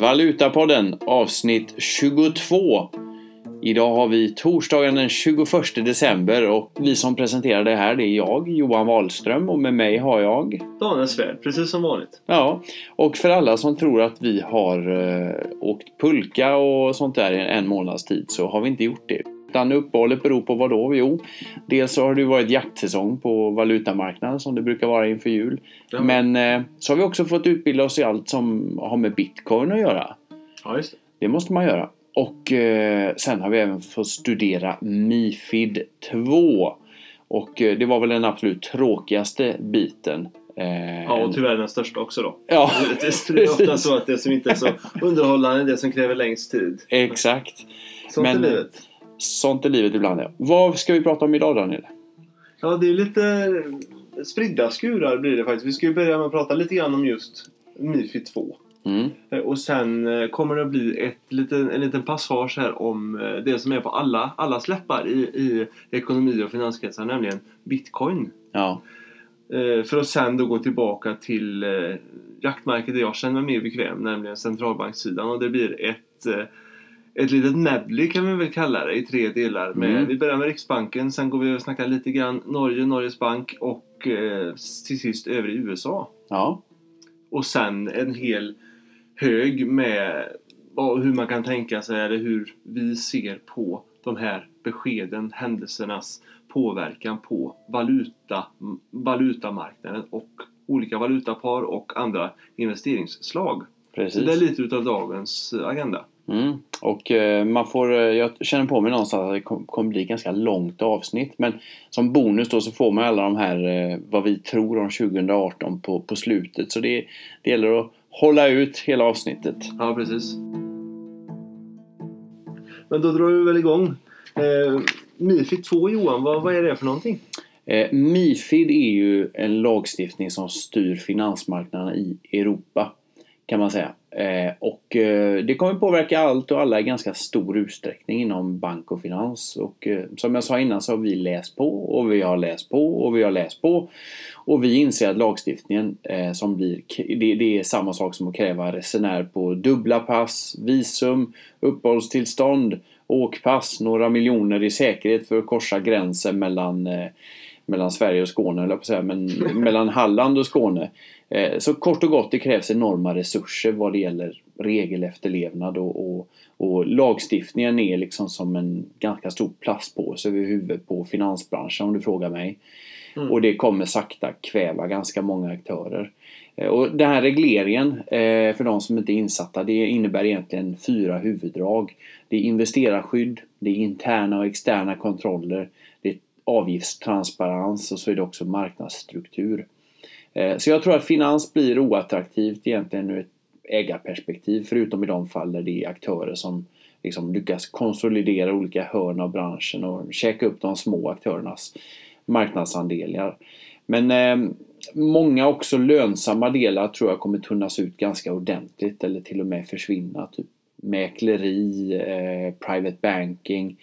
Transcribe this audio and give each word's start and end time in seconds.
Valutapodden 0.00 0.98
avsnitt 1.06 1.74
22. 1.78 2.88
Idag 3.62 3.94
har 3.94 4.08
vi 4.08 4.34
torsdagen 4.34 4.94
den 4.94 5.08
21 5.08 5.46
december 5.74 6.50
och 6.50 6.72
vi 6.80 6.96
som 6.96 7.16
presenterar 7.16 7.64
det 7.64 7.76
här 7.76 7.96
det 7.96 8.04
är 8.04 8.16
jag, 8.16 8.48
Johan 8.48 8.86
Wahlström 8.86 9.48
och 9.48 9.58
med 9.58 9.74
mig 9.74 9.98
har 9.98 10.20
jag 10.20 10.62
Daniel 10.80 11.08
Svärd, 11.08 11.42
precis 11.42 11.70
som 11.70 11.82
vanligt. 11.82 12.22
Ja, 12.26 12.62
och 12.96 13.16
för 13.16 13.30
alla 13.30 13.56
som 13.56 13.76
tror 13.76 14.02
att 14.02 14.16
vi 14.22 14.40
har 14.40 14.90
eh, 14.90 15.34
åkt 15.60 16.00
pulka 16.00 16.56
och 16.56 16.96
sånt 16.96 17.14
där 17.14 17.32
i 17.32 17.40
en 17.40 17.68
månads 17.68 18.04
tid 18.04 18.24
så 18.28 18.48
har 18.48 18.60
vi 18.60 18.68
inte 18.68 18.84
gjort 18.84 19.08
det. 19.08 19.22
Utan 19.52 19.72
uppehållet 19.72 20.22
beror 20.22 20.40
på 20.42 20.54
vad 20.54 20.70
då? 20.70 20.94
Jo, 20.94 21.20
dels 21.66 21.92
så 21.92 22.04
har 22.06 22.14
det 22.14 22.24
varit 22.24 22.50
jaktsäsong 22.50 23.18
på 23.18 23.50
valutamarknaden 23.50 24.40
som 24.40 24.54
det 24.54 24.62
brukar 24.62 24.86
vara 24.86 25.08
inför 25.08 25.30
jul. 25.30 25.60
Ja. 25.90 26.00
Men 26.02 26.36
eh, 26.36 26.62
så 26.78 26.92
har 26.92 26.96
vi 26.98 27.02
också 27.02 27.24
fått 27.24 27.46
utbilda 27.46 27.84
oss 27.84 27.98
i 27.98 28.02
allt 28.02 28.28
som 28.28 28.78
har 28.78 28.96
med 28.96 29.14
bitcoin 29.14 29.72
att 29.72 29.80
göra. 29.80 30.14
Ja, 30.64 30.76
just 30.76 30.92
det. 30.92 30.98
Det 31.18 31.28
måste 31.28 31.52
man 31.52 31.64
göra. 31.64 31.88
Och 32.14 32.52
eh, 32.52 33.14
sen 33.16 33.40
har 33.40 33.50
vi 33.50 33.58
även 33.58 33.80
fått 33.80 34.08
studera 34.08 34.76
Mifid 34.80 35.82
2. 36.12 36.74
Och 37.28 37.62
eh, 37.62 37.78
det 37.78 37.86
var 37.86 38.00
väl 38.00 38.08
den 38.08 38.24
absolut 38.24 38.62
tråkigaste 38.62 39.56
biten. 39.60 40.28
Ja, 41.06 41.12
och 41.24 41.34
tyvärr 41.34 41.56
den 41.56 41.68
största 41.68 42.00
också 42.00 42.22
då. 42.22 42.36
ja, 42.46 42.70
Det 43.00 43.06
är- 43.06 43.32
det 43.34 43.42
är 43.42 43.50
ofta 43.50 43.76
så 43.78 43.96
att 43.96 44.06
det 44.06 44.18
som 44.18 44.32
inte 44.32 44.50
är 44.50 44.54
så 44.54 44.68
underhållande 45.02 45.60
är 45.62 45.64
det 45.66 45.76
som 45.76 45.92
kräver 45.92 46.14
längst 46.14 46.50
tid. 46.50 46.80
exakt. 46.88 47.54
Sånt 48.10 48.22
Men- 48.24 48.36
är 48.44 48.48
livet. 48.50 48.70
Sånt 49.22 49.64
är 49.64 49.70
livet 49.70 49.94
ibland 49.94 50.20
ja. 50.20 50.30
Vad 50.36 50.78
ska 50.78 50.92
vi 50.92 51.02
prata 51.02 51.24
om 51.24 51.34
idag 51.34 51.56
Daniel? 51.56 51.86
Ja, 52.60 52.76
det 52.76 52.88
är 52.88 52.92
lite 52.92 53.48
spridda 54.24 54.70
skurar 54.70 55.18
blir 55.18 55.36
det 55.36 55.44
faktiskt. 55.44 55.66
Vi 55.66 55.72
ska 55.72 55.86
ju 55.86 55.94
börja 55.94 56.18
med 56.18 56.26
att 56.26 56.32
prata 56.32 56.54
lite 56.54 56.74
grann 56.74 56.94
om 56.94 57.06
just 57.06 57.50
Mifid 57.78 58.26
2. 58.26 58.56
Mm. 58.84 59.10
Eh, 59.30 59.38
Och 59.38 59.58
sen 59.58 60.06
eh, 60.06 60.28
kommer 60.28 60.56
det 60.56 60.62
att 60.62 60.70
bli 60.70 60.98
ett 60.98 61.18
liten, 61.28 61.70
en 61.70 61.80
liten 61.80 62.02
passage 62.02 62.54
här 62.58 62.82
om 62.82 63.20
eh, 63.20 63.36
det 63.44 63.58
som 63.58 63.72
är 63.72 63.80
på 63.80 63.88
alla, 63.88 64.32
alla 64.36 64.60
släppar 64.60 65.08
i, 65.08 65.20
i 65.20 65.66
ekonomi 65.90 66.42
och 66.42 66.50
finanskretsar, 66.50 67.04
nämligen 67.04 67.40
Bitcoin. 67.64 68.30
Ja. 68.52 68.82
För 69.84 69.96
att 69.96 70.06
sen 70.06 70.36
då 70.36 70.46
gå 70.46 70.58
tillbaka 70.58 71.14
till 71.14 71.64
jaktmärket 72.40 72.94
där 72.94 73.00
jag 73.00 73.14
känner 73.16 73.40
mig 73.40 73.54
mer 73.54 73.60
bekväm, 73.60 73.98
nämligen 73.98 74.36
centralbankssidan. 74.36 75.28
Och 75.28 75.40
det 75.40 75.48
blir 75.48 75.84
ett, 75.84 76.26
ett 77.14 77.30
litet 77.30 77.56
medley 77.56 78.08
kan 78.08 78.26
vi 78.26 78.44
väl 78.44 78.52
kalla 78.52 78.84
det 78.84 78.94
i 78.94 79.02
tre 79.02 79.28
delar. 79.28 79.74
Med, 79.74 79.90
Mm. 79.90 80.06
Vi 80.06 80.18
börjar 80.18 80.36
med 80.36 80.46
Riksbanken, 80.46 81.12
sen 81.12 81.30
går 81.30 81.38
vi 81.38 81.56
och 81.56 81.62
snackar 81.62 81.86
lite 81.88 82.10
grann 82.10 82.42
Norge, 82.46 82.86
Norges 82.86 83.18
bank 83.18 83.56
och 83.60 84.06
eh, 84.06 84.54
till 84.86 85.00
sist 85.00 85.26
över 85.26 85.48
i 85.48 85.54
USA. 85.54 86.10
Ja. 86.28 86.62
Och 87.30 87.46
sen 87.46 87.88
en 87.88 88.14
hel 88.14 88.54
hög 89.14 89.66
med 89.66 90.28
vad, 90.74 91.02
hur 91.02 91.12
man 91.12 91.26
kan 91.26 91.44
tänka 91.44 91.82
sig 91.82 92.00
eller 92.00 92.16
hur 92.16 92.54
vi 92.62 92.96
ser 92.96 93.40
på 93.46 93.82
de 94.04 94.16
här 94.16 94.48
beskeden, 94.64 95.32
händelsernas 95.34 96.22
påverkan 96.48 97.18
på 97.18 97.56
valuta, 97.68 98.46
valutamarknaden 98.90 100.02
och 100.10 100.30
olika 100.66 100.98
valutapar 100.98 101.62
och 101.62 101.96
andra 101.96 102.30
investeringsslag. 102.56 103.62
Så 103.94 104.00
Precis. 104.00 104.26
det 104.26 104.32
är 104.32 104.36
lite 104.36 104.62
utav 104.62 104.84
dagens 104.84 105.52
eh, 105.52 105.66
agenda. 105.68 106.04
Mm. 106.28 106.52
Och 106.80 107.10
eh, 107.10 107.44
man 107.44 107.66
får, 107.66 107.92
eh, 107.92 107.98
jag 108.00 108.30
känner 108.40 108.66
på 108.66 108.80
mig 108.80 108.90
någonstans 108.90 109.22
att 109.28 109.32
det 109.34 109.40
kom- 109.40 109.66
kommer 109.66 109.90
bli 109.90 110.04
ganska 110.04 110.32
långt 110.32 110.82
avsnitt. 110.82 111.32
Men 111.36 111.52
som 111.90 112.12
bonus 112.12 112.48
då 112.48 112.60
så 112.60 112.72
får 112.72 112.92
man 112.92 113.04
alla 113.04 113.22
de 113.22 113.36
här 113.36 113.90
eh, 113.92 113.98
vad 114.10 114.22
vi 114.24 114.38
tror 114.38 114.78
om 114.78 114.90
2018 114.90 115.80
på, 115.80 116.00
på 116.00 116.16
slutet. 116.16 116.72
Så 116.72 116.80
det, 116.80 117.04
det 117.42 117.50
gäller 117.50 117.80
att 117.80 117.90
hålla 118.10 118.48
ut 118.48 118.78
hela 118.78 119.04
avsnittet. 119.04 119.56
Ja, 119.78 119.94
precis. 119.94 120.34
Men 122.88 123.00
då 123.00 123.12
drar 123.12 123.26
vi 123.26 123.44
väl 123.44 123.56
igång. 123.56 123.86
Eh, 124.34 124.80
Mifid 125.16 125.64
2 125.64 125.90
Johan, 125.90 126.22
vad, 126.22 126.42
vad 126.42 126.54
är 126.54 126.62
det 126.62 126.76
för 126.76 126.84
någonting? 126.84 127.18
Eh, 127.66 127.92
Mifid 127.92 128.70
är 128.70 128.90
ju 128.90 129.30
en 129.34 129.62
lagstiftning 129.62 130.30
som 130.30 130.48
styr 130.48 130.96
finansmarknaderna 130.96 131.94
i 131.96 132.16
Europa. 132.32 132.92
Kan 133.52 133.60
man 133.60 133.70
säga. 133.70 133.92
Eh, 134.10 134.52
och 134.58 134.96
eh, 134.96 135.44
det 135.44 135.54
kommer 135.54 135.74
påverka 135.74 136.18
allt 136.18 136.50
och 136.50 136.60
alla 136.60 136.80
i 136.80 136.82
ganska 136.82 137.14
stor 137.14 137.58
utsträckning 137.58 138.20
inom 138.20 138.58
bank 138.58 138.92
och 138.92 139.02
finans. 139.02 139.56
Och 139.56 139.86
eh, 139.86 140.04
som 140.16 140.34
jag 140.34 140.44
sa 140.44 140.60
innan 140.60 140.82
så 140.82 140.92
har 140.92 140.96
vi 140.96 141.14
läst 141.14 141.56
på 141.56 141.84
och 141.84 142.12
vi 142.12 142.22
har 142.22 142.36
läst 142.36 142.70
på 142.70 143.04
och 143.04 143.16
vi 143.16 143.22
har 143.22 143.30
läst 143.30 143.62
på. 143.62 143.88
Och 144.34 144.64
vi 144.64 144.76
inser 144.76 145.10
att 145.10 145.16
lagstiftningen 145.16 145.96
eh, 146.02 146.32
som 146.32 146.56
blir, 146.56 146.80
det, 146.96 147.34
det 147.34 147.58
är 147.58 147.62
samma 147.62 147.92
sak 147.92 148.14
som 148.14 148.28
att 148.28 148.34
kräva 148.34 148.72
resenär 148.72 149.24
på 149.24 149.54
dubbla 149.54 150.00
pass, 150.00 150.56
visum, 150.62 151.32
uppehållstillstånd, 151.60 152.80
åkpass, 153.06 153.80
några 153.80 154.08
miljoner 154.08 154.62
i 154.62 154.70
säkerhet 154.70 155.28
för 155.28 155.38
att 155.38 155.46
korsa 155.46 155.80
gränsen 155.80 156.38
mellan 156.38 156.86
eh, 156.86 157.06
mellan 157.66 157.90
Sverige 157.90 158.22
och 158.22 158.28
Skåne, 158.28 158.62
eller 158.64 158.76
på 158.76 158.84
säga, 158.84 159.02
men 159.02 159.24
mellan 159.54 159.88
Halland 159.88 160.38
och 160.38 160.46
Skåne. 160.46 160.90
Eh, 161.28 161.58
Så 161.58 161.74
kort 161.74 162.04
och 162.04 162.10
gott, 162.10 162.30
det 162.30 162.38
krävs 162.38 162.70
enorma 162.70 163.14
resurser 163.14 163.72
vad 163.72 163.92
det 163.92 163.98
gäller 163.98 164.40
regelefterlevnad 164.58 165.78
och, 165.78 166.16
och, 166.18 166.28
och 166.56 166.86
lagstiftningen 166.86 167.78
är 167.78 167.96
liksom 167.96 168.28
som 168.28 168.56
en 168.56 168.86
ganska 168.98 169.30
stor 169.30 169.50
plastpåse 169.60 170.28
över 170.28 170.38
huvudet 170.38 170.86
på 170.86 171.04
finansbranschen 171.04 171.86
om 171.86 171.92
du 171.94 172.00
frågar 172.00 172.30
mig. 172.30 172.58
Mm. 173.16 173.30
Och 173.30 173.42
det 173.42 173.56
kommer 173.56 173.84
sakta 173.84 174.32
kväva 174.40 174.86
ganska 174.86 175.22
många 175.22 175.52
aktörer. 175.52 176.10
Eh, 176.56 176.66
Och 176.66 176.96
den 176.96 177.10
här 177.10 177.22
regleringen, 177.22 177.92
eh, 178.06 178.56
för 178.56 178.64
de 178.64 178.80
som 178.80 178.98
inte 178.98 179.12
är 179.12 179.14
insatta, 179.14 179.64
det 179.64 179.86
innebär 179.86 180.24
egentligen 180.24 180.76
fyra 180.76 181.18
huvuddrag. 181.18 181.94
Det 182.28 182.36
är 182.36 182.40
investerarskydd, 182.40 183.40
det 183.58 183.70
är 183.70 183.74
interna 183.74 184.38
och 184.38 184.46
externa 184.46 184.96
kontroller, 184.96 185.68
avgiftstransparens 186.44 187.92
och 187.92 187.98
så 187.98 188.10
är 188.10 188.14
det 188.14 188.22
också 188.22 188.44
marknadsstruktur. 188.44 189.66
Eh, 190.32 190.56
så 190.56 190.70
jag 190.70 190.82
tror 190.82 190.96
att 190.96 191.04
finans 191.04 191.52
blir 191.52 191.78
oattraktivt 191.78 192.66
egentligen 192.66 193.10
ur 193.10 193.18
ett 193.18 193.30
ägarperspektiv 193.64 194.66
förutom 194.68 195.04
i 195.04 195.06
de 195.06 195.28
fall 195.28 195.52
där 195.52 195.62
det 195.62 195.84
är 195.84 195.88
aktörer 195.88 196.34
som 196.34 196.66
liksom 197.02 197.32
lyckas 197.34 197.66
konsolidera 197.66 198.52
olika 198.52 198.82
hörn 198.82 199.20
av 199.20 199.30
branschen 199.30 199.84
och 199.84 200.14
käka 200.14 200.46
upp 200.46 200.60
de 200.60 200.76
små 200.76 201.08
aktörernas 201.08 201.74
marknadsandelar. 202.24 203.36
Men 203.86 204.10
eh, 204.10 204.50
många 204.94 205.48
också 205.48 205.78
lönsamma 205.78 206.50
delar 206.50 206.88
tror 206.88 207.10
jag 207.10 207.20
kommer 207.20 207.38
tunnas 207.38 207.78
ut 207.78 207.96
ganska 207.96 208.32
ordentligt 208.32 209.04
eller 209.04 209.20
till 209.20 209.40
och 209.40 209.46
med 209.46 209.68
försvinna. 209.68 210.26
Typ 210.26 210.46
mäkleri, 210.76 211.94
eh, 211.94 212.54
private 212.66 212.96
banking. 213.00 213.76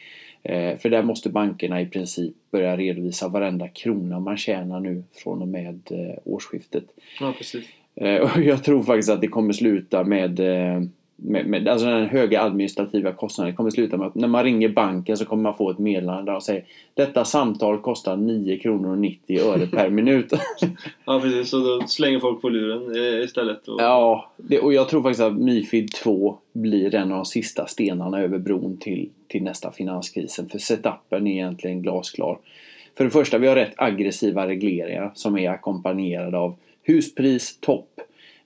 Eh, 0.43 0.77
för 0.77 0.89
där 0.89 1.03
måste 1.03 1.29
bankerna 1.29 1.81
i 1.81 1.85
princip 1.85 2.35
börja 2.51 2.77
redovisa 2.77 3.27
varenda 3.27 3.67
krona 3.67 4.19
man 4.19 4.37
tjänar 4.37 4.79
nu 4.79 5.03
från 5.13 5.41
och 5.41 5.47
med 5.47 5.79
eh, 5.91 6.15
årsskiftet. 6.23 6.83
Ja, 7.19 7.33
precis. 7.37 7.65
Eh, 7.95 8.15
Och 8.21 8.41
jag 8.41 8.63
tror 8.63 8.83
faktiskt 8.83 9.09
att 9.09 9.21
det 9.21 9.27
kommer 9.27 9.53
sluta 9.53 10.03
med, 10.03 10.39
med, 11.21 11.45
med 11.45 11.67
alltså 11.67 11.87
den 11.87 12.05
höga 12.05 12.41
administrativa 12.41 13.11
kostnaden. 13.11 13.55
Kommer 13.55 13.69
sluta 13.69 13.97
med 13.97 14.07
att 14.07 14.15
när 14.15 14.27
man 14.27 14.43
ringer 14.43 14.69
banken 14.69 15.17
så 15.17 15.25
kommer 15.25 15.43
man 15.43 15.57
få 15.57 15.69
ett 15.69 15.79
meddelande 15.79 16.31
där 16.31 16.35
och 16.35 16.43
säger 16.43 16.65
Detta 16.93 17.25
samtal 17.25 17.81
kostar 17.81 18.17
9 18.17 18.59
kronor 18.59 18.91
och 18.91 18.97
90 18.97 19.39
öre 19.39 19.67
per 19.67 19.89
minut. 19.99 20.33
Ja, 21.05 21.19
precis. 21.19 21.49
Så 21.49 21.59
då 21.59 21.87
slänger 21.87 22.19
folk 22.19 22.41
på 22.41 22.49
luren 22.49 23.23
istället. 23.23 23.67
Och... 23.67 23.81
ja, 23.81 24.31
det, 24.37 24.59
och 24.59 24.73
jag 24.73 24.89
tror 24.89 25.01
faktiskt 25.01 25.23
att 25.23 25.37
Mifid 25.37 25.91
2 25.91 26.37
blir 26.53 26.95
en 26.95 27.11
av 27.11 27.17
de 27.17 27.25
sista 27.25 27.67
stenarna 27.67 28.21
över 28.21 28.37
bron 28.37 28.77
till, 28.77 29.09
till 29.27 29.43
nästa 29.43 29.71
finanskrisen. 29.71 30.49
För 30.49 30.59
setupen 30.59 31.27
är 31.27 31.31
egentligen 31.31 31.81
glasklar. 31.81 32.37
För 32.97 33.03
det 33.03 33.11
första, 33.11 33.37
vi 33.37 33.47
har 33.47 33.55
rätt 33.55 33.73
aggressiva 33.77 34.47
regleringar 34.47 35.11
som 35.15 35.37
är 35.37 35.49
ackompanjerade 35.49 36.37
av 36.37 36.55
huspris, 36.83 37.57
topp. 37.59 37.88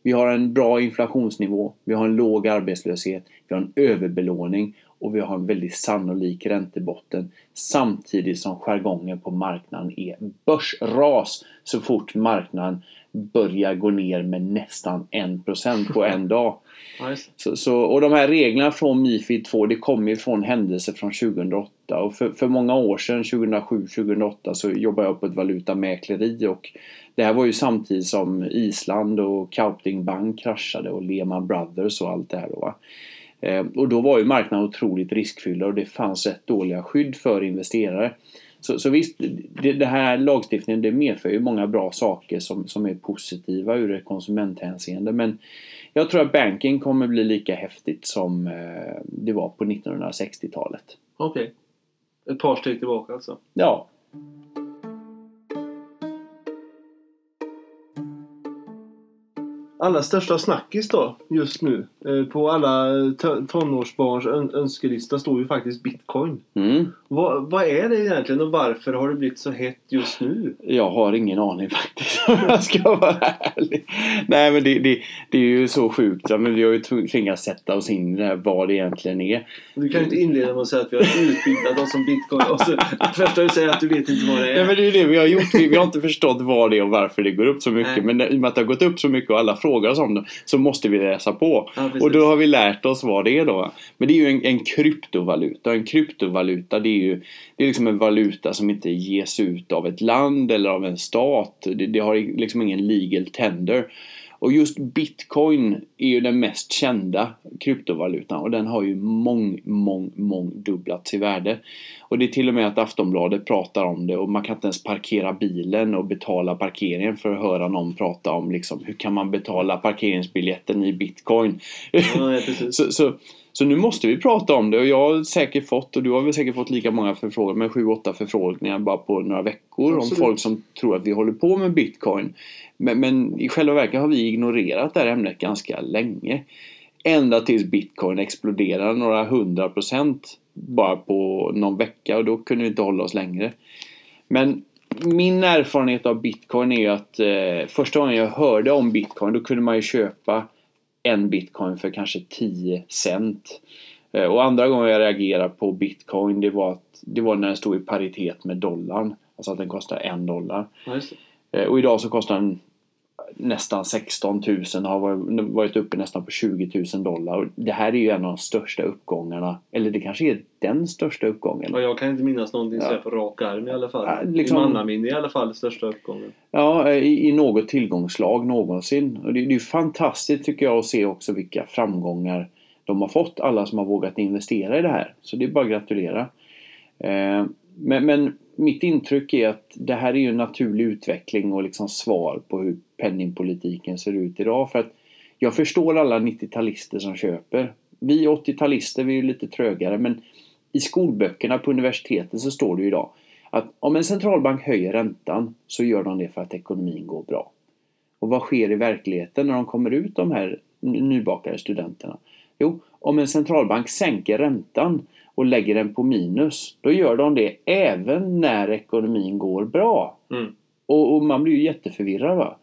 Vi 0.03 0.11
har 0.11 0.27
en 0.27 0.53
bra 0.53 0.81
inflationsnivå, 0.81 1.73
vi 1.83 1.93
har 1.93 2.05
en 2.05 2.15
låg 2.15 2.47
arbetslöshet, 2.47 3.23
vi 3.47 3.55
har 3.55 3.61
en 3.61 3.73
överbelåning 3.75 4.75
och 4.99 5.15
vi 5.15 5.19
har 5.19 5.35
en 5.35 5.45
väldigt 5.45 5.75
sannolik 5.75 6.45
räntebotten. 6.45 7.31
Samtidigt 7.53 8.39
som 8.39 8.59
jargongen 8.59 9.19
på 9.19 9.31
marknaden 9.31 9.99
är 9.99 10.15
börsras 10.45 11.45
så 11.63 11.79
fort 11.79 12.15
marknaden 12.15 12.83
börjar 13.11 13.75
gå 13.75 13.89
ner 13.89 14.23
med 14.23 14.41
nästan 14.41 15.07
1% 15.11 15.93
på 15.93 16.05
en 16.05 16.27
dag. 16.27 16.57
Så, 17.35 17.55
så, 17.55 17.79
och 17.79 18.01
de 18.01 18.11
här 18.11 18.27
reglerna 18.27 18.71
från 18.71 19.01
Mifid 19.01 19.45
2 19.45 19.65
det 19.65 19.75
kommer 19.75 20.11
ju 20.11 20.17
från 20.17 20.43
händelser 20.43 20.93
från 20.93 21.11
2008 21.11 21.71
och 21.99 22.15
för, 22.15 22.29
för 22.29 22.47
många 22.47 22.75
år 22.75 22.97
sedan, 22.97 23.23
2007-2008 23.23 24.53
så 24.53 24.71
jobbade 24.71 25.07
jag 25.07 25.19
på 25.19 25.25
ett 25.25 25.35
valutamäkleri 25.35 26.47
och 26.47 26.71
det 27.15 27.23
här 27.23 27.33
var 27.33 27.45
ju 27.45 27.53
samtidigt 27.53 28.07
som 28.07 28.43
Island 28.43 29.19
och 29.19 29.51
Kaupting 29.51 30.05
Bank 30.05 30.39
kraschade 30.39 30.89
och 30.89 31.03
Lehman 31.03 31.47
Brothers 31.47 32.01
och 32.01 32.09
allt 32.09 32.29
det 32.29 32.37
här 32.37 32.49
då 32.49 32.59
va. 32.59 32.75
Eh, 33.41 33.65
och 33.75 33.89
då 33.89 34.01
var 34.01 34.19
ju 34.19 34.25
marknaden 34.25 34.65
otroligt 34.65 35.11
riskfylld 35.11 35.63
och 35.63 35.73
det 35.73 35.85
fanns 35.85 36.25
rätt 36.25 36.47
dåliga 36.47 36.83
skydd 36.83 37.15
för 37.15 37.43
investerare. 37.43 38.13
Så, 38.59 38.79
så 38.79 38.89
visst, 38.89 39.15
det, 39.61 39.73
det 39.73 39.85
här 39.85 40.17
lagstiftningen 40.17 40.81
det 40.81 40.91
medför 40.91 41.29
ju 41.29 41.39
många 41.39 41.67
bra 41.67 41.91
saker 41.91 42.39
som, 42.39 42.67
som 42.67 42.85
är 42.85 42.93
positiva 42.93 43.75
ur 43.75 43.91
ett 43.91 44.05
konsumenthänseende 44.05 45.11
men 45.11 45.37
Jag 45.93 46.09
tror 46.09 46.21
att 46.21 46.31
banking 46.31 46.79
kommer 46.79 47.07
bli 47.07 47.23
lika 47.23 47.55
häftigt 47.55 48.07
som 48.07 48.47
eh, 48.47 49.01
det 49.03 49.33
var 49.33 49.49
på 49.49 49.65
1960-talet. 49.65 50.83
Okej. 51.17 51.53
Ett 52.31 52.39
par 52.39 52.55
steg 52.55 52.79
tillbaka 52.79 53.13
alltså. 53.13 53.37
Ja, 53.53 53.87
Alla 59.83 60.03
största 60.03 60.37
snackis 60.37 60.87
då, 60.89 61.17
just 61.29 61.61
nu, 61.61 61.87
eh, 62.05 62.23
på 62.31 62.51
alla 62.51 62.85
to- 62.93 63.47
tonårsbarns 63.47 64.25
ön- 64.25 64.51
önskelista 64.53 65.19
står 65.19 65.39
ju 65.39 65.47
faktiskt 65.47 65.83
bitcoin. 65.83 66.41
mm. 66.55 66.85
Vad, 67.07 67.51
vad 67.51 67.63
är 67.63 67.89
det 67.89 67.95
egentligen 67.99 68.41
och 68.41 68.51
varför 68.51 68.93
har 68.93 69.09
det 69.09 69.15
blivit 69.15 69.39
så 69.39 69.51
hett 69.51 69.77
just 69.89 70.21
nu? 70.21 70.55
jag 70.63 70.89
har 70.89 71.13
ingen 71.13 71.39
aning 71.39 71.69
faktiskt 71.69 72.23
om 72.29 72.37
jag 72.47 72.63
ska 72.63 72.95
vara 72.95 73.15
ärlig. 73.55 73.85
Nej 74.27 74.51
men 74.51 74.63
det, 74.63 74.79
det, 74.79 74.99
det 75.31 75.37
är 75.37 75.41
ju 75.41 75.67
så 75.67 75.89
sjukt. 75.89 76.29
Men 76.29 76.55
vi 76.55 76.63
har 76.63 76.71
ju 76.71 76.79
tv- 76.79 77.07
tvingats 77.07 77.43
sätta 77.43 77.75
oss 77.75 77.89
in 77.89 78.13
i 78.13 78.17
det 78.17 78.25
här 78.25 78.35
vad 78.35 78.67
det 78.67 78.73
egentligen 78.73 79.21
är. 79.21 79.47
Du 79.75 79.89
kan 79.89 79.99
ju 79.99 80.03
inte 80.05 80.15
inleda 80.19 80.53
med 80.53 80.61
att 80.61 80.67
säga 80.67 80.81
att 80.81 80.93
vi 80.93 80.97
har 80.97 81.03
utbildat 81.03 81.79
oss 81.83 81.95
om 81.95 82.05
bitcoin 82.05 82.51
och 82.51 82.59
så 82.61 82.77
första 83.15 83.43
du 83.43 83.49
säger 83.49 83.69
att 83.69 83.79
du 83.79 83.87
vet 83.87 84.09
inte 84.09 84.25
vad 84.31 84.37
det 84.41 84.51
är. 84.51 84.55
Nej 84.55 84.65
men 84.65 84.75
det 84.75 84.87
är 84.87 84.91
det 84.91 85.05
vi 85.05 85.17
har 85.17 85.25
gjort. 85.25 85.53
Vi, 85.53 85.67
vi 85.67 85.75
har 85.75 85.83
inte 85.83 86.01
förstått 86.01 86.41
vad 86.41 86.71
det 86.71 86.77
är 86.77 86.83
och 86.83 86.89
varför 86.89 87.21
det 87.23 87.31
går 87.31 87.45
upp 87.45 87.61
så 87.61 87.71
mycket. 87.71 88.05
Nej. 88.05 88.15
Men 88.15 88.21
i 88.33 88.35
och 88.35 88.39
med 88.39 88.47
att 88.47 88.55
det 88.55 88.61
har 88.61 88.65
gått 88.67 88.81
upp 88.81 88.99
så 88.99 89.09
mycket 89.09 89.29
och 89.29 89.39
alla 89.39 89.55
frågar 89.73 89.89
oss 89.89 89.99
om 89.99 90.13
det 90.13 90.23
så 90.45 90.57
måste 90.57 90.89
vi 90.89 90.97
läsa 90.97 91.31
på. 91.31 91.69
Ja, 91.75 91.89
och 92.01 92.11
då 92.11 92.25
har 92.25 92.35
vi 92.35 92.47
lärt 92.47 92.85
oss 92.85 93.03
vad 93.03 93.25
det 93.25 93.39
är 93.39 93.45
då. 93.45 93.71
Men 93.97 94.07
det 94.07 94.13
är 94.13 94.15
ju 94.15 94.29
en, 94.29 94.45
en 94.45 94.59
kryptovaluta. 94.59 95.73
En 95.73 95.85
kryptovaluta 95.85 96.79
det 96.79 96.89
är 96.89 97.03
ju 97.03 97.21
det 97.55 97.63
är 97.63 97.67
liksom 97.67 97.87
en 97.87 97.97
valuta 97.97 98.53
som 98.53 98.69
inte 98.69 98.89
ges 98.89 99.39
ut 99.39 99.71
av 99.71 99.87
ett 99.87 100.01
land 100.01 100.51
eller 100.51 100.69
av 100.69 100.85
en 100.85 100.97
stat. 100.97 101.67
Det, 101.75 101.87
det 101.87 101.99
har 101.99 102.15
liksom 102.15 102.61
ingen 102.61 102.87
legal 102.87 103.25
tender. 103.25 103.87
Och 104.43 104.51
just 104.51 104.79
bitcoin 104.79 105.81
är 105.97 106.07
ju 106.07 106.19
den 106.19 106.39
mest 106.39 106.71
kända 106.71 107.33
kryptovalutan 107.59 108.41
och 108.41 108.51
den 108.51 108.67
har 108.67 108.83
ju 108.83 108.95
mång, 108.95 109.59
mång, 109.63 110.11
mång 110.15 110.51
dubblats 110.55 111.13
i 111.13 111.17
värde. 111.17 111.59
Och 112.01 112.19
det 112.19 112.25
är 112.25 112.27
till 112.27 112.47
och 112.47 112.53
med 112.53 112.67
att 112.67 112.77
Aftonbladet 112.77 113.45
pratar 113.45 113.83
om 113.85 114.07
det 114.07 114.17
och 114.17 114.29
man 114.29 114.43
kan 114.43 114.55
inte 114.55 114.67
ens 114.67 114.83
parkera 114.83 115.33
bilen 115.33 115.95
och 115.95 116.05
betala 116.05 116.55
parkeringen 116.55 117.17
för 117.17 117.33
att 117.33 117.41
höra 117.41 117.67
någon 117.67 117.95
prata 117.95 118.31
om 118.31 118.51
liksom 118.51 118.83
hur 118.85 118.93
kan 118.93 119.13
man 119.13 119.31
betala 119.31 119.77
parkeringsbiljetten 119.77 120.83
i 120.83 120.93
bitcoin. 120.93 121.59
Ja, 121.91 122.39
så, 122.71 122.91
så, 122.91 123.13
så 123.53 123.65
nu 123.65 123.75
måste 123.75 124.07
vi 124.07 124.17
prata 124.17 124.53
om 124.53 124.71
det 124.71 124.77
och 124.77 124.85
jag 124.85 125.09
har 125.09 125.23
säkert 125.23 125.67
fått 125.67 125.95
och 125.95 126.03
du 126.03 126.11
har 126.11 126.21
väl 126.21 126.33
säkert 126.33 126.55
fått 126.55 126.69
lika 126.69 126.91
många 126.91 127.15
förfrågningar, 127.15 127.57
men 127.57 127.69
sju, 127.69 127.85
åtta 127.85 128.13
förfrågningar 128.13 128.79
bara 128.79 128.97
på 128.97 129.19
några 129.19 129.41
veckor 129.41 129.97
Absolut. 129.97 130.19
om 130.19 130.25
folk 130.25 130.39
som 130.39 130.63
tror 130.79 130.95
att 130.95 131.07
vi 131.07 131.11
håller 131.11 131.31
på 131.31 131.57
med 131.57 131.73
bitcoin. 131.73 132.33
Men, 132.77 132.99
men 132.99 133.39
i 133.39 133.49
själva 133.49 133.73
verket 133.73 134.01
har 134.01 134.07
vi 134.07 134.27
ignorerat 134.27 134.93
det 134.93 134.99
här 134.99 135.07
ämnet 135.07 135.37
ganska 135.37 135.81
länge. 135.81 136.43
Ända 137.03 137.41
tills 137.41 137.63
bitcoin 137.63 138.19
exploderade 138.19 138.93
några 138.93 139.23
hundra 139.23 139.69
procent 139.69 140.39
bara 140.53 140.95
på 140.95 141.51
någon 141.55 141.77
vecka 141.77 142.17
och 142.17 142.25
då 142.25 142.37
kunde 142.37 142.63
vi 142.63 142.69
inte 142.69 142.81
hålla 142.81 143.03
oss 143.03 143.13
längre. 143.13 143.53
Men 144.27 144.63
min 145.05 145.43
erfarenhet 145.43 146.05
av 146.05 146.21
bitcoin 146.21 146.71
är 146.71 146.79
ju 146.79 146.87
att 146.87 147.19
eh, 147.19 147.67
första 147.67 147.99
gången 147.99 148.15
jag 148.15 148.27
hörde 148.27 148.71
om 148.71 148.91
bitcoin 148.91 149.33
då 149.33 149.39
kunde 149.39 149.63
man 149.63 149.75
ju 149.75 149.81
köpa 149.81 150.47
en 151.03 151.29
bitcoin 151.29 151.77
för 151.77 151.89
kanske 151.89 152.19
10 152.29 152.83
cent. 152.87 153.61
Eh, 154.11 154.25
och 154.25 154.43
andra 154.43 154.67
gången 154.67 154.89
jag 154.89 154.99
reagerade 154.99 155.49
på 155.49 155.71
bitcoin 155.71 156.41
det 156.41 156.49
var, 156.49 156.71
att, 156.71 156.99
det 157.01 157.21
var 157.21 157.35
när 157.35 157.47
den 157.47 157.57
stod 157.57 157.75
i 157.75 157.79
paritet 157.79 158.43
med 158.43 158.57
dollarn. 158.57 159.15
Alltså 159.37 159.51
att 159.51 159.57
den 159.57 159.69
kostar 159.69 159.97
en 159.97 160.25
dollar. 160.25 160.67
Eh, 161.51 161.65
och 161.67 161.79
idag 161.79 162.01
så 162.01 162.09
kostar 162.09 162.35
den 162.35 162.59
nästan 163.35 163.85
16 163.85 164.43
000 164.75 164.85
har 164.85 164.99
varit- 165.53 165.75
uppe 165.75 165.97
nästan 165.97 166.25
på 166.25 166.31
20 166.31 166.85
000 166.93 167.03
dollar. 167.03 167.37
Och 167.37 167.45
det 167.55 167.71
här 167.71 167.87
är 167.87 167.97
ju 167.97 168.09
en 168.09 168.15
av 168.25 168.31
de 168.31 168.37
största 168.37 168.83
uppgångarna. 168.83 169.59
Eller 169.71 169.91
det 169.91 169.99
kanske 170.01 170.25
är 170.25 170.41
den 170.59 170.87
största 170.87 171.27
uppgången. 171.27 171.71
Ja, 171.73 171.79
jag 171.81 171.97
kan 171.97 172.09
inte 172.09 172.23
minnas 172.23 172.53
någonting 172.53 172.79
Ja. 172.91 172.97
på 173.03 173.09
rak 173.09 173.41
arm 173.41 173.67
i 173.67 173.71
alla 173.71 173.89
fall. 173.89 174.05
Ja, 174.07 174.29
liksom- 174.31 174.57
I 174.57 174.59
mannaminne 174.61 175.07
i 175.07 175.11
alla 175.11 175.29
fall, 175.29 175.55
största 175.55 175.85
uppgången. 175.85 176.31
Ja, 176.51 176.91
i, 176.93 177.27
i 177.27 177.31
något 177.31 177.67
tillgångslag 177.67 178.45
någonsin. 178.45 179.17
Och 179.23 179.33
det, 179.33 179.39
det 179.41 179.45
är 179.47 179.51
ju 179.51 179.59
fantastiskt 179.59 180.43
tycker 180.45 180.65
jag 180.65 180.77
att 180.77 180.85
se 180.85 181.05
också 181.05 181.33
vilka 181.33 181.65
framgångar 181.67 182.49
de 182.85 183.01
har 183.01 183.07
fått. 183.09 183.39
Alla 183.39 183.65
som 183.65 183.77
har 183.77 183.85
vågat 183.85 184.17
investera 184.17 184.79
i 184.79 184.81
det 184.81 184.87
här. 184.89 185.13
Så 185.21 185.35
det 185.35 185.45
är 185.45 185.49
bara 185.49 185.63
att 185.65 185.69
gratulera. 185.71 186.19
Eh, 186.99 187.45
men, 187.75 188.05
men 188.05 188.37
mitt 188.55 188.83
intryck 188.83 189.33
är 189.33 189.49
att 189.49 189.71
det 189.75 189.93
här 189.93 190.13
är 190.13 190.17
ju 190.19 190.29
en 190.29 190.37
naturlig 190.37 190.85
utveckling 190.85 191.53
och 191.53 191.63
liksom 191.63 191.89
svar 191.89 192.41
på 192.47 192.59
hur 192.61 192.77
penningpolitiken 193.03 193.97
ser 193.97 194.13
ut 194.13 194.39
idag. 194.39 194.71
För 194.71 194.79
att 194.79 194.93
jag 195.39 195.55
förstår 195.55 195.97
alla 195.97 196.19
90-talister 196.19 196.99
som 196.99 197.15
köper. 197.15 197.73
Vi 197.99 198.27
80-talister 198.27 199.03
vi 199.03 199.13
är 199.13 199.15
ju 199.15 199.21
lite 199.21 199.47
trögare 199.47 199.97
men 199.97 200.21
i 200.71 200.79
skolböckerna 200.79 201.57
på 201.57 201.71
universitetet 201.71 202.39
så 202.39 202.51
står 202.51 202.77
det 202.77 202.83
idag 202.83 203.09
att 203.49 203.65
om 203.79 203.95
en 203.95 204.03
centralbank 204.03 204.61
höjer 204.61 204.91
räntan 204.91 205.55
så 205.67 205.83
gör 205.83 206.03
de 206.03 206.17
det 206.17 206.33
för 206.33 206.41
att 206.41 206.53
ekonomin 206.53 207.07
går 207.07 207.23
bra. 207.23 207.51
Och 208.19 208.29
vad 208.29 208.41
sker 208.41 208.71
i 208.71 208.75
verkligheten 208.75 209.47
när 209.47 209.53
de 209.53 209.65
kommer 209.65 209.91
ut 209.91 210.15
de 210.15 210.31
här 210.31 210.59
nybakade 210.79 211.57
studenterna? 211.57 212.17
Jo, 212.59 212.79
om 212.99 213.19
en 213.19 213.27
centralbank 213.27 213.89
sänker 213.89 214.37
räntan 214.37 215.07
och 215.35 215.45
lägger 215.45 215.75
den 215.75 215.93
på 215.93 216.03
minus, 216.03 216.77
då 216.81 216.91
gör 216.91 217.17
de 217.17 217.35
det 217.35 217.55
även 217.65 218.41
när 218.41 218.71
ekonomin 218.71 219.37
går 219.37 219.65
bra. 219.65 220.17
Mm. 220.31 220.55
Och, 220.85 221.15
och 221.15 221.23
man 221.23 221.43
blir 221.43 221.53
ju 221.53 221.63
jätteförvirrad 221.63 222.37
va? 222.37 222.57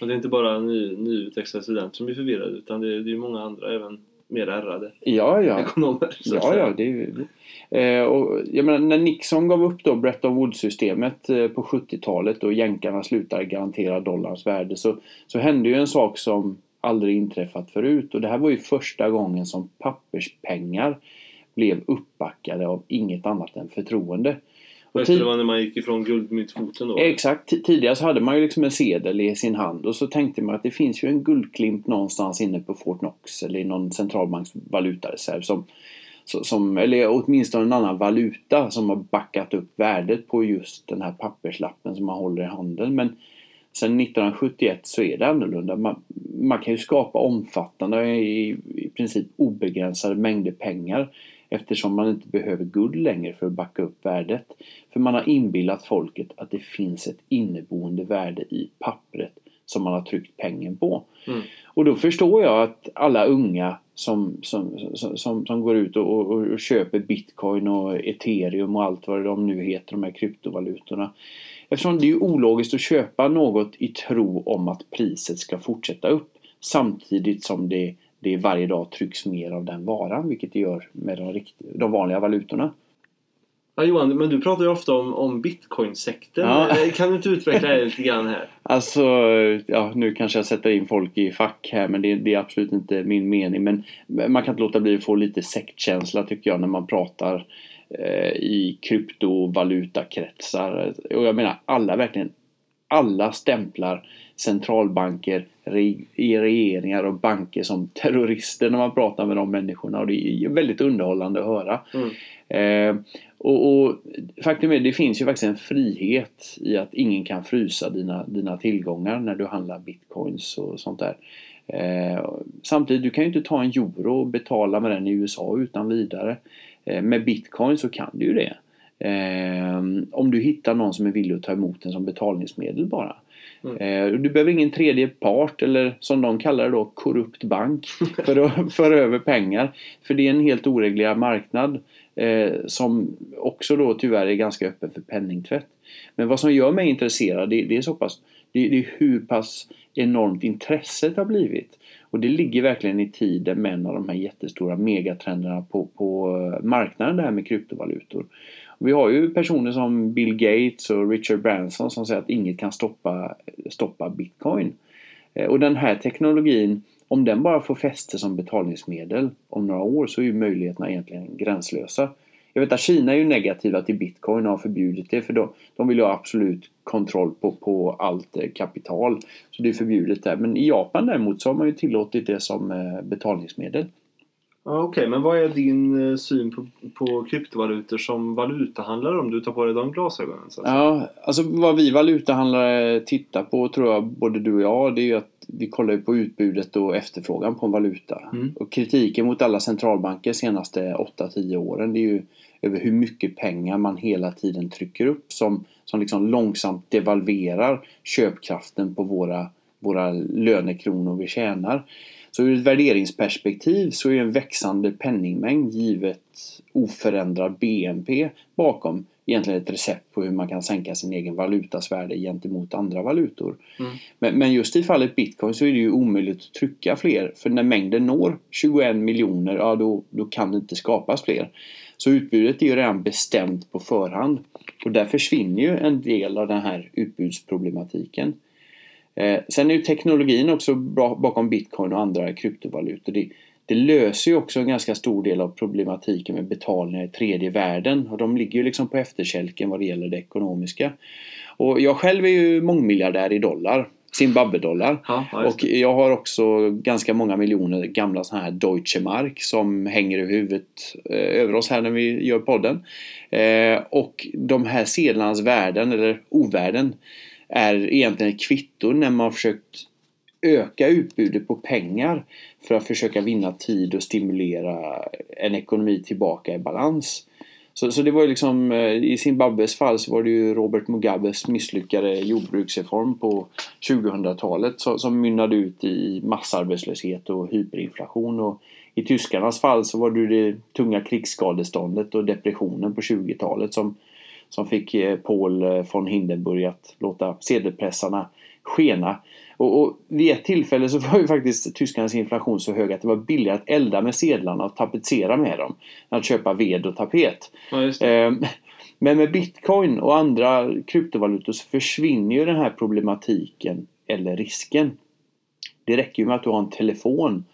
Och 0.00 0.06
det 0.06 0.12
är 0.12 0.16
inte 0.16 0.28
bara 0.28 0.58
ny, 0.58 0.96
nyutexade 0.96 1.64
studenter 1.64 1.96
som 1.96 2.06
blir 2.06 2.16
förvirrade 2.16 2.52
utan 2.52 2.80
det 2.80 2.94
är, 2.94 3.00
det 3.00 3.12
är 3.12 3.16
många 3.16 3.40
andra, 3.40 3.74
även 3.74 3.98
mer 4.28 4.46
ärrade 4.46 4.92
Ja, 5.00 5.42
ja. 5.42 5.60
ekonomer. 5.60 6.16
så 6.20 6.34
Ja, 6.34 6.56
ja, 6.56 6.72
det 6.76 6.82
är 6.82 6.86
ju... 6.86 7.26
Eh, 7.70 8.04
och 8.04 8.40
jag 8.52 8.64
menar, 8.64 8.78
när 8.78 8.98
Nixon 8.98 9.48
gav 9.48 9.64
upp 9.64 9.84
då 9.84 9.94
Bretton 9.94 10.34
Woods-systemet 10.34 11.28
eh, 11.28 11.48
på 11.48 11.62
70-talet 11.62 12.44
och 12.44 12.52
jänkarna 12.52 13.02
slutade 13.02 13.44
garantera 13.44 14.00
dollarns 14.00 14.46
värde 14.46 14.76
så, 14.76 14.96
så 15.26 15.38
hände 15.38 15.68
ju 15.68 15.74
en 15.74 15.86
sak 15.86 16.18
som 16.18 16.58
aldrig 16.80 17.16
inträffat 17.16 17.70
förut 17.70 18.14
och 18.14 18.20
det 18.20 18.28
här 18.28 18.38
var 18.38 18.50
ju 18.50 18.58
första 18.58 19.10
gången 19.10 19.46
som 19.46 19.68
papperspengar 19.78 20.98
blev 21.54 21.80
uppbackade 21.86 22.66
av 22.66 22.82
inget 22.88 23.26
annat 23.26 23.56
än 23.56 23.68
förtroende. 23.68 24.36
Tid- 25.04 25.18
det 25.18 25.24
var 25.24 25.36
när 25.36 25.44
man 25.44 25.60
gick 25.60 25.76
ifrån 25.76 26.04
guldmyntfoten 26.04 26.88
då. 26.88 26.98
Exakt. 26.98 27.64
Tidigare 27.64 27.96
så 27.96 28.04
hade 28.04 28.20
man 28.20 28.36
ju 28.36 28.42
liksom 28.42 28.64
en 28.64 28.70
sedel 28.70 29.20
i 29.20 29.36
sin 29.36 29.54
hand 29.54 29.86
och 29.86 29.96
så 29.96 30.06
tänkte 30.06 30.42
man 30.42 30.54
att 30.54 30.62
det 30.62 30.70
finns 30.70 31.04
ju 31.04 31.08
en 31.08 31.22
guldklimp 31.24 31.86
någonstans 31.86 32.40
inne 32.40 32.60
på 32.60 32.74
Fort 32.74 32.98
Knox 32.98 33.42
eller 33.42 33.58
i 33.58 33.64
någon 33.64 33.92
centralbanks 33.92 34.52
valutareserv 34.70 35.40
som, 35.40 35.64
som 36.24 36.78
eller 36.78 37.08
åtminstone 37.08 37.64
en 37.64 37.72
annan 37.72 37.98
valuta 37.98 38.70
som 38.70 38.88
har 38.88 38.96
backat 38.96 39.54
upp 39.54 39.72
värdet 39.76 40.28
på 40.28 40.44
just 40.44 40.88
den 40.88 41.02
här 41.02 41.12
papperslappen 41.12 41.96
som 41.96 42.06
man 42.06 42.18
håller 42.18 42.42
i 42.42 42.46
handen. 42.46 42.94
Men 42.94 43.16
sen 43.72 44.00
1971 44.00 44.80
så 44.82 45.02
är 45.02 45.18
det 45.18 45.26
annorlunda. 45.26 45.76
Man, 45.76 46.02
man 46.40 46.58
kan 46.58 46.74
ju 46.74 46.78
skapa 46.78 47.18
omfattande, 47.18 48.16
i, 48.16 48.56
i 48.74 48.88
princip 48.96 49.26
obegränsade 49.36 50.14
mängder 50.14 50.52
pengar 50.52 51.08
eftersom 51.50 51.94
man 51.94 52.08
inte 52.08 52.28
behöver 52.28 52.64
guld 52.64 52.96
längre 52.96 53.32
för 53.32 53.46
att 53.46 53.52
backa 53.52 53.82
upp 53.82 54.04
värdet. 54.04 54.46
För 54.92 55.00
man 55.00 55.14
har 55.14 55.28
inbillat 55.28 55.86
folket 55.86 56.28
att 56.36 56.50
det 56.50 56.58
finns 56.58 57.06
ett 57.06 57.20
inneboende 57.28 58.04
värde 58.04 58.42
i 58.42 58.70
pappret 58.78 59.32
som 59.66 59.82
man 59.82 59.92
har 59.92 60.02
tryckt 60.02 60.36
pengen 60.36 60.76
på. 60.76 61.04
Mm. 61.26 61.40
Och 61.66 61.84
då 61.84 61.94
förstår 61.94 62.42
jag 62.42 62.62
att 62.62 62.88
alla 62.94 63.24
unga 63.24 63.78
som, 63.94 64.36
som, 64.42 64.78
som, 64.94 65.16
som, 65.16 65.46
som 65.46 65.60
går 65.60 65.76
ut 65.76 65.96
och, 65.96 66.20
och, 66.20 66.46
och 66.46 66.60
köper 66.60 66.98
bitcoin 66.98 67.68
och 67.68 67.96
ethereum 67.96 68.76
och 68.76 68.84
allt 68.84 69.06
vad 69.06 69.24
de 69.24 69.46
nu 69.46 69.62
heter, 69.62 69.92
de 69.92 70.02
här 70.02 70.10
kryptovalutorna. 70.10 71.10
Eftersom 71.68 71.98
det 71.98 72.10
är 72.10 72.22
ologiskt 72.22 72.74
att 72.74 72.80
köpa 72.80 73.28
något 73.28 73.74
i 73.78 73.88
tro 73.88 74.42
om 74.46 74.68
att 74.68 74.90
priset 74.90 75.38
ska 75.38 75.58
fortsätta 75.58 76.08
upp 76.08 76.32
samtidigt 76.60 77.44
som 77.44 77.68
det, 77.68 77.94
det 78.20 78.36
varje 78.36 78.66
dag 78.66 78.90
trycks 78.90 79.26
mer 79.26 79.50
av 79.50 79.64
den 79.64 79.84
varan, 79.84 80.28
vilket 80.28 80.52
det 80.52 80.58
gör 80.58 80.88
med 80.92 81.18
de, 81.18 81.32
rikt, 81.32 81.54
de 81.58 81.92
vanliga 81.92 82.20
valutorna. 82.20 82.72
Ja, 83.78 83.84
Johan, 83.84 84.16
men 84.16 84.28
du 84.28 84.40
pratar 84.40 84.64
ju 84.64 84.70
ofta 84.70 84.94
om, 84.94 85.14
om 85.14 85.40
bitcoin-sekten. 85.40 86.48
Ja. 86.48 86.70
Eh, 86.70 86.92
Kan 86.92 87.08
du 87.08 87.16
inte 87.16 87.28
utveckla 87.28 87.68
det 87.68 87.84
lite 87.84 88.02
grann 88.02 88.26
här? 88.26 88.48
Alltså, 88.62 89.02
ja, 89.66 89.92
nu 89.94 90.14
kanske 90.14 90.38
jag 90.38 90.46
sätter 90.46 90.70
in 90.70 90.86
folk 90.86 91.18
i 91.18 91.32
fack 91.32 91.68
här 91.72 91.88
men 91.88 92.02
det, 92.02 92.14
det 92.14 92.34
är 92.34 92.38
absolut 92.38 92.72
inte 92.72 93.02
min 93.02 93.28
mening. 93.28 93.64
Men 93.64 93.84
man 94.06 94.42
kan 94.42 94.52
inte 94.52 94.62
låta 94.62 94.80
bli 94.80 94.96
att 94.96 95.04
få 95.04 95.14
lite 95.14 95.42
sektkänsla 95.42 96.22
tycker 96.22 96.50
jag 96.50 96.60
när 96.60 96.68
man 96.68 96.86
pratar 96.86 97.46
eh, 97.90 98.30
i 98.30 98.78
kryptovalutakretsar. 98.82 100.94
Och 101.14 101.24
jag 101.24 101.34
menar 101.34 101.54
alla 101.64 101.96
verkligen, 101.96 102.32
alla 102.88 103.32
stämplar 103.32 104.08
centralbanker, 104.36 105.46
re, 105.66 105.94
regeringar 106.16 107.04
och 107.04 107.14
banker 107.14 107.62
som 107.62 107.88
terrorister 107.94 108.70
när 108.70 108.78
man 108.78 108.94
pratar 108.94 109.26
med 109.26 109.36
de 109.36 109.50
människorna 109.50 110.00
och 110.00 110.06
det 110.06 110.44
är 110.44 110.48
väldigt 110.48 110.80
underhållande 110.80 111.40
att 111.40 111.46
höra. 111.46 111.80
Mm. 111.94 112.10
Eh, 112.48 113.02
och, 113.38 113.72
och 113.72 113.96
faktum 114.44 114.72
är 114.72 114.80
det 114.80 114.92
finns 114.92 115.20
ju 115.20 115.24
faktiskt 115.24 115.44
en 115.44 115.56
frihet 115.56 116.58
i 116.60 116.76
att 116.76 116.94
ingen 116.94 117.24
kan 117.24 117.44
frysa 117.44 117.90
dina, 117.90 118.24
dina 118.26 118.56
tillgångar 118.56 119.20
när 119.20 119.34
du 119.34 119.46
handlar 119.46 119.78
bitcoins 119.78 120.58
och 120.58 120.80
sånt 120.80 120.98
där. 120.98 121.16
Eh, 121.66 122.30
samtidigt, 122.62 123.02
du 123.02 123.10
kan 123.10 123.24
ju 123.24 123.28
inte 123.28 123.42
ta 123.42 123.62
en 123.62 123.70
euro 123.70 124.20
och 124.20 124.26
betala 124.26 124.80
med 124.80 124.90
den 124.90 125.06
i 125.06 125.10
USA 125.10 125.56
utan 125.58 125.88
vidare. 125.88 126.36
Eh, 126.84 127.02
med 127.02 127.24
bitcoin 127.24 127.78
så 127.78 127.88
kan 127.88 128.10
du 128.12 128.24
ju 128.26 128.32
det. 128.32 128.56
Eh, 128.98 129.76
om 130.12 130.30
du 130.30 130.40
hittar 130.40 130.74
någon 130.74 130.94
som 130.94 131.06
är 131.06 131.10
villig 131.10 131.34
att 131.34 131.42
ta 131.42 131.52
emot 131.52 131.82
den 131.82 131.92
som 131.92 132.04
betalningsmedel 132.04 132.86
bara. 132.86 133.16
Mm. 133.66 133.76
Eh, 133.76 134.20
du 134.20 134.30
behöver 134.30 134.52
ingen 134.52 134.70
tredje 134.70 135.08
part 135.08 135.62
eller 135.62 135.96
som 136.00 136.20
de 136.20 136.38
kallar 136.38 136.64
det 136.64 136.70
då 136.70 136.84
korrupt 136.84 137.44
bank 137.44 137.86
för 138.26 138.38
att 138.38 138.72
föra 138.74 138.98
över 138.98 139.18
pengar. 139.18 139.72
För 140.02 140.14
det 140.14 140.26
är 140.26 140.30
en 140.30 140.40
helt 140.40 140.66
oreglerad 140.66 141.18
marknad 141.18 141.80
eh, 142.14 142.52
som 142.66 143.16
också 143.36 143.76
då 143.76 143.94
tyvärr 143.94 144.26
är 144.26 144.34
ganska 144.34 144.68
öppen 144.68 144.90
för 144.90 145.00
penningtvätt. 145.00 145.66
Men 146.16 146.28
vad 146.28 146.40
som 146.40 146.52
gör 146.52 146.72
mig 146.72 146.88
intresserad 146.88 147.50
det, 147.50 147.62
det 147.62 147.76
är 147.76 147.82
så 147.82 147.94
pass 147.94 148.20
det, 148.52 148.68
det 148.68 148.78
är 148.78 148.94
hur 148.98 149.20
pass 149.20 149.68
enormt 149.94 150.44
intresset 150.44 151.16
har 151.16 151.24
blivit. 151.24 151.78
Och 152.10 152.20
det 152.20 152.28
ligger 152.28 152.62
verkligen 152.62 153.00
i 153.00 153.10
tiden 153.10 153.62
med 153.62 153.72
en 153.72 153.86
av 153.86 153.94
de 153.94 154.08
här 154.08 154.16
jättestora 154.16 154.76
megatrenderna 154.76 155.62
på, 155.70 155.86
på 155.86 156.36
eh, 156.36 156.64
marknaden 156.64 157.16
det 157.16 157.22
här 157.22 157.30
med 157.30 157.46
kryptovalutor. 157.46 158.26
Vi 158.78 158.92
har 158.92 159.08
ju 159.08 159.30
personer 159.30 159.72
som 159.72 160.12
Bill 160.12 160.34
Gates 160.34 160.90
och 160.90 161.10
Richard 161.10 161.40
Branson 161.40 161.90
som 161.90 162.06
säger 162.06 162.20
att 162.20 162.30
inget 162.30 162.58
kan 162.58 162.72
stoppa, 162.72 163.34
stoppa 163.70 164.10
Bitcoin. 164.10 164.72
Eh, 165.34 165.46
och 165.46 165.60
den 165.60 165.76
här 165.76 165.94
teknologin, 165.94 166.82
om 167.08 167.24
den 167.24 167.42
bara 167.42 167.60
får 167.60 167.74
fäste 167.74 168.18
som 168.18 168.36
betalningsmedel 168.36 169.30
om 169.48 169.66
några 169.66 169.82
år 169.82 170.06
så 170.06 170.20
är 170.20 170.24
ju 170.24 170.32
möjligheterna 170.32 170.90
egentligen 170.90 171.36
gränslösa. 171.36 172.08
Jag 172.52 172.60
vet 172.60 172.72
att 172.72 172.80
Kina 172.80 173.12
är 173.12 173.16
ju 173.16 173.24
negativa 173.24 173.82
till 173.82 173.94
Bitcoin 173.94 174.46
och 174.46 174.50
har 174.50 174.58
förbjudit 174.58 175.10
det 175.10 175.22
för 175.22 175.32
de, 175.32 175.48
de 175.76 175.88
vill 175.88 175.98
ju 175.98 176.04
ha 176.04 176.12
absolut 176.12 176.70
kontroll 176.84 177.34
på, 177.40 177.52
på 177.52 177.96
allt 177.98 178.36
eh, 178.36 178.50
kapital. 178.54 179.20
Så 179.50 179.62
det 179.62 179.68
är 179.68 179.72
förbjudet 179.72 180.22
där. 180.22 180.36
Men 180.36 180.56
i 180.56 180.68
Japan 180.68 181.06
däremot 181.06 181.42
så 181.42 181.48
har 181.48 181.54
man 181.54 181.66
ju 181.66 181.72
tillåtit 181.72 182.26
det 182.26 182.40
som 182.40 182.70
eh, 182.70 183.02
betalningsmedel. 183.02 183.86
Okej, 184.68 184.88
okay, 184.88 185.08
men 185.08 185.22
vad 185.22 185.38
är 185.38 185.48
din 185.48 186.10
eh, 186.10 186.16
syn 186.16 186.50
på, 186.50 186.66
på 186.94 187.26
kryptovalutor 187.30 187.98
som 187.98 188.34
valutahandlare 188.34 189.18
om 189.18 189.30
du 189.30 189.40
tar 189.40 189.52
på 189.52 189.64
dig 189.64 189.74
de 189.74 189.92
glasögonen? 189.92 190.50
Så 190.50 190.62
ja, 190.64 191.08
alltså 191.24 191.42
vad 191.46 191.76
vi 191.76 191.90
valutahandlare 191.90 193.00
tittar 193.00 193.42
på 193.42 193.68
tror 193.68 193.92
jag 193.92 194.04
både 194.04 194.38
du 194.38 194.54
och 194.54 194.62
jag 194.62 194.94
det 194.94 195.00
är 195.00 195.06
ju 195.06 195.16
att 195.16 195.44
vi 195.46 195.68
kollar 195.68 195.96
på 195.96 196.16
utbudet 196.16 196.76
och 196.76 196.96
efterfrågan 196.96 197.54
på 197.54 197.66
en 197.66 197.72
valuta. 197.72 198.22
Mm. 198.32 198.52
Och 198.56 198.72
kritiken 198.72 199.26
mot 199.26 199.42
alla 199.42 199.60
centralbanker 199.60 200.32
senaste 200.32 200.94
8-10 201.18 201.56
åren 201.56 201.92
det 201.92 201.98
är 201.98 202.08
ju 202.08 202.22
över 202.62 202.80
hur 202.80 202.92
mycket 202.92 203.36
pengar 203.36 203.78
man 203.78 203.96
hela 203.96 204.32
tiden 204.32 204.70
trycker 204.70 205.06
upp 205.06 205.32
som, 205.32 205.64
som 205.84 206.00
liksom 206.00 206.28
långsamt 206.28 206.90
devalverar 206.90 207.88
köpkraften 208.04 208.94
på 208.94 209.02
våra, 209.02 209.46
våra 209.78 210.12
lönekronor 210.12 211.16
vi 211.16 211.26
tjänar. 211.26 211.84
Så 212.36 212.42
ur 212.42 212.58
ett 212.58 212.66
värderingsperspektiv 212.66 213.90
så 213.90 214.10
är 214.10 214.14
en 214.14 214.32
växande 214.32 214.90
penningmängd 214.90 215.74
givet 215.74 216.20
oförändrad 216.72 217.58
BNP 217.58 218.30
bakom 218.56 219.06
egentligen 219.26 219.62
ett 219.62 219.70
recept 219.70 220.14
på 220.14 220.22
hur 220.22 220.30
man 220.30 220.48
kan 220.48 220.62
sänka 220.62 220.94
sin 220.94 221.12
egen 221.12 221.34
valutas 221.34 221.92
värde 221.92 222.18
gentemot 222.18 222.74
andra 222.74 223.02
valutor. 223.02 223.56
Mm. 223.78 223.92
Men, 224.18 224.38
men, 224.38 224.52
just 224.52 224.76
i 224.76 224.82
fallet 224.82 225.16
bitcoin 225.16 225.54
så 225.54 225.64
är 225.64 225.72
det 225.72 225.78
ju 225.78 225.90
omöjligt 225.90 226.36
att 226.36 226.52
trycka 226.52 226.96
fler 226.96 227.32
för 227.36 227.50
när 227.50 227.62
mängden 227.62 228.06
når 228.06 228.38
21 228.50 228.96
miljoner, 228.96 229.56
ja 229.56 229.76
då, 229.76 230.02
då 230.10 230.24
kan 230.24 230.50
det 230.50 230.56
inte 230.56 230.76
skapas 230.76 231.22
fler. 231.22 231.50
Så 231.96 232.10
utbudet 232.10 232.62
är 232.62 232.66
ju 232.66 232.76
redan 232.76 233.02
bestämt 233.02 233.72
på 233.72 233.80
förhand 233.80 234.38
och 234.84 234.92
där 234.92 235.04
försvinner 235.04 235.62
ju 235.62 235.76
en 235.76 236.02
del 236.02 236.38
av 236.38 236.48
den 236.48 236.60
här 236.60 236.90
utbudsproblematiken. 236.92 238.34
Eh, 239.16 239.40
sen 239.48 239.70
är 239.70 239.74
ju 239.74 239.82
teknologin 239.82 240.50
också 240.50 240.74
bra 240.74 241.14
bakom 241.14 241.48
bitcoin 241.48 241.92
och 241.92 242.00
andra 242.00 242.32
kryptovalutor. 242.32 243.12
Det, 243.12 243.28
det 243.66 243.74
löser 243.74 244.30
ju 244.30 244.36
också 244.36 244.60
en 244.60 244.68
ganska 244.68 244.94
stor 244.94 245.22
del 245.22 245.40
av 245.40 245.48
problematiken 245.48 246.34
med 246.34 246.44
betalningar 246.44 247.04
i 247.04 247.08
tredje 247.08 247.50
världen 247.50 248.08
och 248.08 248.18
de 248.18 248.36
ligger 248.36 248.58
ju 248.58 248.62
liksom 248.62 248.88
på 248.88 248.96
efterkälken 248.96 249.70
vad 249.70 249.80
det 249.80 249.86
gäller 249.86 250.08
det 250.08 250.16
ekonomiska. 250.16 250.92
Och 251.56 251.80
jag 251.80 251.96
själv 251.96 252.24
är 252.24 252.28
ju 252.28 252.62
mångmiljardär 252.62 253.32
i 253.32 253.38
dollar. 253.38 253.88
Zimbabwe-dollar. 254.18 254.98
Ja, 255.08 255.24
och 255.46 255.64
jag 255.64 255.94
har 255.94 256.10
också 256.10 256.70
ganska 256.70 257.14
många 257.14 257.36
miljoner 257.36 257.86
gamla 257.86 258.24
sådana 258.24 258.44
här 258.44 258.50
Deutsche 258.50 259.00
Mark 259.00 259.42
som 259.42 259.86
hänger 259.86 260.18
över 260.18 260.32
huvudet 260.32 260.96
eh, 261.04 261.40
över 261.40 261.54
oss 261.54 261.70
här 261.70 261.82
när 261.82 261.90
vi 261.90 262.26
gör 262.26 262.38
podden. 262.38 262.84
Eh, 263.30 263.82
och 263.90 264.26
de 264.34 264.66
här 264.66 264.84
sedlarnas 264.84 265.40
värden, 265.40 265.92
eller 265.92 266.20
ovärden, 266.28 266.94
är 267.48 267.92
egentligen 267.92 268.32
ett 268.32 268.40
kvitto 268.40 268.92
när 268.92 269.10
man 269.10 269.24
har 269.24 269.30
försökt 269.30 269.86
öka 270.42 270.88
utbudet 270.88 271.48
på 271.48 271.54
pengar 271.54 272.24
för 272.68 272.74
att 272.74 272.86
försöka 272.86 273.20
vinna 273.20 273.52
tid 273.52 273.94
och 273.94 274.02
stimulera 274.02 275.04
en 275.36 275.54
ekonomi 275.54 276.02
tillbaka 276.02 276.54
i 276.54 276.58
balans. 276.58 277.26
Så, 277.74 277.90
så 277.90 278.02
det 278.02 278.10
var 278.10 278.22
ju 278.22 278.28
liksom, 278.28 278.72
eh, 278.72 278.92
i 278.92 279.18
Zimbabwes 279.18 279.74
fall 279.74 279.98
så 279.98 280.12
var 280.12 280.22
det 280.22 280.30
ju 280.30 280.54
Robert 280.54 280.88
Mugabes 280.88 281.48
misslyckade 281.48 282.14
jordbruksreform 282.14 283.18
på 283.18 283.46
2000-talet 283.88 284.80
som, 284.80 284.98
som 284.98 285.20
mynnade 285.20 285.56
ut 285.56 285.84
i 285.84 286.20
massarbetslöshet 286.24 287.30
och 287.30 287.48
hyperinflation. 287.50 288.40
Och 288.40 288.62
I 288.94 289.02
tyskarnas 289.02 289.60
fall 289.60 289.84
så 289.84 289.98
var 289.98 290.10
det 290.10 290.20
ju 290.20 290.26
det 290.26 290.58
tunga 290.72 291.00
krigsskadeståndet 291.00 292.14
och 292.14 292.24
depressionen 292.24 292.94
på 292.94 293.00
20-talet 293.00 293.74
som 293.74 293.94
som 294.48 294.66
fick 294.66 294.94
eh, 294.94 295.16
Paul 295.16 295.62
eh, 295.62 295.84
von 295.92 296.06
Hindenburg 296.06 296.64
att 296.64 296.96
låta 296.98 297.36
sedelpressarna 297.40 298.28
skena. 298.62 299.16
Och, 299.56 299.82
och 299.82 299.98
vid 300.08 300.32
ett 300.32 300.44
tillfälle 300.44 300.88
så 300.88 300.98
var 301.12 301.18
ju 301.18 301.26
faktiskt 301.26 301.74
tyskarnas 301.74 302.14
inflation 302.14 302.60
så 302.60 302.72
hög 302.72 302.92
att 302.92 303.02
det 303.02 303.08
var 303.08 303.16
billigare 303.16 303.56
att 303.56 303.68
elda 303.68 304.02
med 304.02 304.14
sedlarna 304.14 304.64
och 304.64 304.76
tapetsera 304.76 305.36
med 305.36 305.58
dem 305.58 305.74
än 306.10 306.18
att 306.18 306.24
köpa 306.24 306.54
ved 306.54 306.86
och 306.86 306.96
tapet. 306.96 307.50
Ja, 307.70 308.06
ehm, 308.06 308.44
men 308.98 309.16
med 309.16 309.32
bitcoin 309.32 310.00
och 310.00 310.16
andra 310.16 310.70
kryptovalutor 310.86 311.52
så 311.52 311.68
försvinner 311.68 312.36
ju 312.36 312.44
den 312.44 312.56
här 312.56 312.70
problematiken 312.70 313.86
eller 314.06 314.36
risken. 314.36 314.98
Det 315.84 315.96
räcker 315.96 316.22
ju 316.22 316.26
med 316.26 316.36
att 316.36 316.42
du 316.42 316.50
har 316.50 316.58
en 316.58 316.70
telefon 316.70 317.44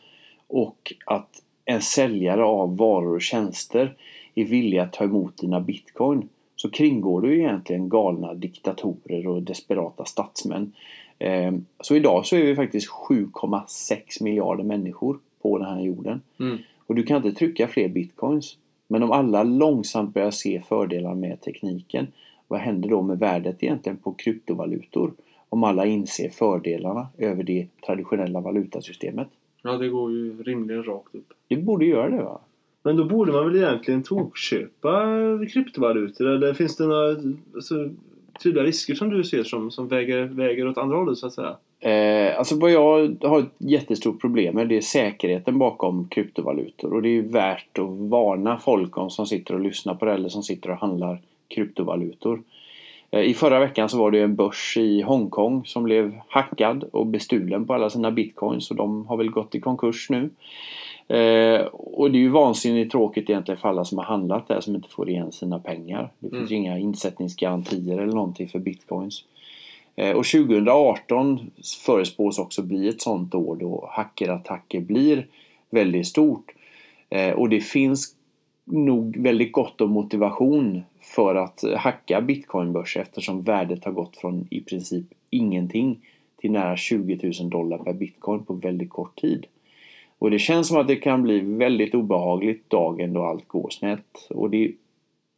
och 0.49 0.93
att 1.07 1.29
en 1.65 1.81
säljare 1.81 2.45
av 2.45 2.77
varor 2.77 3.15
och 3.15 3.23
tjänster 3.23 3.95
är 4.35 4.45
villig 4.45 4.79
att 4.79 4.93
ta 4.93 5.05
emot 5.05 5.39
dina 5.39 5.61
bitcoin 5.61 6.29
så 6.63 6.71
kringgår 6.71 7.21
du 7.21 7.39
egentligen 7.39 7.89
galna 7.89 8.35
diktatorer 8.35 9.27
och 9.27 9.43
desperata 9.43 10.05
statsmän. 10.05 10.73
Ehm, 11.19 11.65
så 11.81 11.97
idag 11.97 12.27
så 12.27 12.37
är 12.37 12.45
vi 12.45 12.57
faktiskt 12.57 12.89
7,6 12.89 14.23
miljarder 14.23 14.65
människor 14.65 15.19
på 15.43 15.59
den 15.59 15.67
här 15.67 15.81
jorden. 15.81 16.21
Mm. 16.41 16.59
Och 16.87 16.95
du 16.95 17.03
kan 17.03 17.17
inte 17.17 17.39
trycka 17.39 17.69
fler 17.69 17.89
bitcoins. 17.89 18.57
Men 18.89 19.03
om 19.03 19.13
alla 19.13 19.43
långsamt 19.43 20.15
börjar 20.15 20.31
se 20.31 20.63
fördelar 20.69 21.15
med 21.15 21.41
tekniken, 21.41 22.07
vad 22.49 22.61
händer 22.61 22.89
då 22.89 23.03
med 23.03 23.19
värdet 23.19 23.63
egentligen 23.63 23.99
på 23.99 24.13
kryptovalutor? 24.13 25.13
Om 25.49 25.65
alla 25.65 25.87
inser 25.87 26.29
fördelarna 26.29 27.09
över 27.19 27.43
det 27.43 27.67
traditionella 27.87 28.41
valutasystemet. 28.41 29.29
Ja, 29.63 29.73
det 29.73 29.89
går 29.89 30.13
ju 30.13 30.43
rimligen 30.43 30.85
rakt 30.85 31.15
upp. 31.15 31.33
Det 31.49 31.57
borde 31.57 31.85
göra 31.85 32.11
det 32.11 32.23
va? 32.23 32.41
Men 32.83 32.97
då 32.97 33.05
borde 33.05 33.33
man 33.33 33.47
väl 33.47 33.57
egentligen 33.57 34.03
tokköpa 34.03 35.03
kryptovalutor? 35.53 36.27
Eller 36.27 36.55
finns 36.55 36.77
det 36.77 36.87
några 36.87 37.17
alltså, 37.55 37.89
tydliga 38.43 38.65
risker 38.65 38.95
som 38.95 39.11
du 39.11 39.25
ser 39.25 39.45
som, 39.45 39.71
som 39.71 39.89
väger, 39.89 40.25
väger 40.25 40.69
åt 40.69 40.79
andra 40.79 40.97
hållet 40.97 41.19
så 41.19 41.27
att 41.27 41.33
säga? 41.33 41.57
Eh, 41.81 42.39
alltså 42.39 42.59
vad 42.59 42.71
jag 42.71 43.17
har 43.23 43.39
ett 43.39 43.55
jättestort 43.59 44.21
problem 44.21 44.55
med 44.55 44.69
det 44.69 44.77
är 44.77 44.81
säkerheten 44.81 45.59
bakom 45.59 46.09
kryptovalutor 46.09 46.95
och 46.95 47.03
det 47.03 47.19
är 47.19 47.23
värt 47.23 47.79
att 47.79 48.11
varna 48.11 48.59
folk 48.59 48.99
om 48.99 49.11
som 49.11 49.27
sitter 49.27 49.55
och 49.55 49.61
lyssnar 49.61 49.95
på 49.95 50.05
det 50.05 50.13
eller 50.13 50.29
som 50.29 50.43
sitter 50.43 50.71
och 50.71 50.77
handlar 50.77 51.21
kryptovalutor. 51.49 52.43
Eh, 53.11 53.21
I 53.21 53.35
förra 53.35 53.61
veckan 53.61 53.89
så 53.89 53.99
var 53.99 54.11
det 54.11 54.21
en 54.21 54.37
börs 54.37 54.77
i 54.77 55.03
Hongkong 55.03 55.65
som 55.65 55.83
blev 55.83 56.21
hackad 56.29 56.85
och 56.93 57.07
bestulen 57.07 57.67
på 57.67 57.75
alla 57.75 57.91
sina 57.91 58.11
bitcoins 58.11 58.71
och 58.71 58.77
de 58.77 59.07
har 59.07 59.17
väl 59.17 59.31
gått 59.31 59.55
i 59.55 59.61
konkurs 59.61 60.11
nu. 60.11 60.31
Eh, 61.13 61.67
och 61.67 62.11
det 62.11 62.19
är 62.19 62.21
ju 62.21 62.29
vansinnigt 62.29 62.93
tråkigt 62.93 63.31
egentligen 63.31 63.61
för 63.61 63.69
alla 63.69 63.85
som 63.85 63.99
har 63.99 64.05
handlat 64.05 64.49
där 64.49 64.61
som 64.61 64.75
inte 64.75 64.89
får 64.89 65.11
igen 65.11 65.33
sina 65.33 65.59
pengar. 65.59 66.13
Det 66.19 66.31
finns 66.31 66.51
mm. 66.51 66.63
inga 66.63 66.79
insättningsgarantier 66.79 67.99
eller 67.99 68.13
någonting 68.13 68.49
för 68.49 68.59
bitcoins. 68.59 69.25
Eh, 69.97 70.11
och 70.11 70.27
2018 70.27 71.51
förespås 71.87 72.39
också 72.39 72.63
bli 72.63 72.89
ett 72.89 73.03
sånt 73.03 73.35
år 73.35 73.57
då 73.57 73.89
hackerattacker 73.93 74.81
blir 74.81 75.27
väldigt 75.71 76.07
stort. 76.07 76.53
Eh, 77.11 77.33
och 77.33 77.49
det 77.49 77.61
finns 77.61 78.15
nog 78.65 79.17
väldigt 79.17 79.53
gott 79.53 79.81
om 79.81 79.91
motivation 79.91 80.83
för 81.01 81.35
att 81.35 81.65
hacka 81.77 82.21
bitcoinbörser 82.21 83.01
eftersom 83.01 83.43
värdet 83.43 83.85
har 83.85 83.93
gått 83.93 84.17
från 84.17 84.47
i 84.51 84.61
princip 84.61 85.07
ingenting 85.31 86.01
till 86.41 86.53
nära 86.53 86.77
20 86.77 87.33
000 87.41 87.51
dollar 87.51 87.79
per 87.79 87.93
bitcoin 87.93 88.45
på 88.45 88.55
väldigt 88.55 88.91
kort 88.91 89.21
tid. 89.21 89.47
Och 90.23 90.31
det 90.31 90.39
känns 90.39 90.69
som 90.69 90.77
att 90.77 90.89
det 90.89 90.97
kan 90.97 91.23
bli 91.23 91.41
väldigt 91.41 91.95
obehagligt 91.95 92.71
dagen 92.71 93.13
då 93.13 93.23
allt 93.23 93.49
går 93.49 93.71
snett. 93.71 94.27
Och 94.31 94.51
det 94.51 94.65
är 94.65 94.73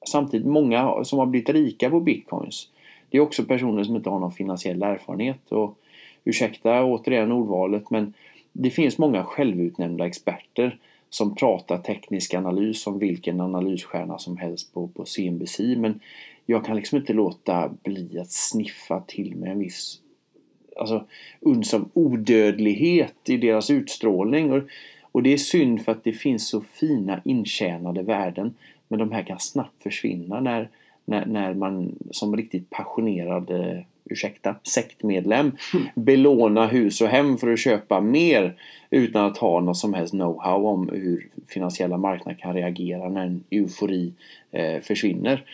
samtidigt 0.06 0.46
många 0.46 1.04
som 1.04 1.18
har 1.18 1.26
blivit 1.26 1.48
rika 1.48 1.90
på 1.90 2.00
bitcoins. 2.00 2.68
Det 3.10 3.16
är 3.16 3.20
också 3.20 3.44
personer 3.44 3.84
som 3.84 3.96
inte 3.96 4.10
har 4.10 4.18
någon 4.18 4.32
finansiell 4.32 4.82
erfarenhet. 4.82 5.52
Och 5.52 5.78
ursäkta 6.24 6.84
återigen 6.84 7.32
ordvalet 7.32 7.90
men 7.90 8.14
det 8.52 8.70
finns 8.70 8.98
många 8.98 9.24
självutnämnda 9.24 10.06
experter 10.06 10.78
som 11.10 11.34
pratar 11.34 11.78
teknisk 11.78 12.34
analys 12.34 12.82
som 12.82 12.98
vilken 12.98 13.40
analysstjärna 13.40 14.18
som 14.18 14.36
helst 14.36 14.74
på, 14.74 14.88
på 14.88 15.04
CNBC 15.04 15.60
men 15.76 16.00
jag 16.46 16.64
kan 16.64 16.76
liksom 16.76 16.98
inte 16.98 17.12
låta 17.12 17.70
bli 17.82 18.18
att 18.18 18.30
sniffa 18.30 19.00
till 19.00 19.36
med 19.36 19.50
en 19.50 19.58
viss 19.58 20.00
alltså, 20.76 21.04
uns 21.40 21.74
av 21.74 21.88
odödlighet 21.92 23.14
i 23.28 23.36
deras 23.36 23.70
utstrålning. 23.70 24.52
Och, 24.52 24.62
och 25.12 25.22
det 25.22 25.32
är 25.32 25.36
synd 25.36 25.84
för 25.84 25.92
att 25.92 26.04
det 26.04 26.12
finns 26.12 26.48
så 26.48 26.60
fina 26.60 27.20
intjänade 27.24 28.02
värden 28.02 28.54
men 28.88 28.98
de 28.98 29.12
här 29.12 29.22
kan 29.22 29.40
snabbt 29.40 29.82
försvinna 29.82 30.40
när, 30.40 30.68
när, 31.04 31.26
när 31.26 31.54
man 31.54 31.98
som 32.10 32.36
riktigt 32.36 32.70
passionerad 32.70 33.50
ursäkta, 34.04 34.54
sektmedlem 34.62 35.52
belåna 35.94 36.66
hus 36.66 37.00
och 37.00 37.08
hem 37.08 37.38
för 37.38 37.52
att 37.52 37.58
köpa 37.58 38.00
mer 38.00 38.54
utan 38.90 39.24
att 39.24 39.38
ha 39.38 39.60
något 39.60 39.76
som 39.76 39.94
helst 39.94 40.14
know-how 40.14 40.66
om 40.66 40.88
hur 40.92 41.28
finansiella 41.48 41.96
marknader 41.96 42.38
kan 42.38 42.54
reagera 42.54 43.08
när 43.08 43.26
en 43.26 43.44
eufori 43.50 44.12
eh, 44.50 44.80
försvinner. 44.80 45.44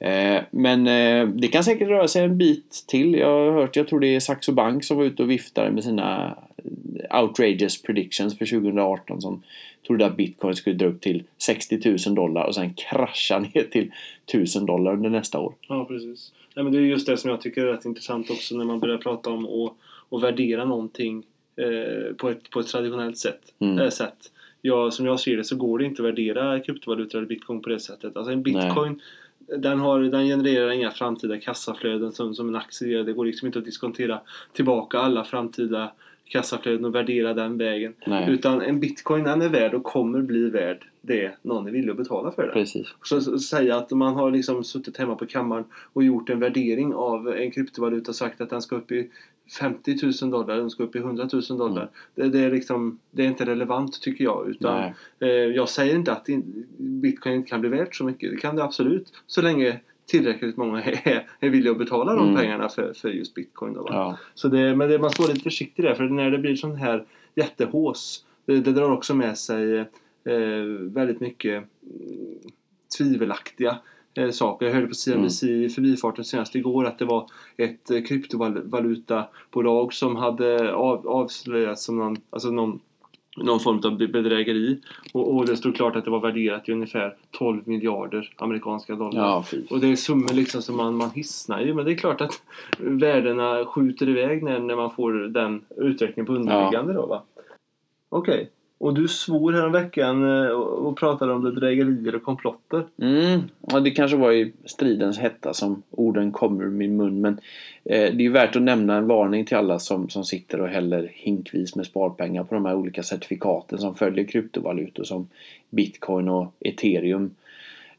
Eh, 0.00 0.42
men 0.50 0.86
eh, 0.86 1.28
det 1.28 1.48
kan 1.48 1.64
säkert 1.64 1.88
röra 1.88 2.08
sig 2.08 2.24
en 2.24 2.38
bit 2.38 2.84
till. 2.86 3.14
Jag 3.14 3.26
har 3.26 3.52
hört, 3.52 3.76
jag 3.76 3.88
tror 3.88 4.00
det 4.00 4.16
är 4.16 4.20
Saxo 4.20 4.52
Bank 4.52 4.84
som 4.84 4.96
var 4.96 5.04
ute 5.04 5.22
och 5.22 5.30
viftade 5.30 5.70
med 5.70 5.84
sina 5.84 6.38
outrageous 7.10 7.82
predictions 7.82 8.38
för 8.38 8.46
2018 8.46 9.20
som 9.20 9.42
trodde 9.86 10.06
att 10.06 10.16
bitcoin 10.16 10.56
skulle 10.56 10.76
dra 10.76 10.86
upp 10.86 11.00
till 11.00 11.22
60 11.38 11.96
000 12.06 12.14
dollar 12.14 12.44
och 12.44 12.54
sen 12.54 12.74
krascha 12.74 13.38
ner 13.54 13.62
till 13.70 13.92
1000 14.26 14.66
dollar 14.66 14.92
under 14.92 15.10
nästa 15.10 15.38
år. 15.38 15.54
Ja, 15.68 15.84
precis. 15.84 16.32
Nej, 16.54 16.64
men 16.64 16.72
det 16.72 16.78
är 16.78 16.82
just 16.82 17.06
det 17.06 17.16
som 17.16 17.30
jag 17.30 17.40
tycker 17.40 17.62
är 17.64 17.72
rätt 17.72 17.84
intressant 17.84 18.30
också 18.30 18.56
när 18.56 18.64
man 18.64 18.80
börjar 18.80 18.98
prata 18.98 19.30
om 19.30 19.44
att, 19.44 19.72
att 20.10 20.22
värdera 20.22 20.64
någonting 20.64 21.24
eh, 21.56 22.14
på, 22.14 22.28
ett, 22.28 22.50
på 22.50 22.60
ett 22.60 22.66
traditionellt 22.66 23.18
sätt. 23.18 23.40
Mm. 23.58 23.78
Äh, 23.78 23.90
sätt. 23.90 24.32
Ja, 24.62 24.90
som 24.90 25.06
jag 25.06 25.20
ser 25.20 25.36
det 25.36 25.44
så 25.44 25.56
går 25.56 25.78
det 25.78 25.84
inte 25.84 26.02
att 26.02 26.08
värdera 26.08 26.60
kryptovalutor 26.60 27.18
eller 27.18 27.28
bitcoin 27.28 27.60
på 27.60 27.68
det 27.68 27.80
sättet. 27.80 28.16
Alltså 28.16 28.32
en 28.32 28.42
bitcoin 28.42 29.00
den, 29.56 29.80
har, 29.80 30.00
den 30.00 30.26
genererar 30.26 30.70
inga 30.70 30.90
framtida 30.90 31.38
kassaflöden 31.40 32.12
som, 32.12 32.34
som 32.34 32.48
en 32.48 32.56
aktie 32.56 32.88
gör. 32.88 33.04
Det 33.04 33.12
går 33.12 33.24
liksom 33.24 33.46
inte 33.46 33.58
att 33.58 33.64
diskontera 33.64 34.20
tillbaka 34.52 34.98
alla 34.98 35.24
framtida 35.24 35.92
kassaflöden 36.24 36.84
och 36.84 36.94
värdera 36.94 37.34
den 37.34 37.58
vägen. 37.58 37.94
Nej. 38.06 38.30
Utan 38.30 38.62
en 38.62 38.80
bitcoin 38.80 39.24
den 39.24 39.42
är 39.42 39.48
värd 39.48 39.74
och 39.74 39.84
kommer 39.84 40.22
bli 40.22 40.50
värd 40.50 40.84
det 41.08 41.32
någon 41.42 41.66
är 41.66 41.70
villig 41.70 41.90
att 41.90 41.96
betala 41.96 42.30
för 42.30 42.42
den. 42.42 42.52
Precis. 42.52 42.86
Så, 43.02 43.20
så 43.20 43.38
säga 43.38 43.76
att 43.76 43.90
man 43.90 44.14
har 44.14 44.30
liksom 44.30 44.64
suttit 44.64 44.96
hemma 44.96 45.14
på 45.14 45.26
kammaren 45.26 45.64
och 45.92 46.04
gjort 46.04 46.30
en 46.30 46.40
värdering 46.40 46.94
av 46.94 47.28
en 47.28 47.50
kryptovaluta 47.50 48.10
och 48.10 48.16
sagt 48.16 48.40
att 48.40 48.50
den 48.50 48.62
ska 48.62 48.76
upp 48.76 48.92
i 48.92 49.10
50 49.60 49.96
000 50.22 50.30
dollar, 50.30 50.56
den 50.56 50.70
ska 50.70 50.82
upp 50.82 50.96
i 50.96 50.98
100 50.98 51.28
000 51.32 51.58
dollar. 51.58 51.82
Mm. 51.82 51.92
Det, 52.14 52.38
det, 52.38 52.44
är 52.44 52.50
liksom, 52.50 52.98
det 53.10 53.22
är 53.24 53.28
inte 53.28 53.44
relevant 53.46 54.00
tycker 54.02 54.24
jag. 54.24 54.48
Utan, 54.50 54.82
eh, 55.20 55.28
jag 55.28 55.68
säger 55.68 55.94
inte 55.94 56.12
att 56.12 56.28
in- 56.28 56.66
bitcoin 56.78 57.34
inte 57.34 57.48
kan 57.48 57.60
bli 57.60 57.70
värt 57.70 57.94
så 57.94 58.04
mycket. 58.04 58.30
Det 58.30 58.36
kan 58.36 58.56
det 58.56 58.64
absolut. 58.64 59.12
Så 59.26 59.42
länge 59.42 59.80
tillräckligt 60.06 60.56
många 60.56 60.82
är, 61.04 61.28
är 61.40 61.48
villiga 61.50 61.72
att 61.72 61.78
betala 61.78 62.14
de 62.14 62.22
Mm. 62.28 62.40
pengarna 62.40 62.68
för, 62.68 62.92
för 62.92 63.08
just 63.08 63.34
bitcoin. 63.34 63.74
Då? 63.74 63.86
Ja. 63.90 64.18
Så 64.34 64.48
det, 64.48 64.76
men 64.76 64.90
det, 64.90 64.98
man 64.98 65.10
ska 65.10 65.22
vara 65.22 65.32
lite 65.32 65.44
försiktig 65.44 65.84
där 65.84 65.94
för 65.94 66.04
när 66.04 66.30
det 66.30 66.38
blir 66.38 66.56
sån 66.56 66.76
här 66.76 67.04
jättehås 67.34 68.24
det, 68.46 68.60
det 68.60 68.72
drar 68.72 68.90
också 68.90 69.14
med 69.14 69.38
sig 69.38 69.78
eh, 69.78 69.86
väldigt 70.80 71.20
mycket 71.20 71.64
mm, 71.82 72.38
tvivelaktiga 72.98 73.78
eh, 74.18 74.30
saker. 74.30 74.66
Jag 74.66 74.74
hörde 74.74 74.86
på 74.86 74.94
CNBC 74.94 75.42
i 75.42 75.68
förbifarten 75.68 76.24
senast 76.24 76.54
igår 76.54 76.84
att 76.84 76.98
det 76.98 77.04
var 77.04 77.26
ett 77.56 77.90
eh, 77.90 78.02
kryptovalutabolag 78.02 79.92
som 79.92 80.16
hade 80.16 80.74
av, 80.74 81.08
avslöjats 81.08 81.84
som 81.84 81.98
någon, 81.98 82.16
alltså 82.30 82.50
någon 82.50 82.80
någon 83.36 83.60
form 83.60 83.80
av 83.84 83.98
bedrägeri 83.98 84.80
och, 85.12 85.36
och 85.36 85.46
det 85.46 85.56
stod 85.56 85.76
klart 85.76 85.96
att 85.96 86.04
det 86.04 86.10
var 86.10 86.20
värderat 86.20 86.68
i 86.68 86.72
ungefär 86.72 87.16
12 87.30 87.68
miljarder 87.68 88.34
amerikanska 88.36 88.94
dollar. 88.94 89.20
Ja. 89.20 89.44
Och 89.70 89.80
det 89.80 89.86
är 89.86 89.96
summor 89.96 90.32
liksom 90.32 90.62
som 90.62 90.76
man, 90.76 90.96
man 90.96 91.10
hissnar 91.10 91.60
ju. 91.60 91.74
Men 91.74 91.84
det 91.84 91.92
är 91.92 91.96
klart 91.96 92.20
att 92.20 92.42
värdena 92.78 93.64
skjuter 93.64 94.08
iväg 94.08 94.42
när, 94.42 94.58
när 94.58 94.76
man 94.76 94.90
får 94.90 95.12
den 95.12 95.64
utvecklingen 95.76 96.26
på 96.26 96.32
underliggande 96.32 96.92
då 96.92 97.06
va. 97.06 97.22
Okej. 98.08 98.50
Och 98.80 98.94
du 98.94 99.08
svor 99.08 99.52
häromveckan 99.52 100.22
veckan 100.22 100.46
eh, 100.46 100.50
och, 100.50 100.98
pratade 100.98 101.32
om 101.32 101.42
bedrägerier 101.42 102.14
och 102.14 102.22
komplotter. 102.22 102.84
Mm, 103.02 103.40
ja, 103.60 103.80
det 103.80 103.90
kanske 103.90 104.16
var 104.16 104.32
i 104.32 104.52
stridens 104.64 105.18
hetta 105.18 105.54
som 105.54 105.82
orden 105.90 106.32
kommer 106.32 106.64
ur 106.64 106.70
min 106.70 106.96
mun 106.96 107.20
men 107.20 107.32
eh, 107.84 108.00
det 108.14 108.20
är 108.20 108.22
ju 108.22 108.32
värt 108.32 108.56
att 108.56 108.62
nämna 108.62 108.96
en 108.96 109.06
varning 109.06 109.44
till 109.44 109.56
alla 109.56 109.78
som, 109.78 110.08
som 110.08 110.24
sitter 110.24 110.60
och 110.60 110.68
häller 110.68 111.10
hinkvis 111.14 111.76
med 111.76 111.86
sparpengar 111.86 112.44
på 112.44 112.54
de 112.54 112.66
här 112.66 112.74
olika 112.74 113.02
certifikaten 113.02 113.78
som 113.78 113.94
följer 113.94 114.24
kryptovalutor 114.24 115.04
som 115.04 115.28
bitcoin 115.70 116.28
och 116.28 116.54
ethereum. 116.60 117.30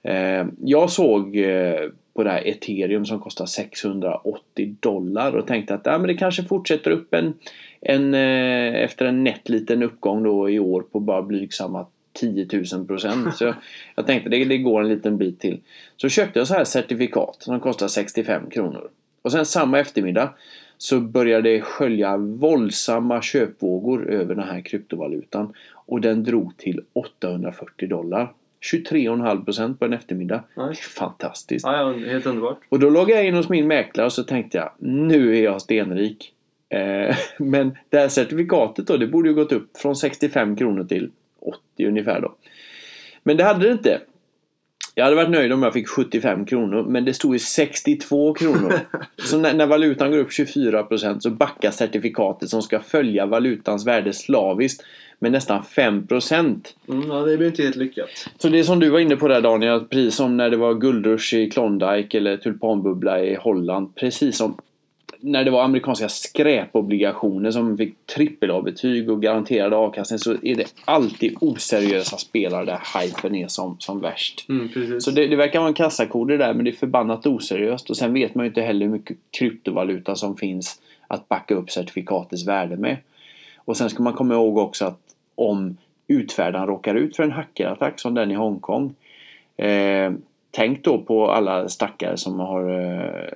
Eh, 0.03 0.45
jag 0.63 0.89
såg 0.89 1.37
eh, 1.37 1.89
på 2.13 2.23
det 2.23 2.31
här 2.31 2.47
ethereum 2.47 3.05
som 3.05 3.19
kostar 3.19 3.45
680 3.45 4.75
dollar 4.79 5.35
och 5.35 5.47
tänkte 5.47 5.73
att 5.73 5.85
ja, 5.85 5.97
men 5.97 6.07
det 6.07 6.13
kanske 6.13 6.43
fortsätter 6.43 6.91
upp 6.91 7.13
en, 7.13 7.33
en 7.81 8.13
eh, 8.13 8.83
efter 8.83 9.05
en 9.05 9.23
nätt 9.23 9.49
liten 9.49 9.83
uppgång 9.83 10.23
då 10.23 10.49
i 10.49 10.59
år 10.59 10.81
på 10.81 10.99
bara 10.99 11.21
blygsamma 11.21 11.85
10 12.13 12.47
000 12.73 12.85
procent. 12.87 13.35
Så 13.35 13.43
jag, 13.43 13.55
jag 13.95 14.07
tänkte 14.07 14.29
det, 14.29 14.45
det 14.45 14.57
går 14.57 14.81
en 14.81 14.89
liten 14.89 15.17
bit 15.17 15.39
till. 15.39 15.59
Så 15.97 16.09
köpte 16.09 16.39
jag 16.39 16.47
så 16.47 16.53
här 16.53 16.63
certifikat 16.63 17.37
som 17.39 17.59
kostar 17.59 17.87
65 17.87 18.49
kronor. 18.49 18.89
Och 19.21 19.31
sen 19.31 19.45
samma 19.45 19.79
eftermiddag 19.79 20.33
så 20.77 20.99
började 20.99 21.49
det 21.49 21.61
skölja 21.61 22.17
våldsamma 22.17 23.21
köpvågor 23.21 24.09
över 24.09 24.35
den 24.35 24.43
här 24.43 24.61
kryptovalutan. 24.61 25.53
Och 25.73 26.01
den 26.01 26.23
drog 26.23 26.57
till 26.57 26.81
840 26.93 27.89
dollar. 27.89 28.33
23,5 28.73 29.45
procent 29.45 29.79
på 29.79 29.85
en 29.85 29.93
eftermiddag. 29.93 30.43
Nej. 30.55 30.75
Fantastiskt. 30.75 31.65
Ja, 31.65 31.77
ja, 31.77 32.09
helt 32.11 32.25
underbart. 32.25 32.59
Och 32.69 32.79
då 32.79 32.89
loggade 32.89 33.19
jag 33.19 33.27
in 33.27 33.35
hos 33.35 33.49
min 33.49 33.67
mäklare 33.67 34.05
och 34.05 34.13
så 34.13 34.23
tänkte 34.23 34.57
jag 34.57 34.71
nu 34.77 35.37
är 35.37 35.43
jag 35.43 35.61
stenrik. 35.61 36.33
Eh, 36.69 37.15
men 37.37 37.77
det 37.89 37.97
här 37.97 38.09
certifikatet 38.09 38.87
då, 38.87 38.97
det 38.97 39.07
borde 39.07 39.29
ju 39.29 39.35
gått 39.35 39.51
upp 39.51 39.77
från 39.77 39.95
65 39.95 40.55
kronor 40.55 40.83
till 40.83 41.11
80 41.39 41.87
ungefär 41.87 42.21
då. 42.21 42.35
Men 43.23 43.37
det 43.37 43.43
hade 43.43 43.65
det 43.67 43.71
inte. 43.71 44.01
Jag 44.95 45.03
hade 45.03 45.15
varit 45.15 45.29
nöjd 45.29 45.53
om 45.53 45.63
jag 45.63 45.73
fick 45.73 45.87
75 45.87 46.45
kronor 46.45 46.83
men 46.83 47.05
det 47.05 47.13
stod 47.13 47.35
ju 47.35 47.39
62 47.39 48.33
kronor. 48.33 48.79
så 49.23 49.37
när, 49.37 49.53
när 49.53 49.65
valutan 49.65 50.11
går 50.11 50.17
upp 50.17 50.29
24% 50.29 51.19
så 51.19 51.29
backar 51.29 51.71
certifikatet 51.71 52.49
som 52.49 52.61
ska 52.61 52.79
följa 52.79 53.25
valutans 53.25 53.87
värde 53.87 54.13
slaviskt 54.13 54.83
med 55.19 55.31
nästan 55.31 55.61
5%. 55.61 56.67
Mm, 56.87 57.09
ja, 57.09 57.15
det 57.15 57.37
blir 57.37 57.47
inte 57.47 57.63
helt 57.63 57.75
lyckat. 57.75 58.09
Så 58.37 58.49
det 58.49 58.59
är 58.59 58.63
som 58.63 58.79
du 58.79 58.89
var 58.89 58.99
inne 58.99 59.15
på 59.15 59.27
där 59.27 59.41
Daniel, 59.41 59.73
att 59.73 59.89
precis 59.89 60.15
som 60.15 60.37
när 60.37 60.49
det 60.49 60.57
var 60.57 60.73
guldrush 60.73 61.33
i 61.33 61.49
Klondike 61.49 62.17
eller 62.17 62.37
tulpanbubbla 62.37 63.23
i 63.23 63.35
Holland. 63.35 63.95
Precis 63.95 64.37
som 64.37 64.57
när 65.21 65.43
det 65.43 65.51
var 65.51 65.63
amerikanska 65.63 66.09
skräpobligationer 66.09 67.51
som 67.51 67.77
fick 67.77 68.05
trippel 68.05 68.51
A-betyg 68.51 69.09
och 69.09 69.21
garanterad 69.21 69.73
avkastning 69.73 70.19
så 70.19 70.31
är 70.31 70.55
det 70.55 70.73
alltid 70.85 71.35
oseriösa 71.41 72.17
spelare 72.17 72.65
där 72.65 72.79
hypen 72.99 73.35
är 73.35 73.47
som, 73.47 73.75
som 73.79 73.99
värst. 73.99 74.45
Mm. 74.49 75.01
Så 75.01 75.11
det, 75.11 75.27
det 75.27 75.35
verkar 75.35 75.59
vara 75.59 75.67
en 75.67 75.73
kassakod 75.73 76.27
det 76.27 76.37
där 76.37 76.53
men 76.53 76.65
det 76.65 76.71
är 76.71 76.75
förbannat 76.75 77.25
oseriöst 77.25 77.89
och 77.89 77.97
sen 77.97 78.13
vet 78.13 78.35
man 78.35 78.45
ju 78.45 78.47
inte 78.47 78.61
heller 78.61 78.85
hur 78.85 78.93
mycket 78.93 79.17
kryptovaluta 79.31 80.15
som 80.15 80.37
finns 80.37 80.81
att 81.07 81.29
backa 81.29 81.55
upp 81.55 81.71
certifikatets 81.71 82.47
värde 82.47 82.77
med. 82.77 82.97
Och 83.57 83.77
sen 83.77 83.89
ska 83.89 84.03
man 84.03 84.13
komma 84.13 84.33
ihåg 84.33 84.57
också 84.57 84.85
att 84.85 84.99
om 85.35 85.77
utfärdaren 86.07 86.67
råkar 86.67 86.95
ut 86.95 87.15
för 87.15 87.23
en 87.23 87.31
hackerattack 87.31 87.99
som 87.99 88.13
den 88.13 88.31
i 88.31 88.35
Hongkong 88.35 88.95
eh, 89.57 90.11
Tänk 90.51 90.83
då 90.83 90.97
på 90.97 91.31
alla 91.31 91.69
stackare 91.69 92.17
som 92.17 92.39
har 92.39 92.69
eh, 92.69 93.29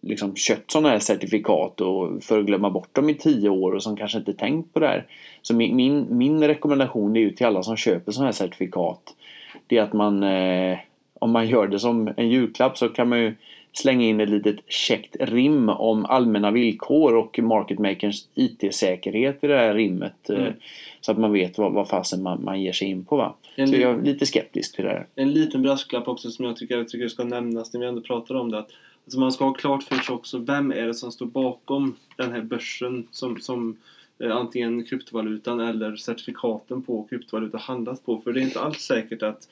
liksom 0.00 0.36
köpt 0.36 0.70
sådana 0.70 0.88
här 0.88 0.98
certifikat 0.98 1.80
och 1.80 2.24
för 2.24 2.38
att 2.38 2.46
glömma 2.46 2.70
bort 2.70 2.94
dem 2.94 3.08
i 3.08 3.14
tio 3.14 3.48
år 3.48 3.72
och 3.72 3.82
som 3.82 3.96
kanske 3.96 4.18
inte 4.18 4.32
tänkt 4.32 4.74
på 4.74 4.80
det 4.80 4.86
här. 4.86 5.06
Så 5.42 5.54
min, 5.54 5.76
min, 5.76 6.06
min 6.10 6.44
rekommendation 6.44 7.16
är 7.16 7.20
ju 7.20 7.30
till 7.30 7.46
alla 7.46 7.62
som 7.62 7.76
köper 7.76 8.12
sådana 8.12 8.26
här 8.26 8.32
certifikat. 8.32 9.14
Det 9.66 9.78
är 9.78 9.82
att 9.82 9.92
man 9.92 10.22
eh, 10.22 10.78
om 11.18 11.30
man 11.30 11.48
gör 11.48 11.66
det 11.66 11.78
som 11.78 12.10
en 12.16 12.28
julklapp 12.28 12.78
så 12.78 12.88
kan 12.88 13.08
man 13.08 13.18
ju 13.18 13.34
slänga 13.78 14.06
in 14.06 14.20
ett 14.20 14.28
litet 14.28 14.56
käckt 14.66 15.16
rim 15.20 15.68
om 15.68 16.04
allmänna 16.04 16.50
villkor 16.50 17.14
och 17.16 17.38
market 17.38 17.78
makers 17.78 18.24
IT-säkerhet 18.34 19.44
i 19.44 19.46
det 19.46 19.56
här 19.56 19.74
rimmet. 19.74 20.30
eh, 20.30 20.36
Mm. 20.36 20.52
Så 21.00 21.12
att 21.12 21.18
man 21.18 21.32
vet 21.32 21.58
vad, 21.58 21.72
vad 21.72 21.88
fasen 21.88 22.22
man, 22.22 22.44
man 22.44 22.62
ger 22.62 22.72
sig 22.72 22.88
in 22.88 23.04
på. 23.04 23.16
Va? 23.16 23.34
En 23.56 23.68
Så 23.68 23.74
jag 23.74 23.98
är 23.98 24.02
lite 24.02 24.26
skeptisk 24.26 24.76
till 24.76 24.84
det 24.84 24.90
här. 24.90 25.06
En 25.14 25.32
liten 25.32 25.62
brasklapp 25.62 26.08
också 26.08 26.30
som 26.30 26.44
jag 26.44 26.56
tycker, 26.56 26.76
jag 26.76 26.88
tycker 26.88 27.08
ska 27.08 27.24
nämnas 27.24 27.72
när 27.72 27.80
vi 27.80 27.86
ändå 27.86 28.00
pratar 28.00 28.34
om 28.34 28.50
det. 28.50 28.58
Att, 28.58 28.70
alltså 29.04 29.20
man 29.20 29.32
ska 29.32 29.44
ha 29.44 29.52
klart 29.52 29.82
för 29.82 29.96
sig 29.96 30.14
också 30.14 30.38
vem 30.38 30.72
är 30.72 30.86
det 30.86 30.94
som 30.94 31.12
står 31.12 31.26
bakom 31.26 31.96
den 32.16 32.32
här 32.32 32.42
börsen 32.42 33.06
som, 33.10 33.40
som 33.40 33.76
eh, 34.18 34.36
antingen 34.36 34.84
kryptovalutan 34.84 35.60
eller 35.60 35.96
certifikaten 35.96 36.82
på 36.82 37.06
kryptovaluta 37.10 37.58
handlas 37.58 38.00
på. 38.00 38.20
För 38.20 38.32
det 38.32 38.40
är 38.40 38.42
inte 38.42 38.60
alls 38.60 38.78
säkert 38.78 39.22
att 39.22 39.48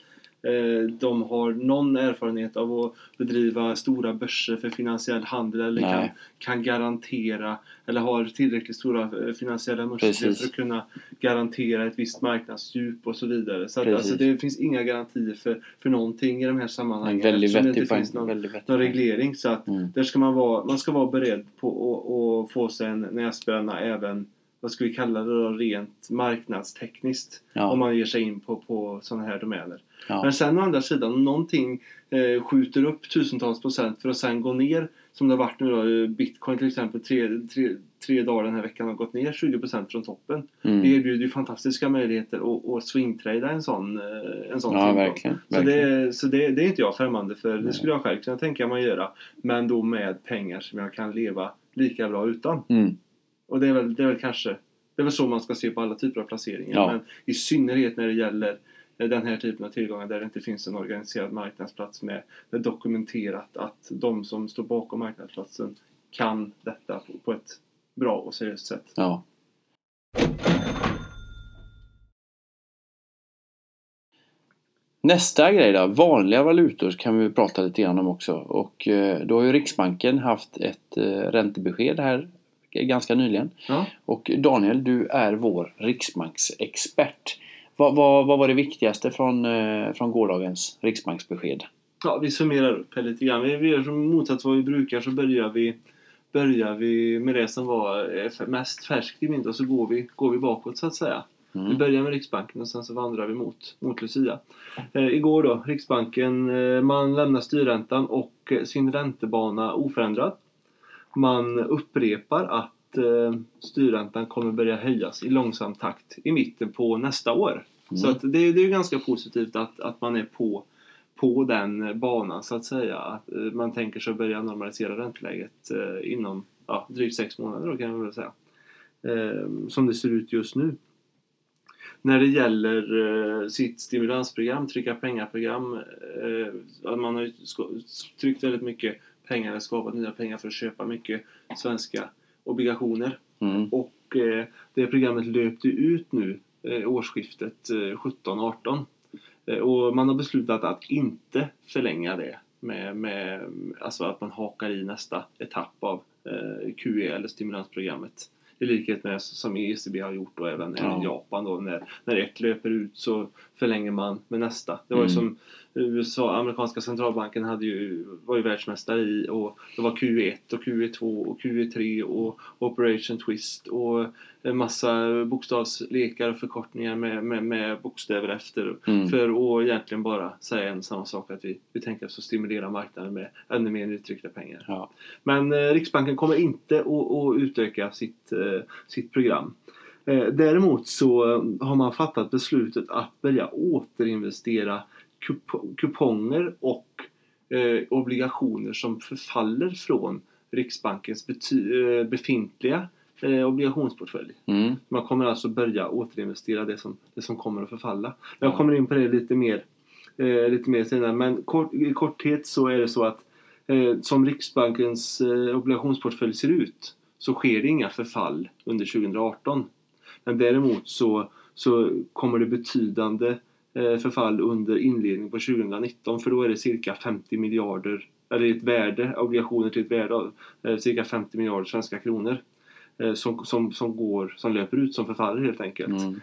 de 0.99 1.23
har 1.23 1.51
någon 1.51 1.97
erfarenhet 1.97 2.57
av 2.57 2.79
att 2.79 2.93
bedriva 3.17 3.75
stora 3.75 4.13
börser 4.13 4.55
för 4.55 4.69
finansiell 4.69 5.23
handel 5.23 5.61
eller 5.61 5.81
kan, 5.81 5.99
Nej. 5.99 6.13
kan 6.37 6.63
garantera 6.63 7.57
eller 7.85 8.01
har 8.01 8.25
tillräckligt 8.25 8.77
stora 8.77 9.01
eh, 9.01 9.33
finansiella 9.33 9.85
muskler 9.85 10.13
för 10.13 10.45
att 10.45 10.51
kunna 10.51 10.85
garantera 11.19 11.85
ett 11.85 11.99
visst 11.99 12.21
marknadsdjup 12.21 13.07
och 13.07 13.15
så 13.15 13.27
vidare. 13.27 13.69
Så 13.69 13.81
att, 13.81 13.87
alltså, 13.87 14.15
det 14.15 14.37
finns 14.37 14.59
inga 14.59 14.83
garantier 14.83 15.33
för, 15.33 15.61
för 15.79 15.89
någonting 15.89 16.43
i 16.43 16.45
de 16.45 16.55
här 16.55 16.63
En 16.63 16.69
sammanhangen 16.69 17.21
väldigt 17.21 17.49
eftersom 17.55 17.73
det 17.73 17.79
inte 17.79 17.95
finns 17.95 18.13
någon, 18.13 18.45
någon 18.65 18.77
reglering. 18.77 19.35
Så 19.35 19.49
att 19.49 19.67
Mm. 19.67 19.87
där 19.95 20.03
ska 20.03 20.19
man, 20.19 20.33
vara, 20.33 20.65
man 20.65 20.77
ska 20.77 20.91
vara 20.91 21.11
beredd 21.11 21.45
på 21.59 21.69
att, 21.69 22.49
att 22.49 22.53
få 22.53 22.69
sig 22.69 22.87
en 22.87 23.01
näsbränna 23.01 23.79
även 23.79 24.25
vad 24.63 24.71
ska 24.71 24.83
vi 24.85 24.93
kalla 24.93 25.19
det 25.23 25.43
då, 25.43 25.49
rent 25.49 26.09
marknadstekniskt 26.09 27.43
om 27.55 27.61
Ja, 27.61 27.75
man 27.75 27.97
ger 27.97 28.05
sig 28.05 28.21
in 28.21 28.39
på, 28.39 28.55
på 28.55 28.99
sådana 29.01 29.27
här 29.27 29.39
domäner. 29.39 29.81
ja. 30.09 30.23
Men 30.23 30.33
sen 30.33 30.57
å 30.57 30.61
andra 30.61 30.81
sidan, 30.81 31.13
om 31.13 31.23
någonting 31.23 31.81
eh, 32.09 32.43
skjuter 32.43 32.85
upp 32.85 33.09
tusentals 33.09 33.61
procent 33.61 34.01
för 34.01 34.09
att 34.09 34.17
sen 34.17 34.41
gå 34.41 34.53
ner 34.53 34.87
som 35.13 35.27
det 35.27 35.33
har 35.33 35.37
varit 35.39 35.59
nu 35.59 35.69
då, 35.69 35.87
eh, 36.03 36.07
bitcoin 36.09 36.57
till 36.57 36.67
exempel, 36.67 37.01
tre, 37.01 37.27
tre, 37.53 37.69
tre 38.07 38.21
dagar 38.23 38.43
den 38.43 38.55
här 38.55 38.61
veckan 38.61 38.87
har 38.87 38.93
gått 38.93 39.13
ner 39.13 39.31
20 39.31 39.59
procent 39.59 39.91
från 39.91 40.03
toppen. 40.03 40.47
Det 40.61 40.69
Mm. 40.69 40.85
erbjuder 40.85 41.23
ju 41.25 41.29
fantastiska 41.29 41.89
möjligheter 41.89 42.37
att, 42.37 42.69
att 42.69 42.83
swingtrada 42.87 43.49
en 43.51 43.61
sån, 43.63 43.97
eh, 43.97 44.51
en 44.51 44.61
sån 44.61 44.73
Ja, 44.77 44.93
verkligen. 44.93 45.37
Så, 45.49 45.55
verkligen. 45.55 45.89
det, 46.05 46.13
så 46.13 46.27
det, 46.27 46.47
det 46.47 46.63
är 46.63 46.67
inte 46.67 46.81
jag 46.81 46.97
främmande 46.97 47.35
för. 47.35 47.57
Det 47.57 47.73
skulle 47.73 47.91
jag 47.91 48.01
själv 48.01 48.21
kunna 48.21 48.37
tänka 48.37 48.67
mig 48.67 48.81
att 48.83 48.87
göra. 48.89 49.09
Men 49.35 49.67
då 49.67 49.83
med 49.83 50.23
pengar 50.23 50.59
som 50.59 50.79
jag 50.79 50.93
kan 50.93 51.11
leva 51.11 51.51
lika 51.73 52.09
bra 52.09 52.27
utan. 52.29 52.61
Mm. 52.69 52.97
Och 53.47 53.59
det 53.59 53.67
är 53.67 53.73
väl, 53.73 53.95
det 53.95 54.03
är 54.03 54.07
väl 54.07 54.19
kanske 54.19 54.57
det 54.95 55.01
är 55.01 55.03
väl 55.03 55.11
så 55.11 55.27
man 55.27 55.41
ska 55.41 55.55
se 55.55 55.69
på 55.69 55.81
alla 55.81 55.95
typer 55.95 56.21
av 56.21 56.25
placeringar. 56.25 56.75
Ja. 56.75 56.91
Men 56.91 57.01
i 57.25 57.33
synnerhet 57.33 57.97
när 57.97 58.07
det 58.07 58.13
gäller 58.13 58.59
eh, 58.97 59.09
den 59.09 59.27
här 59.27 59.37
typen 59.37 59.65
av 59.65 59.69
tillgångar 59.69 60.07
där 60.07 60.19
det 60.19 60.25
inte 60.25 60.41
finns 60.41 60.67
en 60.67 60.75
organiserad 60.75 61.31
marknadsplats 61.31 62.01
med 62.01 62.23
det 62.49 62.57
är 62.57 62.61
dokumenterat 62.61 63.57
att 63.57 63.87
de 63.91 64.25
som 64.25 64.49
står 64.49 64.63
bakom 64.63 64.99
marknadsplatsen 64.99 65.75
kan 66.11 66.51
detta 66.61 67.01
på, 67.23 67.33
ett 67.33 67.59
bra 67.95 68.15
och 68.15 68.33
seriöst 68.33 68.65
sätt. 68.65 68.93
Ja. 68.95 69.23
Nästa 75.01 75.51
grej 75.51 75.73
då, 75.73 75.87
vanliga 75.87 76.43
valutor 76.43 76.91
kan 76.91 77.19
vi 77.19 77.29
prata 77.29 77.61
lite 77.61 77.81
grann 77.81 77.99
om 77.99 78.07
också. 78.07 78.33
Och 78.33 78.87
eh, 78.87 79.25
då 79.25 79.39
har 79.39 79.43
ju 79.43 79.51
Riksbanken 79.51 80.17
haft 80.17 80.57
ett 80.57 80.97
eh, 80.97 81.03
räntebesked 81.03 81.99
här 81.99 82.27
ganska 82.73 83.15
nyligen. 83.15 83.49
Ja. 83.67 83.85
Och 84.05 84.31
Daniel, 84.37 84.83
du 84.83 85.07
är 85.07 85.33
vår 85.33 85.73
riksbanksexpert. 85.77 87.39
Vad, 87.75 87.95
vad, 87.95 88.25
vad 88.27 88.39
var 88.39 88.47
det 88.47 88.53
viktigaste 88.53 89.11
från, 89.11 89.45
eh, 89.45 89.93
från 89.93 90.11
gårdagens 90.11 90.77
riksbanksbesked? 90.81 91.63
Ja, 92.03 92.17
vi 92.17 92.31
summerar 92.31 92.71
upp 92.73 92.95
här 92.95 93.03
lite 93.03 93.25
grann. 93.25 93.41
Vi, 93.41 93.55
vi 93.55 93.67
gör 93.69 93.83
som 93.83 94.11
motsatt 94.11 94.45
vad 94.45 94.55
vi 94.55 94.63
brukar 94.63 95.01
så 95.01 95.11
börjar 95.11 95.49
vi, 95.49 95.73
börjar 96.31 96.73
vi 96.73 97.19
med 97.19 97.35
det 97.35 97.47
som 97.47 97.65
var 97.65 98.17
eh, 98.17 98.47
mest 98.47 98.85
färskt 98.85 99.23
i 99.23 99.27
minnet 99.27 99.47
och 99.47 99.55
så 99.55 99.65
går 99.65 99.87
vi, 99.87 100.07
går 100.15 100.31
vi 100.31 100.37
bakåt 100.37 100.77
så 100.77 100.87
att 100.87 100.95
säga. 100.95 101.23
Vi 101.51 101.59
Mm. 101.59 101.77
börjar 101.77 102.03
med 102.03 102.11
Riksbanken 102.11 102.61
och 102.61 102.67
sen 102.67 102.83
så 102.83 102.93
vandrar 102.93 103.27
vi 103.27 103.33
mot, 103.33 103.75
mot 103.79 104.01
Lucia. 104.01 104.39
Eh, 104.93 105.07
igår 105.07 105.43
då, 105.43 105.63
Riksbanken, 105.65 106.49
eh, 106.49 106.81
man 106.81 107.15
lämnar 107.15 107.41
styrräntan 107.41 108.05
och 108.05 108.33
eh, 108.51 108.63
sin 108.63 108.91
räntebana 108.91 109.73
oförändrad. 109.73 110.31
Man 111.15 111.59
upprepar 111.59 112.43
att 112.45 112.97
eh, 112.97 113.33
styrräntan 113.59 114.25
kommer 114.25 114.51
börja 114.51 114.75
höjas 114.75 115.23
i 115.23 115.29
långsam 115.29 115.75
takt 115.75 116.19
i 116.23 116.31
mitten 116.31 116.71
på 116.71 116.97
nästa 116.97 117.33
år. 117.33 117.51
Mm. 117.51 117.97
Så 117.97 118.09
att 118.09 118.21
det, 118.21 118.51
det 118.51 118.59
är 118.59 118.63
ju 118.63 118.69
ganska 118.69 118.99
positivt 118.99 119.55
att, 119.55 119.79
att 119.79 120.01
man 120.01 120.15
är 120.15 120.25
på, 120.25 120.63
på 121.15 121.43
den 121.43 121.99
banan 121.99 122.43
så 122.43 122.55
att 122.55 122.65
säga. 122.65 122.97
Att 122.97 123.31
eh, 123.31 123.39
man 123.39 123.71
tänker 123.71 123.99
sig 123.99 124.13
börja 124.13 124.41
normalisera 124.41 124.97
ränteläget 124.97 125.71
eh, 125.71 126.11
inom 126.13 126.45
ja, 126.67 126.87
drygt 126.89 127.15
sex 127.15 127.39
månader 127.39 127.67
då 127.67 127.77
kan 127.77 127.91
man 127.91 128.03
väl 128.03 128.13
säga. 128.13 128.31
Eh, 129.01 129.49
som 129.69 129.87
det 129.87 129.93
ser 129.93 130.09
ut 130.09 130.33
just 130.33 130.55
nu 130.55 130.75
när 132.05 132.19
det 132.19 132.27
gäller 132.27 132.99
eh, 133.41 133.47
sitt 133.47 133.79
stimulansprogram, 133.79 134.67
trycka 134.67 134.95
pengar-program. 134.95 135.79
Eh, 136.23 136.95
man 136.95 137.15
har 137.15 137.21
ju 137.21 137.33
tryckt 138.21 138.43
väldigt 138.43 138.61
mycket 138.61 138.97
pengar, 139.27 139.49
eller 139.49 139.59
skapat 139.59 139.93
nya 139.93 140.11
pengar 140.11 140.37
för 140.37 140.47
att 140.47 140.53
köpa 140.53 140.85
mycket 140.85 141.21
svenska 141.57 142.09
obligationer. 142.43 143.19
Mm. 143.39 143.69
Och 143.69 144.15
eh, 144.15 144.45
det 144.73 144.87
programmet 144.87 145.25
löpte 145.25 145.67
ut 145.67 146.11
nu 146.11 146.39
eh, 146.63 146.89
årsskiftet 146.89 147.69
eh, 147.69 147.75
17-18. 147.75 148.85
Eh, 149.45 149.57
och 149.57 149.95
man 149.95 150.07
har 150.07 150.15
beslutat 150.15 150.63
att 150.63 150.83
inte 150.89 151.49
förlänga 151.67 152.15
det 152.17 152.39
med, 152.59 152.95
med 152.97 153.41
alltså 153.81 154.03
att 154.03 154.21
man 154.21 154.31
hakar 154.31 154.69
i 154.69 154.83
nästa 154.83 155.25
etapp 155.39 155.75
av 155.79 156.01
eh, 156.23 156.73
QE 156.77 157.07
eller 157.07 157.27
stimulansprogrammet. 157.27 158.29
I 158.59 158.65
likhet 158.65 159.03
med 159.03 159.21
som 159.21 159.57
ECB 159.57 159.99
har 159.99 160.11
gjort 160.13 160.39
och 160.39 160.49
även, 160.49 160.75
Ja. 160.79 160.85
även 160.85 161.01
Japan 161.01 161.43
då 161.43 161.59
när, 161.59 161.83
när 162.05 162.15
ett 162.15 162.39
löper 162.39 162.69
ut 162.69 162.91
så 162.97 163.27
förlänger 163.55 163.91
man 163.91 164.19
med 164.27 164.39
nästa. 164.39 164.79
Det 164.87 164.93
var 164.95 165.01
ju 165.03 165.09
Mm. 165.11 165.15
som 165.15 165.37
USA, 165.73 166.35
amerikanska 166.35 166.81
centralbanken 166.81 167.43
hade 167.43 167.65
ju, 167.65 168.05
var 168.25 168.35
ju 168.35 168.41
världsmästare 168.41 169.01
i 169.01 169.27
och 169.29 169.59
det 169.75 169.81
var 169.81 169.91
Q1 169.91 170.53
och 170.53 170.63
Q2 170.63 171.25
och 171.25 171.39
Q3 171.39 172.01
och 172.01 172.39
Operation 172.59 173.17
Twist 173.17 173.67
och 173.67 174.05
en 174.41 174.57
massa 174.57 175.25
bokstavslekar 175.25 176.29
och 176.29 176.39
förkortningar 176.39 176.95
med, 176.95 177.23
med, 177.23 177.43
med 177.43 177.81
bokstäver 177.81 178.29
efter 178.29 178.75
Mm. 178.87 179.07
för 179.07 179.29
att 179.59 179.67
egentligen 179.67 180.03
bara 180.03 180.33
säga 180.39 180.69
en 180.69 180.83
samma 180.83 181.05
sak 181.05 181.31
att 181.31 181.45
vi, 181.45 181.59
vi 181.73 181.81
tänker 181.81 182.05
oss 182.05 182.17
att 182.17 182.23
stimulera 182.23 182.69
marknaden 182.69 183.13
med 183.13 183.27
ännu 183.49 183.69
mer 183.69 183.87
uttryckta 183.87 184.29
pengar. 184.29 184.65
Ja. 184.67 184.89
Men 185.23 185.53
eh, 185.53 185.57
Riksbanken 185.57 186.15
kommer 186.15 186.35
inte 186.35 186.79
att, 186.79 186.87
att 186.87 187.37
utöka 187.37 187.91
sitt, 187.91 188.31
eh, 188.31 188.61
sitt 188.87 189.11
program. 189.11 189.53
Eh, 190.05 190.25
däremot 190.25 190.87
så 190.87 191.25
har 191.61 191.75
man 191.75 191.93
fattat 191.93 192.31
beslutet 192.31 192.89
att 192.89 193.21
börja 193.21 193.47
återinvestera 193.47 194.83
kup- 195.27 195.75
kuponger 195.77 196.55
och 196.59 196.87
eh, 197.49 197.83
obligationer 197.89 198.73
som 198.73 198.99
förfaller 198.99 199.69
från 199.69 200.21
Riksbankens 200.51 201.29
eh, 201.51 202.07
befintliga 202.07 202.87
eh, 203.21 203.47
obligationsportfölj. 203.47 204.31
Mm. 204.45 204.75
Man 204.89 205.07
kommer 205.07 205.25
alltså 205.25 205.49
börja 205.49 205.87
återinvestera 205.89 206.65
det 206.65 206.77
som, 206.77 206.97
det 207.13 207.21
som 207.21 207.35
kommer 207.37 207.63
att 207.63 207.69
förfalla. 207.69 208.13
Jag 208.39 208.51
Ja. 208.51 208.57
kommer 208.57 208.73
in 208.73 208.85
på 208.87 208.93
det 208.93 209.07
lite 209.07 209.35
mer, 209.35 209.63
eh, 210.17 210.49
lite 210.49 210.69
mer 210.69 210.83
senare 210.83 211.13
men 211.13 211.43
kort, 211.43 211.73
i 211.73 211.93
korthet 211.93 212.47
så 212.47 212.67
är 212.67 212.77
det 212.77 212.87
så 212.87 213.03
att 213.03 213.19
eh, 213.67 213.99
som 214.01 214.25
Riksbankens 214.25 215.21
eh, 215.21 215.57
obligationsportfölj 215.57 216.33
ser 216.33 216.49
ut 216.49 216.95
så 217.17 217.33
sker 217.33 217.61
det 217.61 217.67
inga 217.67 217.89
förfall 217.89 218.49
under 218.65 218.85
2018. 218.85 219.65
Men 220.25 220.37
däremot 220.37 220.87
så, 220.87 221.29
så 221.53 221.89
kommer 222.13 222.39
det 222.39 222.45
betydande 222.45 223.35
förfall 223.73 224.41
under 224.41 224.77
inledningen 224.77 225.31
på 225.31 225.39
2019 225.39 226.19
för 226.19 226.31
då 226.31 226.43
är 226.43 226.49
det 226.49 226.57
cirka 226.57 226.95
50 226.95 227.37
miljarder 227.37 228.09
eller 228.33 228.51
ett 228.51 228.63
värde, 228.63 229.15
obligationer 229.17 229.69
till 229.69 229.81
ett 229.81 229.91
värde 229.91 230.15
av 230.15 230.31
eh, 230.63 230.77
cirka 230.77 231.03
50 231.03 231.37
miljarder 231.37 231.65
svenska 231.65 231.99
kronor 231.99 232.37
eh, 232.97 233.13
som, 233.13 233.45
som, 233.45 233.71
som, 233.71 233.95
går, 233.95 234.33
som 234.37 234.53
löper 234.53 234.77
ut 234.77 234.95
som 234.95 235.05
förfaller 235.05 235.41
helt 235.41 235.61
enkelt. 235.61 236.01
Mm. 236.03 236.19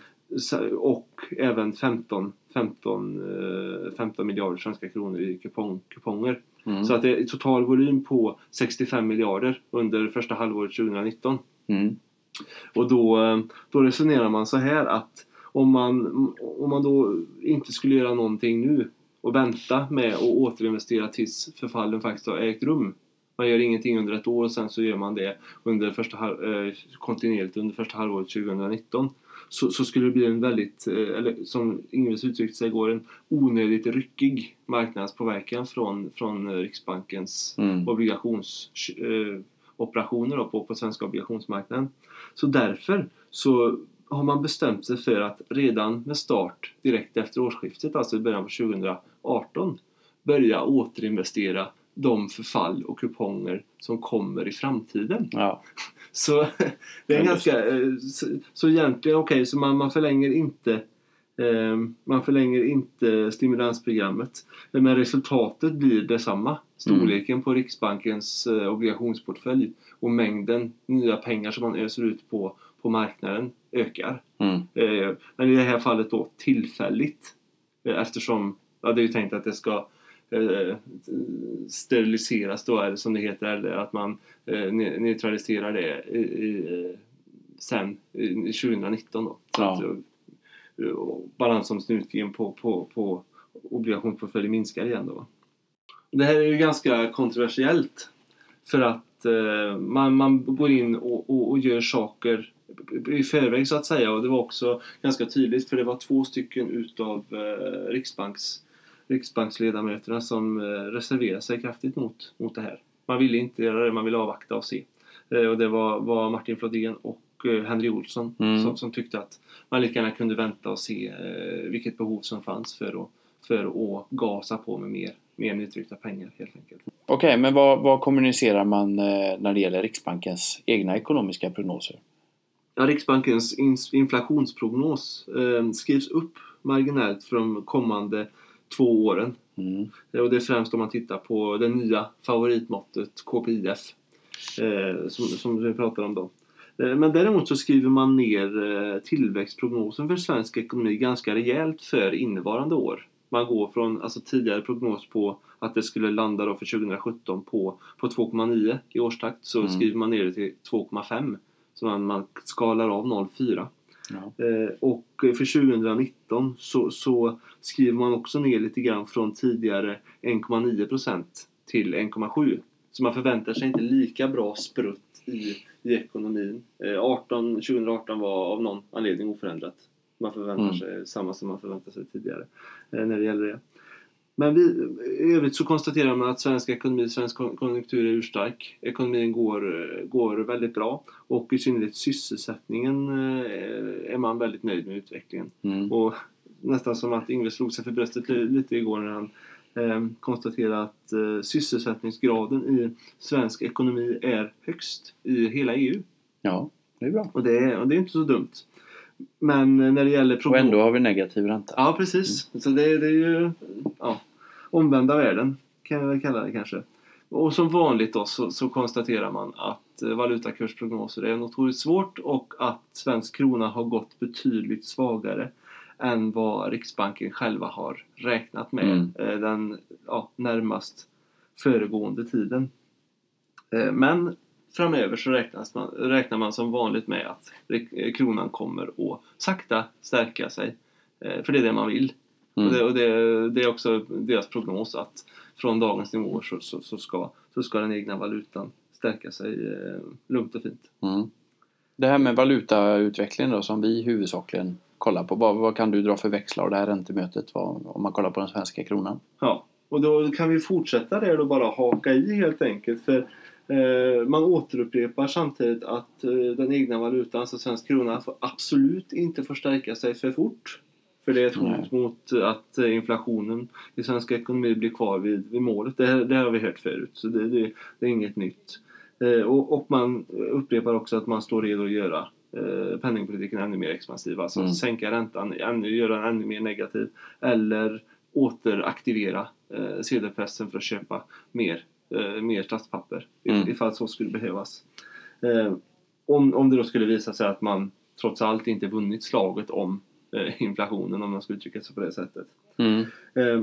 Och 0.76 1.08
även 1.38 1.72
15, 1.72 2.32
15, 2.54 3.86
eh, 3.86 3.92
15 3.96 4.26
miljarder 4.26 4.56
svenska 4.56 4.88
kronor 4.88 5.20
i 5.20 5.38
kupong, 5.38 5.80
kuponger. 5.88 6.40
Mm. 6.66 6.84
Så 6.84 6.94
att 6.94 7.02
det 7.02 7.20
är 7.20 7.24
total 7.24 7.64
volym 7.64 8.04
på 8.04 8.38
65 8.50 9.06
miljarder 9.06 9.60
under 9.70 10.08
första 10.08 10.34
halvåret 10.34 10.76
2019. 10.76 11.38
Mm. 11.66 11.96
Och 12.74 12.88
då, 12.88 13.22
eh, 13.22 13.38
då 13.70 13.80
resonerar 13.80 14.28
man 14.28 14.46
så 14.46 14.56
här 14.56 14.86
att 14.86 15.26
om 15.52 15.70
man, 15.70 16.06
om 16.58 16.70
man 16.70 16.82
då 16.82 17.20
inte 17.40 17.72
skulle 17.72 17.94
göra 17.94 18.14
någonting 18.14 18.60
nu 18.60 18.90
och 19.20 19.34
vänta 19.34 19.86
med 19.90 20.14
att 20.14 20.22
återinvestera 20.22 21.08
tills 21.08 21.52
förfallen 21.56 22.00
faktiskt 22.00 22.26
har 22.26 22.36
ägt 22.38 22.62
rum. 22.62 22.94
Man 23.36 23.48
gör 23.48 23.58
ingenting 23.58 23.98
under 23.98 24.12
ett 24.12 24.26
år 24.26 24.44
och 24.44 24.52
sen 24.52 24.70
så 24.70 24.82
gör 24.82 24.96
man 24.96 25.14
det 25.14 25.36
under 25.62 25.90
första, 25.90 26.16
halv- 26.16 26.66
eh, 26.66 26.72
kontinuerligt 26.98 27.56
under 27.56 27.74
första 27.74 27.98
halvåret 27.98 28.28
2019. 28.28 29.08
Så, 29.48 29.70
så 29.70 29.84
skulle 29.84 30.04
det 30.06 30.10
bli 30.12 30.26
en 30.26 30.40
väldigt, 30.40 30.86
eh, 30.86 30.94
eller 31.18 31.36
som 31.44 31.82
Ingves 31.90 32.24
uttryckte 32.24 32.56
sig 32.56 32.68
igår, 32.68 32.90
en 32.90 33.06
onödigt 33.28 33.86
ryckig 33.86 34.56
marknadspåverkan 34.66 35.66
från, 35.66 36.10
från 36.14 36.48
eh, 36.48 36.54
Riksbankens 36.54 37.54
Mm. 37.58 37.88
obligationsoperationer 37.88 40.36
eh, 40.38 40.44
på, 40.44 40.64
på 40.64 40.74
svenska 40.74 41.04
obligationsmarknaden. 41.04 41.88
Så 42.34 42.46
därför 42.46 43.08
så 43.30 43.78
har 44.10 44.22
man 44.22 44.42
bestämt 44.42 44.86
sig 44.86 44.96
för 44.96 45.20
att 45.20 45.40
redan 45.48 46.02
med 46.06 46.16
start 46.16 46.74
direkt 46.82 47.16
efter 47.16 47.40
årsskiftet, 47.40 47.96
alltså 47.96 48.16
i 48.16 48.20
början 48.20 48.44
på 48.44 48.50
2018, 49.22 49.78
börja 50.22 50.62
återinvestera 50.62 51.68
de 51.94 52.28
förfall 52.28 52.84
och 52.84 52.98
kuponger 52.98 53.62
som 53.78 53.98
kommer 53.98 54.48
i 54.48 54.52
framtiden. 54.52 55.28
Ja. 55.32 55.62
Så 56.12 56.46
det 57.06 57.14
är 57.14 57.18
Ja, 57.18 57.24
ganska... 57.24 57.68
eh, 57.68 57.96
Så, 57.96 58.26
så 58.52 58.68
egentligen, 58.68 59.18
okej, 59.18 59.46
så 59.46 59.58
man, 59.58 59.76
man 59.76 59.90
förlänger 59.90 60.32
inte 60.32 60.80
Eh, 61.40 61.76
man 62.04 62.22
förlänger 62.22 62.64
inte 62.64 63.32
stimulansprogrammet. 63.32 64.30
Men 64.70 64.96
resultatet 64.96 65.72
blir 65.72 66.02
detsamma. 66.02 66.58
Storleken 66.76 67.42
på 67.42 67.54
Riksbankens 67.54 68.46
eh, 68.46 68.72
obligationsportfölj 68.72 69.72
och 70.00 70.10
mängden 70.10 70.72
nya 70.86 71.16
pengar 71.16 71.50
som 71.50 71.62
man 71.62 71.76
öser 71.76 72.04
ut 72.04 72.30
på, 72.30 72.56
på 72.82 72.90
marknaden 72.90 73.52
ökar. 73.72 74.22
Mm. 74.38 74.54
Eh, 74.74 75.16
men 75.36 75.52
i 75.52 75.56
det 75.56 75.62
här 75.62 75.78
fallet 75.78 76.10
då 76.10 76.28
tillfälligt. 76.36 77.34
Eh, 77.84 77.98
eftersom 78.00 78.56
ja, 78.80 78.92
det 78.92 79.00
är 79.00 79.02
ju 79.02 79.08
tänkt 79.12 79.32
att 79.32 79.44
det 79.44 79.52
ska 79.52 79.86
eh, 80.30 80.76
steriliseras 81.68 82.64
då, 82.64 82.80
eller 82.80 82.96
som 82.96 83.14
det 83.14 83.20
heter, 83.20 83.46
eller 83.46 83.70
att 83.70 83.92
man 83.92 84.18
eh, 84.46 84.54
ne- 84.54 84.98
neutraliserar 84.98 85.72
det 85.72 86.02
i, 86.08 86.18
i, 86.20 86.96
sen 87.58 87.96
i 88.12 88.52
2019 88.52 89.24
då. 89.24 89.36
Så 89.56 89.62
Ja. 89.62 89.72
att, 89.72 89.98
och 90.96 91.28
balansomslutningen 91.36 92.32
på, 92.32 92.52
på, 92.52 92.88
på 92.94 93.22
obligationsportföljen 93.70 94.50
minskar 94.50 94.84
igen 94.86 95.06
då. 95.06 95.26
Det 96.12 96.24
här 96.24 96.34
är 96.34 96.46
ju 96.46 96.56
ganska 96.58 97.10
kontroversiellt 97.10 98.08
för 98.70 98.80
att 98.80 99.24
eh, 99.24 99.76
man, 99.78 100.14
man 100.16 100.44
går 100.56 100.70
in 100.70 100.96
och, 100.96 101.30
och, 101.30 101.50
och 101.50 101.58
gör 101.58 101.80
saker 101.80 102.52
i 103.08 103.22
förväg 103.22 103.68
så 103.68 103.76
att 103.76 103.86
säga 103.86 104.10
och 104.12 104.22
det 104.22 104.28
var 104.28 104.38
också 104.38 104.80
ganska 105.02 105.26
tydligt 105.26 105.68
för 105.68 105.76
det 105.76 105.84
var 105.84 105.96
två 105.96 106.24
stycken 106.24 106.70
utav 106.70 107.24
eh, 107.30 107.92
Riksbanks, 107.92 108.62
Riksbanksledamöterna 109.08 110.20
som 110.20 110.60
eh, 110.60 110.64
reserverade 110.64 111.42
sig 111.42 111.60
kraftigt 111.60 111.96
mot, 111.96 112.34
mot 112.38 112.54
det 112.54 112.60
här. 112.60 112.78
Man 113.06 113.18
ville 113.18 113.38
inte 113.38 113.62
göra 113.62 113.84
det, 113.84 113.92
man 113.92 114.04
ville 114.04 114.16
avvakta 114.18 114.54
och 114.54 114.64
se. 114.64 114.84
Eh, 115.30 115.46
och 115.46 115.58
det 115.58 115.68
var, 115.68 116.00
var 116.00 116.30
Martin 116.30 116.56
Flodén 116.56 116.96
och 117.02 117.20
eh, 117.44 117.62
Henry 117.64 117.88
Olsson 117.88 118.34
Mm. 118.38 118.62
som, 118.62 118.76
som 118.76 118.92
tyckte 118.92 119.18
att 119.18 119.40
man 119.68 119.80
lika 119.80 119.94
gärna 119.94 120.10
kunde 120.10 120.34
vänta 120.34 120.70
och 120.70 120.78
se 120.78 121.08
eh, 121.08 121.70
vilket 121.70 121.98
behov 121.98 122.20
som 122.22 122.42
fanns 122.42 122.74
för 122.78 123.02
att, 123.02 123.08
för 123.48 123.64
att 123.64 124.06
gasa 124.10 124.56
på 124.56 124.78
med 124.78 124.90
mer, 124.90 125.10
mer 125.36 125.54
nytryckta 125.54 125.96
pengar 125.96 126.30
helt 126.38 126.56
enkelt. 126.56 126.82
Okej, 127.06 127.36
men 127.38 127.54
vad, 127.54 127.80
vad 127.82 128.00
kommunicerar 128.00 128.64
man 128.64 128.98
eh, 128.98 129.04
när 129.38 129.54
det 129.54 129.60
gäller 129.60 129.82
Riksbankens 129.82 130.62
egna 130.66 130.96
ekonomiska 130.96 131.50
prognoser? 131.50 131.96
Ja, 132.80 132.86
Riksbankens 132.86 133.58
inflationsprognos 133.92 135.28
eh, 135.28 135.70
skrivs 135.70 136.08
upp 136.08 136.32
marginellt 136.62 137.24
för 137.24 137.36
de 137.36 137.62
kommande 137.62 138.26
två 138.76 139.04
åren. 139.06 139.34
Mm. 139.56 139.88
Eh, 140.12 140.20
Och 140.20 140.30
det 140.30 140.36
är 140.36 140.40
främst 140.40 140.74
om 140.74 140.80
man 140.80 140.88
tittar 140.90 141.18
på 141.18 141.56
det 141.56 141.68
nya 141.68 142.06
favoritmåttet 142.26 143.10
KPIF 143.24 143.94
eh, 144.60 145.08
som, 145.08 145.24
som 145.24 145.62
vi 145.64 145.72
pratar 145.72 146.02
om 146.02 146.14
då. 146.14 146.30
Eh, 146.78 146.96
Men 146.96 147.12
däremot 147.12 147.48
så 147.48 147.56
skriver 147.56 147.88
man 147.88 148.16
ner 148.16 148.62
eh, 148.72 148.98
tillväxtprognosen 148.98 150.08
för 150.08 150.16
svensk 150.16 150.56
ekonomi 150.56 150.96
ganska 150.96 151.34
rejält 151.34 151.82
för 151.82 152.14
innevarande 152.14 152.74
år. 152.74 153.06
Man 153.28 153.46
går 153.46 153.68
från 153.74 154.02
alltså 154.02 154.20
tidigare 154.20 154.60
prognos 154.60 155.06
på 155.08 155.38
att 155.58 155.74
det 155.74 155.82
skulle 155.82 156.10
landa 156.10 156.44
då 156.44 156.54
för 156.54 156.66
2017 156.78 157.44
på, 157.44 157.78
på 157.98 158.08
2,9 158.08 158.78
i 158.88 159.00
årstakt 159.00 159.38
så 159.42 159.58
Mm. 159.58 159.70
skriver 159.72 159.96
man 159.96 160.10
ner 160.10 160.24
det 160.24 160.32
till 160.32 160.54
2,5. 160.70 161.36
Så 161.80 161.86
man, 161.86 162.04
man 162.06 162.26
skalar 162.44 162.88
av 162.88 163.06
0,4. 163.06 163.66
Ja. 164.10 164.44
Eh, 164.44 164.70
och 164.80 165.04
för 165.20 165.60
2019 165.60 166.54
så, 166.58 166.90
så 166.90 167.40
skriver 167.60 167.92
man 167.92 168.12
också 168.14 168.38
ner 168.38 168.60
lite 168.60 168.80
grann 168.80 169.06
från 169.06 169.34
tidigare 169.34 169.98
1,9% 170.22 171.24
till 171.66 171.94
1,7%. 171.94 172.60
Så 172.92 173.02
man 173.02 173.14
förväntar 173.14 173.54
sig 173.54 173.66
inte 173.68 173.80
lika 173.80 174.28
bra 174.28 174.54
sprutt 174.56 175.22
i, 175.24 175.56
i 175.82 175.94
ekonomin. 175.94 176.62
Eh, 176.84 177.00
18, 177.00 177.54
2018 177.54 178.18
var 178.20 178.44
av 178.46 178.62
någon 178.62 178.82
anledning 178.92 179.28
oförändrat. 179.28 179.76
Man 180.18 180.32
förväntar 180.32 180.64
Mm. 180.64 180.74
sig 180.76 181.06
samma 181.06 181.34
som 181.34 181.48
man 181.48 181.60
förväntade 181.60 181.92
sig 181.92 182.04
tidigare 182.04 182.44
eh, 182.90 183.06
när 183.06 183.18
det 183.18 183.24
gäller 183.24 183.46
det. 183.46 183.60
Men 184.40 184.54
vi, 184.54 184.62
i 185.30 185.34
övrigt 185.34 185.56
så 185.56 185.64
konstaterar 185.64 186.16
man 186.16 186.28
att 186.30 186.40
svensk 186.40 186.68
ekonomi, 186.68 187.08
svensk 187.08 187.36
kon- 187.36 187.56
konjunktur 187.56 188.06
är 188.06 188.10
urstark. 188.10 188.78
Ekonomin 188.80 189.32
går, 189.32 189.60
går 190.08 190.36
väldigt 190.38 190.74
bra 190.74 191.02
och 191.28 191.52
i 191.52 191.58
synnerhet 191.58 191.96
sysselsättningen 191.96 193.08
eh, 193.08 194.14
är 194.14 194.18
man 194.18 194.38
väldigt 194.38 194.62
nöjd 194.62 194.86
med 194.86 194.96
utvecklingen. 194.96 195.50
Mm. 195.62 195.92
Och 195.92 196.14
nästan 196.60 196.96
som 196.96 197.12
att 197.12 197.30
Ingves 197.30 197.54
slog 197.54 197.72
sig 197.72 197.84
för 197.84 197.90
bröstet 197.90 198.28
li- 198.28 198.48
lite 198.48 198.76
igår 198.76 198.98
när 199.00 199.10
han 199.12 199.30
eh, 199.74 200.06
konstaterade 200.20 200.82
att 200.82 201.12
eh, 201.12 201.40
sysselsättningsgraden 201.42 202.78
i 202.78 202.90
svensk 203.18 203.62
ekonomi 203.62 204.18
är 204.22 204.52
högst 204.66 205.14
i 205.22 205.46
hela 205.48 205.74
EU. 205.74 206.02
ja, 206.42 206.70
det 206.98 207.06
är 207.06 207.10
bra. 207.10 207.30
Och 207.32 207.42
det 207.42 207.58
är, 207.58 207.78
och 207.78 207.88
det 207.88 207.94
är 207.94 207.98
inte 207.98 208.12
så 208.12 208.24
dumt. 208.24 208.48
Men 209.38 209.76
när 209.94 210.04
det 210.04 210.10
gäller 210.10 210.46
Och 210.46 210.56
ändå 210.58 210.80
har 210.80 210.90
vi 210.92 211.00
negativ 211.00 211.44
ränta. 211.46 211.74
Ja, 211.76 211.94
precis. 211.98 212.50
Så 212.54 212.70
det, 212.70 212.98
det 212.98 213.06
är 213.06 213.10
ju 213.12 213.50
ja, 213.98 214.20
omvända 214.70 215.16
världen 215.16 215.56
kan 215.82 216.00
jag 216.00 216.06
väl 216.06 216.20
kalla 216.20 216.40
det 216.44 216.52
kanske. 216.52 216.82
Och 217.28 217.54
som 217.54 217.68
vanligt 217.68 218.12
då 218.12 218.24
så, 218.24 218.50
så 218.50 218.68
konstaterar 218.68 219.30
man 219.32 219.52
att 219.56 220.02
eh, 220.02 220.08
valutakursprognoser 220.08 221.22
är 221.22 221.36
notoriskt 221.36 221.82
svårt 221.82 222.18
och 222.18 222.54
att 222.58 222.80
svensk 222.92 223.36
krona 223.36 223.68
har 223.68 223.84
gått 223.84 224.18
betydligt 224.20 224.84
svagare 224.84 225.48
än 225.98 226.30
vad 226.32 226.70
Riksbanken 226.72 227.30
själva 227.30 227.66
har 227.66 228.04
räknat 228.14 228.72
med 228.72 228.84
Mm. 228.84 229.12
eh, 229.18 229.38
den 229.38 229.78
ja, 230.06 230.30
närmast 230.36 231.08
föregående 231.62 232.24
tiden. 232.24 232.70
Eh, 233.70 233.92
Men 233.92 234.36
framöver 234.76 235.16
så 235.16 235.30
räknas 235.30 235.74
man, 235.74 235.88
räknar 235.88 236.38
man 236.38 236.52
som 236.52 236.70
vanligt 236.70 237.06
med 237.08 237.26
att 237.26 237.52
kronan 238.16 238.48
kommer 238.48 238.82
att 239.12 239.20
sakta 239.38 239.84
stärka 240.00 240.50
sig. 240.50 240.76
För 241.44 241.52
det 241.52 241.58
är 241.58 241.62
det 241.62 241.72
man 241.72 241.88
vill. 241.88 242.12
Mm. 242.60 242.66
Och, 242.68 242.74
det, 242.74 242.84
och 242.84 242.94
det, 242.94 243.50
det 243.50 243.60
är 243.60 243.68
också 243.68 243.98
deras 243.98 244.48
prognos 244.48 244.94
att 244.94 245.24
från 245.56 245.80
dagens 245.80 246.12
nivåer 246.12 246.42
så, 246.42 246.60
så, 246.60 246.80
så, 246.80 246.98
ska, 246.98 247.30
så 247.54 247.62
ska 247.62 247.80
den 247.80 247.92
egna 247.92 248.16
valutan 248.16 248.72
stärka 248.92 249.30
sig 249.30 249.52
eh, 249.52 250.00
lugnt 250.26 250.54
och 250.54 250.62
fint. 250.62 250.90
Mm. 251.02 251.30
Det 251.96 252.06
här 252.06 252.18
med 252.18 252.36
valutautvecklingen 252.36 253.50
då 253.52 253.62
som 253.62 253.80
vi 253.80 254.02
huvudsakligen 254.02 254.78
kollar 254.98 255.24
på. 255.24 255.34
Vad, 255.34 255.56
vad 255.56 255.76
kan 255.76 255.90
du 255.90 256.02
dra 256.02 256.16
för 256.16 256.28
växlar 256.28 256.64
av 256.64 256.70
det 256.70 256.76
här 256.76 256.86
räntemötet 256.86 257.54
vad, 257.54 257.86
om 257.86 258.02
man 258.02 258.12
kollar 258.12 258.30
på 258.30 258.40
den 258.40 258.48
svenska 258.48 258.84
kronan? 258.84 259.20
Ja, 259.40 259.64
och 259.88 260.00
då 260.00 260.28
kan 260.28 260.48
vi 260.48 260.60
fortsätta 260.60 261.20
där 261.20 261.40
och 261.40 261.46
bara 261.46 261.70
haka 261.70 262.12
i 262.12 262.34
helt 262.34 262.62
enkelt. 262.62 263.04
För 263.04 263.26
eh, 263.68 264.28
man 264.28 264.44
återupprepar 264.44 265.26
samtidigt 265.26 265.84
att 265.84 266.24
eh, 266.24 266.30
den 266.56 266.72
egna 266.72 266.98
valutan, 266.98 267.40
alltså 267.40 267.58
svensk 267.58 267.86
krona, 267.86 268.20
får 268.20 268.34
absolut 268.40 269.12
inte 269.12 269.42
förstärka 269.42 269.94
sig 269.94 270.14
för 270.14 270.32
fort. 270.32 270.80
För 271.30 271.34
det 271.34 271.42
är 271.42 271.46
ett 271.46 271.56
hot 271.56 271.68
Nej. 271.68 271.88
mot 271.90 272.32
att 272.42 272.78
eh, 272.78 272.94
inflationen 272.94 273.68
i 273.94 274.02
svensk 274.02 274.30
ekonomi 274.32 274.74
blir 274.74 274.90
kvar 274.90 275.18
vid, 275.18 275.50
vid 275.50 275.62
målet. 275.62 275.96
Det, 275.96 276.24
det 276.24 276.36
har 276.36 276.50
vi 276.50 276.58
hört 276.58 276.78
förut, 276.78 277.10
så 277.12 277.28
det, 277.28 277.48
det, 277.48 277.72
det 277.98 278.06
är 278.06 278.10
inget 278.10 278.36
nytt. 278.36 278.78
Eh, 279.20 279.42
och, 279.42 279.72
och 279.72 279.86
man 279.90 280.24
upprepar 280.28 280.94
också 280.94 281.16
att 281.16 281.26
man 281.26 281.42
står 281.42 281.62
redo 281.62 281.84
att 281.84 281.90
göra 281.90 282.28
eh, 282.56 282.98
penningpolitiken 282.98 283.58
ännu 283.58 283.76
mer 283.76 283.90
expansiv. 283.90 284.40
Alltså 284.40 284.60
Mm. 284.60 284.72
sänka 284.72 285.10
räntan, 285.10 285.52
ännu, 285.52 285.96
göra 285.96 286.16
den 286.16 286.24
ännu 286.36 286.46
mer 286.46 286.60
negativ. 286.60 287.08
Eller 287.40 288.02
återaktivera 288.32 289.48
eh, 289.74 290.00
sedelpressen 290.02 290.70
för 290.70 290.78
att 290.78 290.84
köpa 290.84 291.24
mer, 291.52 291.84
eh, 292.14 292.42
mer 292.42 292.62
statspapper 292.62 293.26
Mm. 293.44 293.68
ifall 293.68 293.94
så 293.94 294.06
skulle 294.06 294.30
behövas. 294.30 294.84
Eh, 295.42 295.72
om, 296.26 296.54
om 296.54 296.70
det 296.70 296.76
då 296.76 296.84
skulle 296.84 297.06
visa 297.06 297.32
sig 297.32 297.46
att 297.46 297.60
man 297.60 297.90
trots 298.20 298.42
allt 298.42 298.66
inte 298.66 298.86
vunnit 298.86 299.22
slaget 299.24 299.70
om 299.70 300.00
inflationen 300.58 301.22
om 301.22 301.30
man 301.30 301.42
skulle 301.42 301.56
uttrycka 301.56 301.80
sig 301.80 301.94
på 301.94 302.00
det 302.00 302.12
sättet. 302.12 302.46
Mm. 302.76 303.00
Eh, 303.34 303.62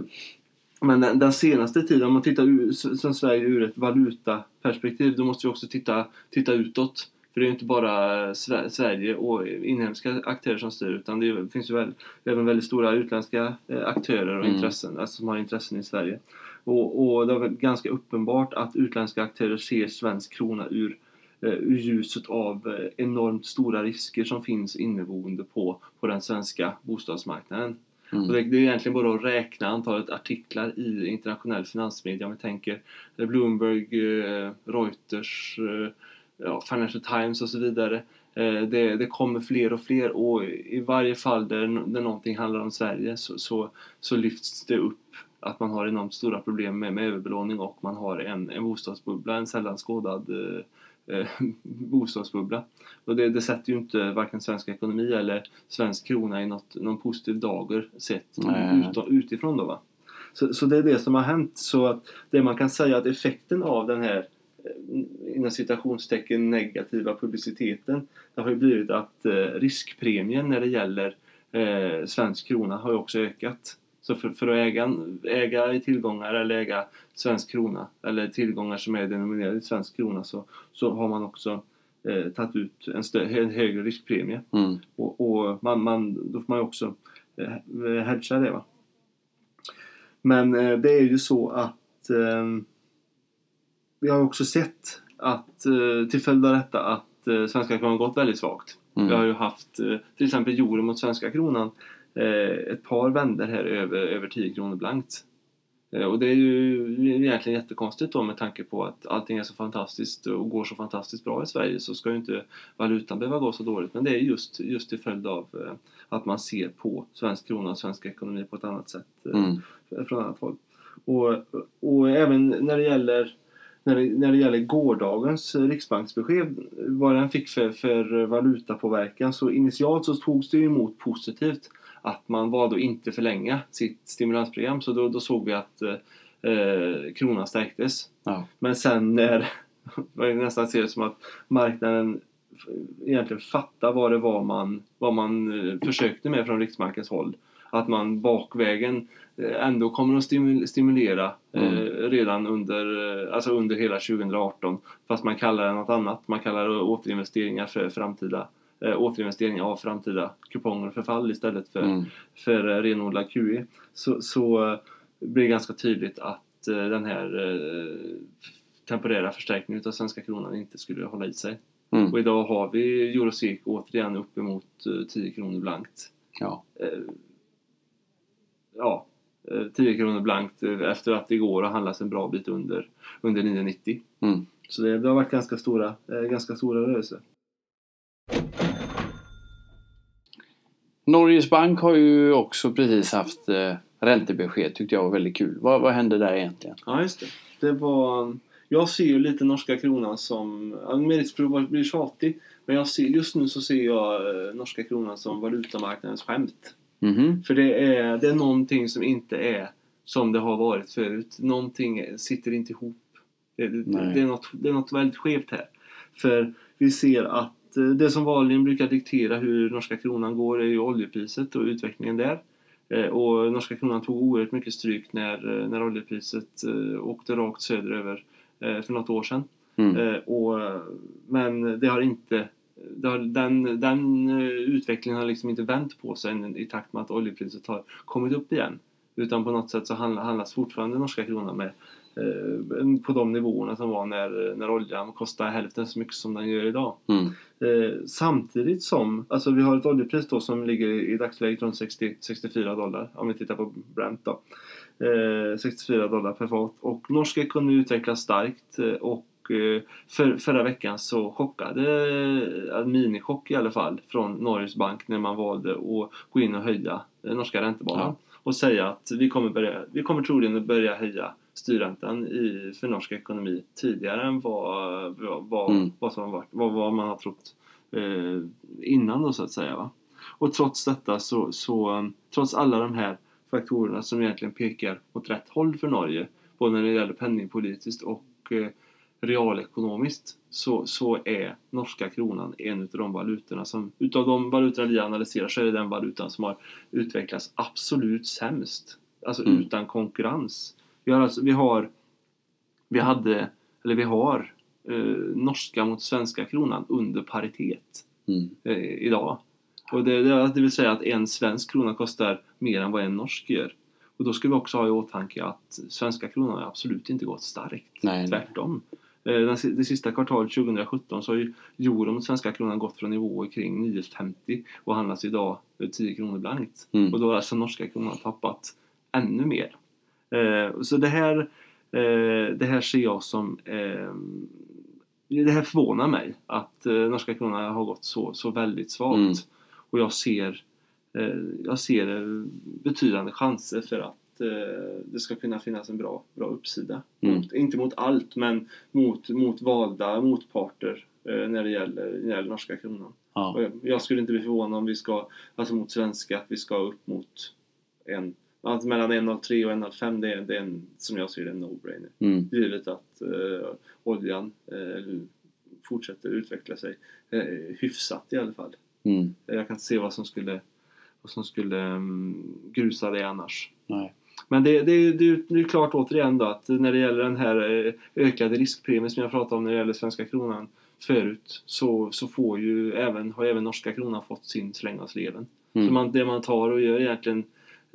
Men 0.81 1.01
den, 1.01 1.19
den 1.19 1.33
senaste 1.33 1.81
tiden, 1.81 2.07
om 2.07 2.13
man 2.13 2.21
tittar 2.21 2.43
ur, 2.43 2.71
som 2.71 3.13
Sverige 3.13 3.41
ur 3.41 3.63
ett 3.63 3.77
valutaperspektiv, 3.77 5.15
då 5.15 5.23
måste 5.25 5.47
vi 5.47 5.51
också 5.53 5.67
titta, 5.67 6.05
titta 6.29 6.53
utåt. 6.53 7.11
För 7.33 7.41
det 7.41 7.47
är 7.47 7.51
inte 7.51 7.65
bara 7.65 8.33
Sve- 8.33 8.69
Sverige 8.69 9.15
och 9.15 9.47
inhemska 9.47 10.21
aktörer 10.25 10.57
som 10.57 10.71
styr 10.71 10.89
utan 10.89 11.19
det 11.19 11.51
finns 11.53 11.69
ju 11.69 11.73
väl, 11.75 11.93
även 12.25 12.45
väldigt 12.45 12.65
stora 12.65 12.91
utländska 12.91 13.53
eh, 13.67 13.87
aktörer 13.87 14.37
och 14.39 14.45
Mm. 14.45 14.55
intressen, 14.55 14.99
alltså 14.99 15.15
som 15.15 15.27
har 15.27 15.37
intressen 15.37 15.79
i 15.79 15.83
Sverige. 15.83 16.19
Och, 16.63 17.07
och 17.17 17.27
det 17.27 17.33
är 17.33 17.39
väl 17.39 17.49
ganska 17.55 17.89
uppenbart 17.89 18.53
att 18.53 18.75
utländska 18.75 19.23
aktörer 19.23 19.57
ser 19.57 19.87
svensk 19.87 20.33
krona 20.33 20.67
ur, 20.69 20.91
eh, 20.91 20.97
ur 21.41 21.77
ljuset 21.77 22.29
av 22.29 22.67
eh, 22.67 23.05
enormt 23.05 23.45
stora 23.45 23.83
risker 23.83 24.23
som 24.23 24.43
finns 24.43 24.75
inneboende 24.75 25.43
på, 25.43 25.77
på 25.99 26.07
den 26.07 26.21
svenska 26.21 26.73
bostadsmarknaden. 26.81 27.77
Mm. 28.11 28.27
det, 28.27 28.41
det 28.41 28.57
är 28.57 28.61
egentligen 28.61 28.93
bara 28.93 29.15
att 29.15 29.23
räkna 29.23 29.67
antalet 29.67 30.09
artiklar 30.09 30.79
i 30.79 31.07
internationell 31.07 31.65
finansmedia. 31.65 32.27
Om 32.27 32.33
vi 32.33 32.39
tänker 32.39 32.81
eh, 33.17 33.25
Bloomberg, 33.25 33.87
eh, 34.19 34.51
Reuters, 34.65 35.59
eh, 35.59 35.91
ja, 36.37 36.61
Financial 36.69 37.03
Times 37.03 37.41
och 37.41 37.49
så 37.49 37.59
vidare. 37.59 37.95
Eh, 38.33 38.61
Det, 38.61 38.95
det 38.95 39.07
kommer 39.07 39.39
fler 39.39 39.73
och 39.73 39.81
fler 39.81 40.11
och 40.11 40.43
i 40.45 40.79
varje 40.79 41.15
fall 41.15 41.47
där, 41.47 41.67
där 41.87 42.01
någonting 42.01 42.37
handlar 42.37 42.59
om 42.59 42.71
Sverige 42.71 43.17
så, 43.17 43.37
så, 43.39 43.69
så 43.99 44.15
lyfts 44.15 44.65
det 44.65 44.77
upp 44.77 45.15
att 45.39 45.59
man 45.59 45.69
har 45.69 45.87
enormt 45.87 46.13
stora 46.13 46.39
problem 46.39 46.79
med, 46.79 46.93
med 46.93 47.07
överbelåning 47.07 47.59
och 47.59 47.77
man 47.81 47.95
har 47.95 48.19
en, 48.19 48.49
en 48.49 48.63
bostadsbubbla, 48.63 49.35
en 49.35 49.47
sällan 49.47 49.77
skådad 49.77 50.29
eh, 50.29 50.63
eh, 51.07 51.27
bostadsbubbla. 51.63 52.63
Och 53.05 53.15
det, 53.15 53.29
det 53.29 53.41
sätter 53.41 53.73
ju 53.73 53.77
inte 53.79 54.11
varken 54.11 54.41
svensk 54.41 54.67
ekonomi 54.67 55.13
eller 55.13 55.43
svensk 55.67 56.07
krona 56.07 56.43
i 56.43 56.45
något, 56.45 56.75
någon 56.75 56.97
positiv 56.97 57.39
dager 57.39 57.89
sett 57.97 58.25
ut, 58.87 58.97
utifrån 59.07 59.57
då 59.57 59.65
va. 59.65 59.79
Så, 60.33 60.53
så 60.53 60.65
det 60.65 60.77
är 60.77 60.83
det 60.83 60.99
som 60.99 61.15
har 61.15 61.21
hänt. 61.21 61.57
Så 61.57 61.85
att 61.85 62.03
det 62.29 62.43
man 62.43 62.57
kan 62.57 62.69
säga 62.69 62.97
att 62.97 63.05
effekten 63.05 63.63
av 63.63 63.87
den 63.87 64.03
här 64.03 64.27
eh, 64.63 65.35
inom 65.35 65.51
citationstecken 65.51 66.49
negativa 66.49 67.15
publiciteten 67.15 68.07
det 68.35 68.41
har 68.41 68.49
ju 68.49 68.55
blivit 68.55 68.89
att 68.89 69.25
eh, 69.25 69.31
riskpremien 69.33 70.49
när 70.49 70.59
det 70.59 70.67
gäller 70.67 71.15
eh, 71.51 72.05
svensk 72.05 72.47
krona 72.47 72.77
har 72.77 72.93
också 72.93 73.19
ökat. 73.19 73.77
Så 74.07 74.15
för, 74.15 74.29
för 74.29 74.47
att 74.47 74.55
äga, 74.55 74.93
äga 75.23 75.79
tillgångar 75.79 76.33
eller 76.33 76.55
äga 76.55 76.85
svensk 77.13 77.51
krona 77.51 77.87
eller 78.03 78.27
tillgångar 78.27 78.77
som 78.77 78.95
är 78.95 79.07
denominerade 79.07 79.57
i 79.57 79.61
svensk 79.61 79.95
krona 79.95 80.23
så, 80.23 80.45
så 80.73 80.93
har 80.93 81.07
man 81.07 81.23
också 81.23 81.63
eh, 82.03 82.31
tagit 82.31 82.55
ut 82.55 82.87
en, 82.87 83.03
stö, 83.03 83.23
en 83.23 83.51
högre 83.51 83.83
riskpremie. 83.83 84.41
Mm. 84.51 84.77
Och, 84.95 85.21
och 85.21 85.63
man, 85.63 85.83
man, 85.83 86.31
då 86.31 86.39
får 86.39 86.45
man 86.47 86.57
ju 86.57 86.63
också 86.63 86.93
eh, 87.35 88.03
hedga 88.03 88.39
det 88.39 88.51
va. 88.51 88.65
Men 90.21 90.55
eh, 90.55 90.77
det 90.77 90.91
är 90.91 91.01
ju 91.01 91.17
så 91.17 91.49
att 91.49 92.09
eh, 92.09 92.45
vi 93.99 94.09
har 94.09 94.21
också 94.21 94.45
sett 94.45 95.01
att 95.17 95.65
eh, 95.65 96.09
till 96.09 96.21
följd 96.21 96.45
av 96.45 96.55
detta 96.55 96.83
att 96.83 97.27
eh, 97.27 97.45
svenska 97.45 97.77
kronan 97.77 97.97
gått 97.97 98.17
väldigt 98.17 98.39
svagt. 98.39 98.77
Mm. 98.95 99.09
Vi 99.09 99.15
har 99.15 99.23
ju 99.23 99.33
haft 99.33 99.79
eh, 99.79 99.97
till 100.17 100.25
exempel 100.25 100.53
euro 100.53 100.81
mot 100.81 100.99
svenska 100.99 101.31
kronan 101.31 101.71
ett 102.71 102.83
par 102.83 103.09
vändor 103.09 103.45
här 103.45 103.63
över, 103.63 103.97
över 103.97 104.27
10 104.27 104.53
kronor 104.53 104.75
blankt. 104.75 105.23
Eh, 105.91 106.05
och 106.05 106.19
det 106.19 106.27
är 106.27 106.35
ju 106.35 106.93
egentligen 107.23 107.59
jättekonstigt 107.59 108.13
då 108.13 108.23
med 108.23 108.37
tanke 108.37 108.63
på 108.63 108.85
att 108.85 109.07
allting 109.07 109.37
är 109.37 109.43
så 109.43 109.53
fantastiskt 109.53 110.27
och 110.27 110.49
går 110.49 110.63
så 110.63 110.75
fantastiskt 110.75 111.23
bra 111.23 111.43
i 111.43 111.45
Sverige 111.45 111.79
så 111.79 111.95
ska 111.95 112.09
ju 112.09 112.15
inte 112.15 112.43
valutan 112.77 113.19
behöva 113.19 113.39
gå 113.39 113.51
så 113.51 113.63
dåligt. 113.63 113.93
Men 113.93 114.03
det 114.03 114.11
är 114.11 114.19
just, 114.19 114.59
just 114.59 114.89
till 114.89 114.99
följd 114.99 115.27
av 115.27 115.45
eh, 115.53 115.73
att 116.09 116.25
man 116.25 116.39
ser 116.39 116.69
på 116.69 117.05
svensk 117.13 117.47
krona 117.47 117.69
och 117.69 117.77
svensk 117.79 118.05
ekonomi 118.05 118.43
på 118.49 118.55
ett 118.55 118.63
annat 118.63 118.89
sätt 118.89 119.05
eh, 119.25 119.31
Mm. 119.31 120.05
från 120.05 120.23
annat 120.23 120.39
håll. 120.39 120.55
Och, 121.05 121.33
och 121.79 122.09
även 122.09 122.49
när 122.49 122.77
det 122.77 122.83
gäller 122.83 123.35
när 123.83 123.95
det, 123.95 124.17
när 124.17 124.31
det 124.31 124.37
gäller 124.37 124.59
gårdagens 124.59 125.55
eh, 125.55 125.61
riksbanksbesked, 125.61 126.55
vad 126.77 127.15
den 127.15 127.29
fick 127.29 127.49
för, 127.49 127.71
för 127.71 128.25
valutapåverkan 128.25 129.33
så 129.33 129.51
initialt 129.51 130.05
så 130.05 130.13
togs 130.15 130.49
det 130.49 130.57
emot 130.57 130.97
positivt 130.97 131.69
att 132.01 132.29
man 132.29 132.51
valde 132.51 132.75
att 132.75 132.81
inte 132.81 133.11
förlänga 133.11 133.59
sitt 133.71 133.99
stimulansprogram 134.05 134.81
så 134.81 134.93
då, 134.93 135.09
då 135.09 135.19
såg 135.19 135.45
vi 135.45 135.53
att 135.53 135.81
eh, 135.81 136.51
eh, 136.51 137.13
kronan 137.15 137.47
stärktes. 137.47 138.09
Ja. 138.23 138.45
Men 138.59 138.75
sen 138.75 139.15
när, 139.15 139.47
man 140.13 140.37
nästan 140.37 140.67
ser 140.67 140.81
det 140.81 140.87
som 140.87 141.03
att 141.03 141.15
marknaden 141.47 142.21
egentligen 143.05 143.41
fattar 143.41 143.91
vad 143.93 144.11
det 144.11 144.17
var 144.17 144.43
man, 144.43 144.83
vad 144.97 145.13
man 145.13 145.59
eh, 145.69 145.77
försökte 145.85 146.29
med 146.29 146.45
från 146.45 146.59
Riksbankens 146.59 147.09
håll. 147.09 147.35
Att 147.69 147.87
man 147.87 148.21
bakvägen 148.21 149.07
eh, 149.37 149.67
ändå 149.67 149.89
kommer 149.89 150.17
att 150.17 150.23
stimul- 150.23 150.65
stimulera 150.67 151.25
eh, 151.51 151.63
Mm. 151.67 152.09
redan 152.11 152.47
under, 152.47 152.85
eh, 153.27 153.33
alltså 153.35 153.51
under 153.51 153.75
hela 153.75 153.99
2018. 153.99 154.77
Fast 155.07 155.23
man 155.23 155.35
kallar 155.35 155.67
det 155.67 155.73
något 155.73 155.89
annat. 155.89 156.27
Man 156.27 156.39
kallar 156.39 156.69
det 156.69 156.79
återinvesteringar 156.79 157.65
för 157.67 157.89
framtida 157.89 158.47
eh, 158.79 159.01
återinvesteringar 159.01 159.63
av 159.63 159.75
framtida 159.77 160.31
kuponger 160.49 160.87
och 160.87 160.93
förfall 160.93 161.31
istället 161.31 161.69
för, 161.69 161.81
Mm. 161.83 162.03
för 162.45 162.67
eh, 162.67 162.81
renodlad 162.81 163.29
QE. 163.29 163.65
Så, 163.93 164.21
så 164.21 164.71
eh, 164.71 164.79
blir 165.19 165.43
det 165.43 165.49
ganska 165.49 165.73
tydligt 165.73 166.19
att 166.19 166.67
eh, 166.67 166.75
den 166.89 167.05
här 167.05 167.49
eh, 167.49 168.17
temporära 168.87 169.31
förstärkningen 169.31 169.83
av 169.85 169.91
svenska 169.91 170.21
kronan 170.21 170.55
inte 170.55 170.77
skulle 170.77 171.05
hålla 171.05 171.25
i 171.25 171.33
sig. 171.33 171.59
Mm. 171.91 172.11
Och 172.13 172.19
idag 172.19 172.43
har 172.43 172.69
vi 172.71 173.13
Eurosec 173.13 173.59
återigen 173.65 174.15
uppemot 174.15 174.85
eh, 174.85 175.07
10 175.07 175.31
kronor 175.31 175.59
blankt. 175.59 176.11
Ja. 176.39 176.63
Eh, 176.75 176.99
ja, 178.75 179.05
eh, 179.51 179.67
10 179.73 179.97
kronor 179.97 180.19
blankt 180.21 180.63
eh, 180.63 180.81
efter 180.81 181.11
att 181.11 181.27
det 181.27 181.37
går 181.37 181.63
och 181.63 181.69
handlas 181.69 182.01
en 182.01 182.09
bra 182.09 182.27
bit 182.27 182.47
under, 182.47 182.89
under 183.21 183.41
9,90. 183.41 184.01
Mm. 184.19 184.45
Så 184.69 184.81
det, 184.81 184.97
det 184.99 185.07
har 185.07 185.15
varit 185.15 185.31
ganska 185.31 185.57
stora, 185.57 185.95
eh, 186.07 186.21
ganska 186.21 186.55
stora 186.55 186.81
rörelser. 186.81 187.19
Norges 191.07 191.49
bank 191.49 191.79
har 191.79 191.95
ju 191.95 192.33
också 192.33 192.71
precis 192.71 193.11
haft 193.11 193.49
eh, 193.49 193.73
räntebesked 193.99 194.75
tyckte 194.75 194.95
jag 194.95 195.03
var 195.03 195.11
väldigt 195.11 195.35
kul. 195.35 195.57
Vad, 195.61 195.81
vad 195.81 195.93
hände 195.93 196.17
där 196.17 196.35
egentligen? 196.35 196.75
Ja, 196.85 197.01
just 197.01 197.19
det. 197.19 197.27
det 197.67 197.71
var, 197.71 198.37
jag 198.69 198.89
ser 198.89 199.03
ju 199.03 199.19
lite 199.19 199.43
norska 199.43 199.77
kronan 199.77 200.17
som... 200.17 200.77
ja, 200.87 200.97
Med 200.97 201.17
risk 201.17 201.35
för 201.35 201.57
att 201.57 201.69
bli 201.69 201.83
tjatig. 201.83 202.39
Men 202.65 202.75
jag 202.75 202.87
ser, 202.87 203.03
just 203.03 203.35
nu 203.35 203.47
så 203.47 203.61
ser 203.61 203.83
jag 203.83 204.13
eh, 204.15 204.55
norska 204.55 204.83
kronan 204.83 205.17
som 205.17 205.41
valutamarknadens 205.41 206.21
skämt. 206.21 206.75
Mhm. 206.99 207.43
För 207.43 207.53
det 207.53 207.73
är, 207.73 208.17
det 208.17 208.29
är 208.29 208.35
någonting 208.35 208.89
som 208.89 209.03
inte 209.03 209.37
är 209.37 209.69
som 210.05 210.31
det 210.31 210.39
har 210.39 210.57
varit 210.57 210.91
förut. 210.91 211.37
Någonting 211.39 212.17
sitter 212.17 212.51
inte 212.51 212.71
ihop. 212.71 212.97
Det, 213.57 213.67
det, 213.67 214.13
det, 214.13 214.19
är, 214.19 214.25
något, 214.25 214.49
det 214.51 214.69
är 214.69 214.73
något 214.73 214.93
väldigt 214.93 215.17
skevt 215.17 215.51
här. 215.51 215.65
För 216.15 216.53
vi 216.77 216.91
ser 216.91 217.23
att 217.23 217.53
det 217.75 218.09
som 218.09 218.23
vanligen 218.23 218.63
brukar 218.63 218.87
diktera 218.87 219.37
hur 219.37 219.69
norska 219.69 219.97
kronan 219.97 220.37
går 220.37 220.61
är 220.61 220.65
ju 220.65 220.79
oljepriset 220.79 221.55
och 221.55 221.63
utvecklingen 221.63 222.17
där. 222.17 222.39
Eh, 222.89 223.05
Och 223.05 223.51
norska 223.51 223.75
kronan 223.75 224.01
tog 224.01 224.21
oerhört 224.21 224.51
mycket 224.51 224.73
stryk 224.73 225.13
när, 225.13 225.61
eh, 225.61 225.69
när 225.69 225.83
oljepriset 225.83 226.63
eh, 226.63 227.07
åkte 227.07 227.35
rakt 227.35 227.61
söderöver 227.61 228.23
eh, 228.59 228.81
för 228.81 228.93
något 228.93 229.09
år 229.09 229.23
sedan. 229.23 229.43
Mm. 229.75 229.97
Eh, 229.97 230.15
och, 230.15 230.81
men 231.27 231.79
det 231.79 231.87
har 231.87 232.01
inte 232.01 232.47
det 232.95 233.07
har, 233.07 233.19
den, 233.19 233.79
den 233.79 234.29
eh, 234.29 234.47
utvecklingen 234.47 235.19
har 235.19 235.27
liksom 235.27 235.49
inte 235.49 235.61
vänt 235.61 236.01
på 236.01 236.15
sig 236.15 236.53
i 236.55 236.65
takt 236.65 236.93
med 236.93 237.01
att 237.01 237.11
oljepriset 237.11 237.67
har 237.67 237.83
kommit 238.05 238.33
upp 238.33 238.53
igen. 238.53 238.79
Utan 239.15 239.43
på 239.43 239.51
något 239.51 239.69
sätt 239.69 239.87
så 239.87 239.93
handl- 239.93 240.21
handlas 240.23 240.53
fortfarande 240.53 240.99
norska 240.99 241.23
kronan 241.23 241.57
med 241.57 241.67
eh, 241.67 241.71
på 243.05 243.13
de 243.13 243.31
nivåerna 243.31 243.75
som 243.75 243.89
var 243.89 244.05
när, 244.05 244.55
när 244.55 244.69
oljan 244.69 245.11
kostade 245.11 245.49
hälften 245.49 245.87
så 245.87 245.99
mycket 245.99 246.13
som 246.13 246.33
den 246.33 246.49
gör 246.49 246.65
idag. 246.65 246.95
Mm. 247.07 247.25
Eh, 247.59 247.97
samtidigt 248.05 248.83
som, 248.83 249.25
alltså 249.29 249.51
vi 249.51 249.61
har 249.61 249.77
ett 249.77 249.85
oljepris 249.85 250.27
då 250.27 250.39
som 250.39 250.65
ligger 250.65 250.87
i, 250.87 251.17
dagsläget 251.17 251.61
runt 251.61 251.75
60, 251.75 252.17
64 252.21 252.75
dollar 252.75 253.09
om 253.13 253.27
vi 253.27 253.33
tittar 253.33 253.55
på 253.55 253.73
Brent 253.95 254.25
då. 254.25 254.39
Eh, 255.05 255.57
64 255.57 256.07
dollar 256.07 256.33
per 256.33 256.47
fat 256.47 256.73
och 256.79 257.11
norsk 257.11 257.37
ekonomi 257.37 257.73
utvecklas 257.73 258.19
starkt 258.19 258.79
eh, 258.79 258.85
och 258.85 259.51
eh, 259.51 259.81
för, 260.07 260.37
förra 260.37 260.63
veckan 260.63 260.99
så 260.99 261.31
chockade, 261.31 261.81
eh, 261.81 262.79
en 262.79 262.91
minichock 262.91 263.51
i 263.51 263.55
alla 263.55 263.71
fall 263.71 264.01
från 264.07 264.31
Norges 264.31 264.75
bank 264.75 265.07
när 265.07 265.19
man 265.19 265.35
valde 265.35 265.71
att 265.71 266.11
gå 266.29 266.39
in 266.39 266.55
och 266.55 266.63
höja 266.63 267.01
den 267.21 267.37
norska 267.37 267.61
räntebanan 267.61 268.15
och 268.43 268.55
säga 268.55 268.87
att 268.87 269.11
vi 269.19 269.29
kommer, 269.29 269.49
börja, 269.49 269.81
vi 269.91 270.03
kommer 270.03 270.21
troligen 270.23 270.57
att 270.57 270.65
börja 270.65 270.95
höja 270.95 271.33
styrräntan 271.57 272.27
i, 272.27 272.73
för 272.79 272.87
norsk 272.87 273.11
ekonomi 273.11 273.63
tidigare 273.75 274.23
än 274.27 274.39
vad, 274.39 275.15
vad, 275.49 275.71
Mm. 275.71 275.91
vad, 275.99 276.13
som 276.13 276.31
varit, 276.31 276.47
vad, 276.51 276.73
vad 276.73 276.93
man 276.93 277.07
har 277.07 277.15
trott 277.17 277.55
eh, 277.91 278.41
innan 278.81 279.21
då 279.21 279.33
så 279.33 279.43
att 279.43 279.51
säga. 279.51 279.75
Va? 279.75 279.89
Och 280.37 280.53
trots 280.53 280.85
detta 280.85 281.19
så, 281.19 281.51
så 281.51 282.09
trots 282.33 282.53
alla 282.53 282.79
de 282.79 282.93
här 282.93 283.17
faktorerna 283.51 284.01
som 284.01 284.21
egentligen 284.21 284.51
pekar 284.53 284.99
åt 285.13 285.29
rätt 285.29 285.49
håll 285.49 285.77
för 285.77 285.87
Norge 285.87 286.27
både 286.57 286.71
när 286.71 286.83
det 286.83 286.91
gäller 286.91 287.13
penningpolitiskt 287.13 288.03
och 288.03 288.23
eh, 288.51 288.67
realekonomiskt 289.21 290.37
så, 290.49 290.85
så 290.85 291.17
är 291.25 291.55
norska 291.69 292.09
kronan 292.09 292.53
en 292.57 292.81
av 292.81 292.87
de 292.91 293.11
valutorna 293.13 293.65
som 293.65 293.91
utav 293.99 294.25
de 294.27 294.49
valutorna 294.49 294.87
vi 294.87 294.99
analyserar 294.99 295.47
så 295.47 295.61
är 295.61 295.65
det 295.65 295.71
den 295.71 295.89
valutan 295.89 296.29
som 296.31 296.43
har 296.43 296.57
utvecklats 296.91 297.51
absolut 297.55 298.27
sämst. 298.27 298.97
Alltså 299.25 299.43
Mm. 299.45 299.57
utan 299.59 299.85
konkurrens. 299.85 300.75
Vi 301.07 301.13
har, 301.13 301.21
alltså, 301.21 301.41
vi 301.43 301.51
har 301.51 301.89
vi 302.89 302.99
hade, 302.99 303.49
eller 303.85 303.95
vi 303.95 304.03
har 304.03 304.53
eh, 304.89 304.95
norska 305.35 305.85
mot 305.85 306.01
svenska 306.01 306.45
kronan 306.45 306.85
under 306.89 307.21
paritet 307.21 308.03
Mm. 308.27 308.49
eh, 308.63 308.77
idag. 308.77 309.37
Och 309.91 310.03
det, 310.03 310.23
det, 310.23 310.51
det 310.55 310.61
vill 310.61 310.71
säga 310.71 310.91
att 310.91 311.03
en 311.03 311.27
svensk 311.27 311.71
krona 311.71 311.93
kostar 311.93 312.41
mer 312.59 312.81
än 312.81 312.91
vad 312.91 313.03
en 313.03 313.15
norsk 313.15 313.49
gör. 313.49 313.73
Och 314.17 314.25
då 314.25 314.33
ska 314.33 314.47
vi 314.47 314.53
också 314.53 314.77
ha 314.77 314.87
i 314.87 314.89
åtanke 314.89 315.43
att 315.43 315.79
svenska 315.89 316.27
kronan 316.27 316.51
har 316.57 316.61
absolut 316.67 317.09
inte 317.09 317.25
gått 317.25 317.41
starkt. 317.41 318.03
Nej, 318.03 318.17
nej. 318.19 318.27
Tvärtom. 318.27 318.81
Eh, 319.23 319.55
si- 319.55 319.71
Det 319.71 319.83
sista 319.85 320.11
kvartalet 320.11 320.51
2017 320.51 321.23
så 321.23 321.31
har 321.31 321.37
ju 321.37 321.53
euro 321.79 322.11
mot 322.11 322.23
svenska 322.25 322.51
kronan 322.51 322.79
gått 322.79 322.97
från 322.97 323.09
nivåer 323.09 323.47
kring 323.51 323.83
9,50 323.93 324.63
och 324.83 324.95
handlas 324.95 325.25
idag 325.25 325.57
eh, 325.79 325.89
10 325.89 326.15
kronor 326.15 326.37
blankt. 326.39 326.87
Mm. 326.91 327.13
Och 327.13 327.19
då 327.19 327.27
har 327.27 327.35
alltså 327.35 327.55
norska 327.55 327.87
kronan 327.87 328.17
tappat 328.17 328.75
ännu 329.11 329.45
mer. 329.45 329.75
Eh, 330.29 330.81
så 330.81 330.97
det 330.97 331.07
här, 331.07 331.37
eh, 331.91 332.55
det 332.55 332.65
här 332.65 332.81
ser 332.81 332.99
jag 332.99 333.23
som 333.23 333.57
eh, 333.65 334.13
det 335.27 335.51
här 335.51 335.61
förvånar 335.61 336.07
mig 336.07 336.33
att 336.45 336.85
eh, 336.85 336.93
norska 336.93 337.33
kronan 337.33 337.73
har 337.73 337.85
gått 337.85 338.05
så, 338.05 338.33
så 338.33 338.51
väldigt 338.51 338.91
svagt. 338.91 339.17
Mm. 339.17 339.33
Och 339.89 339.99
jag 339.99 340.13
ser, 340.13 340.63
eh, 341.13 341.37
jag 341.63 341.79
ser 341.79 342.15
eh, 342.15 342.45
betydande 342.63 343.31
chanser 343.31 343.81
för 343.81 343.99
att 343.99 344.13
det 345.05 345.19
ska 345.19 345.35
kunna 345.35 345.59
finnas 345.59 345.89
en 345.89 345.97
bra, 345.97 346.23
bra 346.33 346.47
uppsida. 346.47 347.01
Mm. 347.21 347.35
Mot, 347.35 347.53
inte 347.53 347.77
mot 347.77 347.93
allt, 347.97 348.35
men 348.35 348.69
mot, 348.91 349.29
mot 349.29 349.61
valda 349.61 350.21
motparter 350.21 351.05
när, 351.23 351.63
det 351.63 351.69
gäller, 351.69 352.05
när 352.05 352.19
det 352.19 352.29
gäller 352.29 352.49
norska 352.49 352.77
kronan. 352.77 353.13
Ja. 353.33 353.61
Jag, 353.61 353.71
jag 353.81 354.01
skulle 354.01 354.19
inte 354.19 354.31
bli 354.31 354.41
förvånad 354.41 354.77
om 354.77 354.85
vi 354.85 354.95
ska, 354.95 355.27
alltså 355.55 355.75
mot 355.75 355.91
svenska, 355.91 356.37
att 356.37 356.45
vi 356.47 356.57
ska 356.57 356.77
upp 356.77 357.07
mot 357.07 357.53
en, 358.05 358.35
alltså 358.61 358.87
mellan 358.87 359.11
1,03 359.11 359.65
och 359.65 359.71
1,05 359.71 360.21
det 360.21 360.41
det 360.41 360.57
är 360.57 360.61
en, 360.61 360.87
som 360.97 361.17
jag 361.17 361.29
ser 361.31 361.45
det, 361.45 361.51
en 361.51 361.63
no-brainer. 361.63 362.09
Mm. 362.19 362.49
Givet 362.51 362.87
att 362.87 363.21
eh, 363.21 363.69
oljan 364.03 364.51
eh, 364.71 365.19
fortsätter 365.83 366.29
utveckla 366.29 366.77
sig 366.77 366.95
eh, 367.29 367.43
hyfsat 367.79 368.33
i 368.33 368.37
alla 368.37 368.53
fall. 368.53 368.75
Mm. 369.03 369.35
Jag 369.45 369.67
kan 369.67 369.75
inte 369.75 369.85
se 369.85 369.97
vad 369.97 370.13
som 370.13 370.25
skulle, 370.25 370.61
vad 371.21 371.31
som 371.31 371.43
skulle 371.43 371.75
um, 371.75 372.59
grusa 372.73 373.11
det 373.11 373.23
annars. 373.23 373.71
Nej. 373.87 374.13
Men 374.47 374.63
det, 374.63 374.81
det, 374.81 375.11
det, 375.11 375.41
det 375.49 375.59
är 375.59 375.63
klart 375.63 375.93
återigen 375.93 376.37
då 376.37 376.45
att 376.45 376.67
när 376.67 376.91
det 376.91 376.97
gäller 376.97 377.23
den 377.23 377.37
här 377.37 377.85
eh, 377.85 377.93
ökade 378.15 378.55
riskpremien 378.55 379.09
som 379.09 379.23
jag 379.23 379.31
pratade 379.31 379.55
om 379.55 379.63
när 379.63 379.71
det 379.71 379.77
gäller 379.77 379.93
svenska 379.93 380.25
kronan 380.25 380.67
förut 380.99 381.63
så, 381.65 382.11
så 382.11 382.27
får 382.27 382.59
ju 382.59 382.93
även, 382.93 383.31
har 383.31 383.45
även 383.45 383.63
norska 383.63 383.91
kronan 383.91 384.23
fått 384.27 384.45
sin 384.45 384.73
släng 384.73 384.99
av 384.99 385.07
sleven. 385.07 385.47
Mm. 385.73 385.87
Så 385.87 385.93
man, 385.93 386.11
det 386.11 386.25
man 386.25 386.41
tar 386.41 386.71
och 386.71 386.81
gör 386.81 386.99
egentligen 386.99 387.43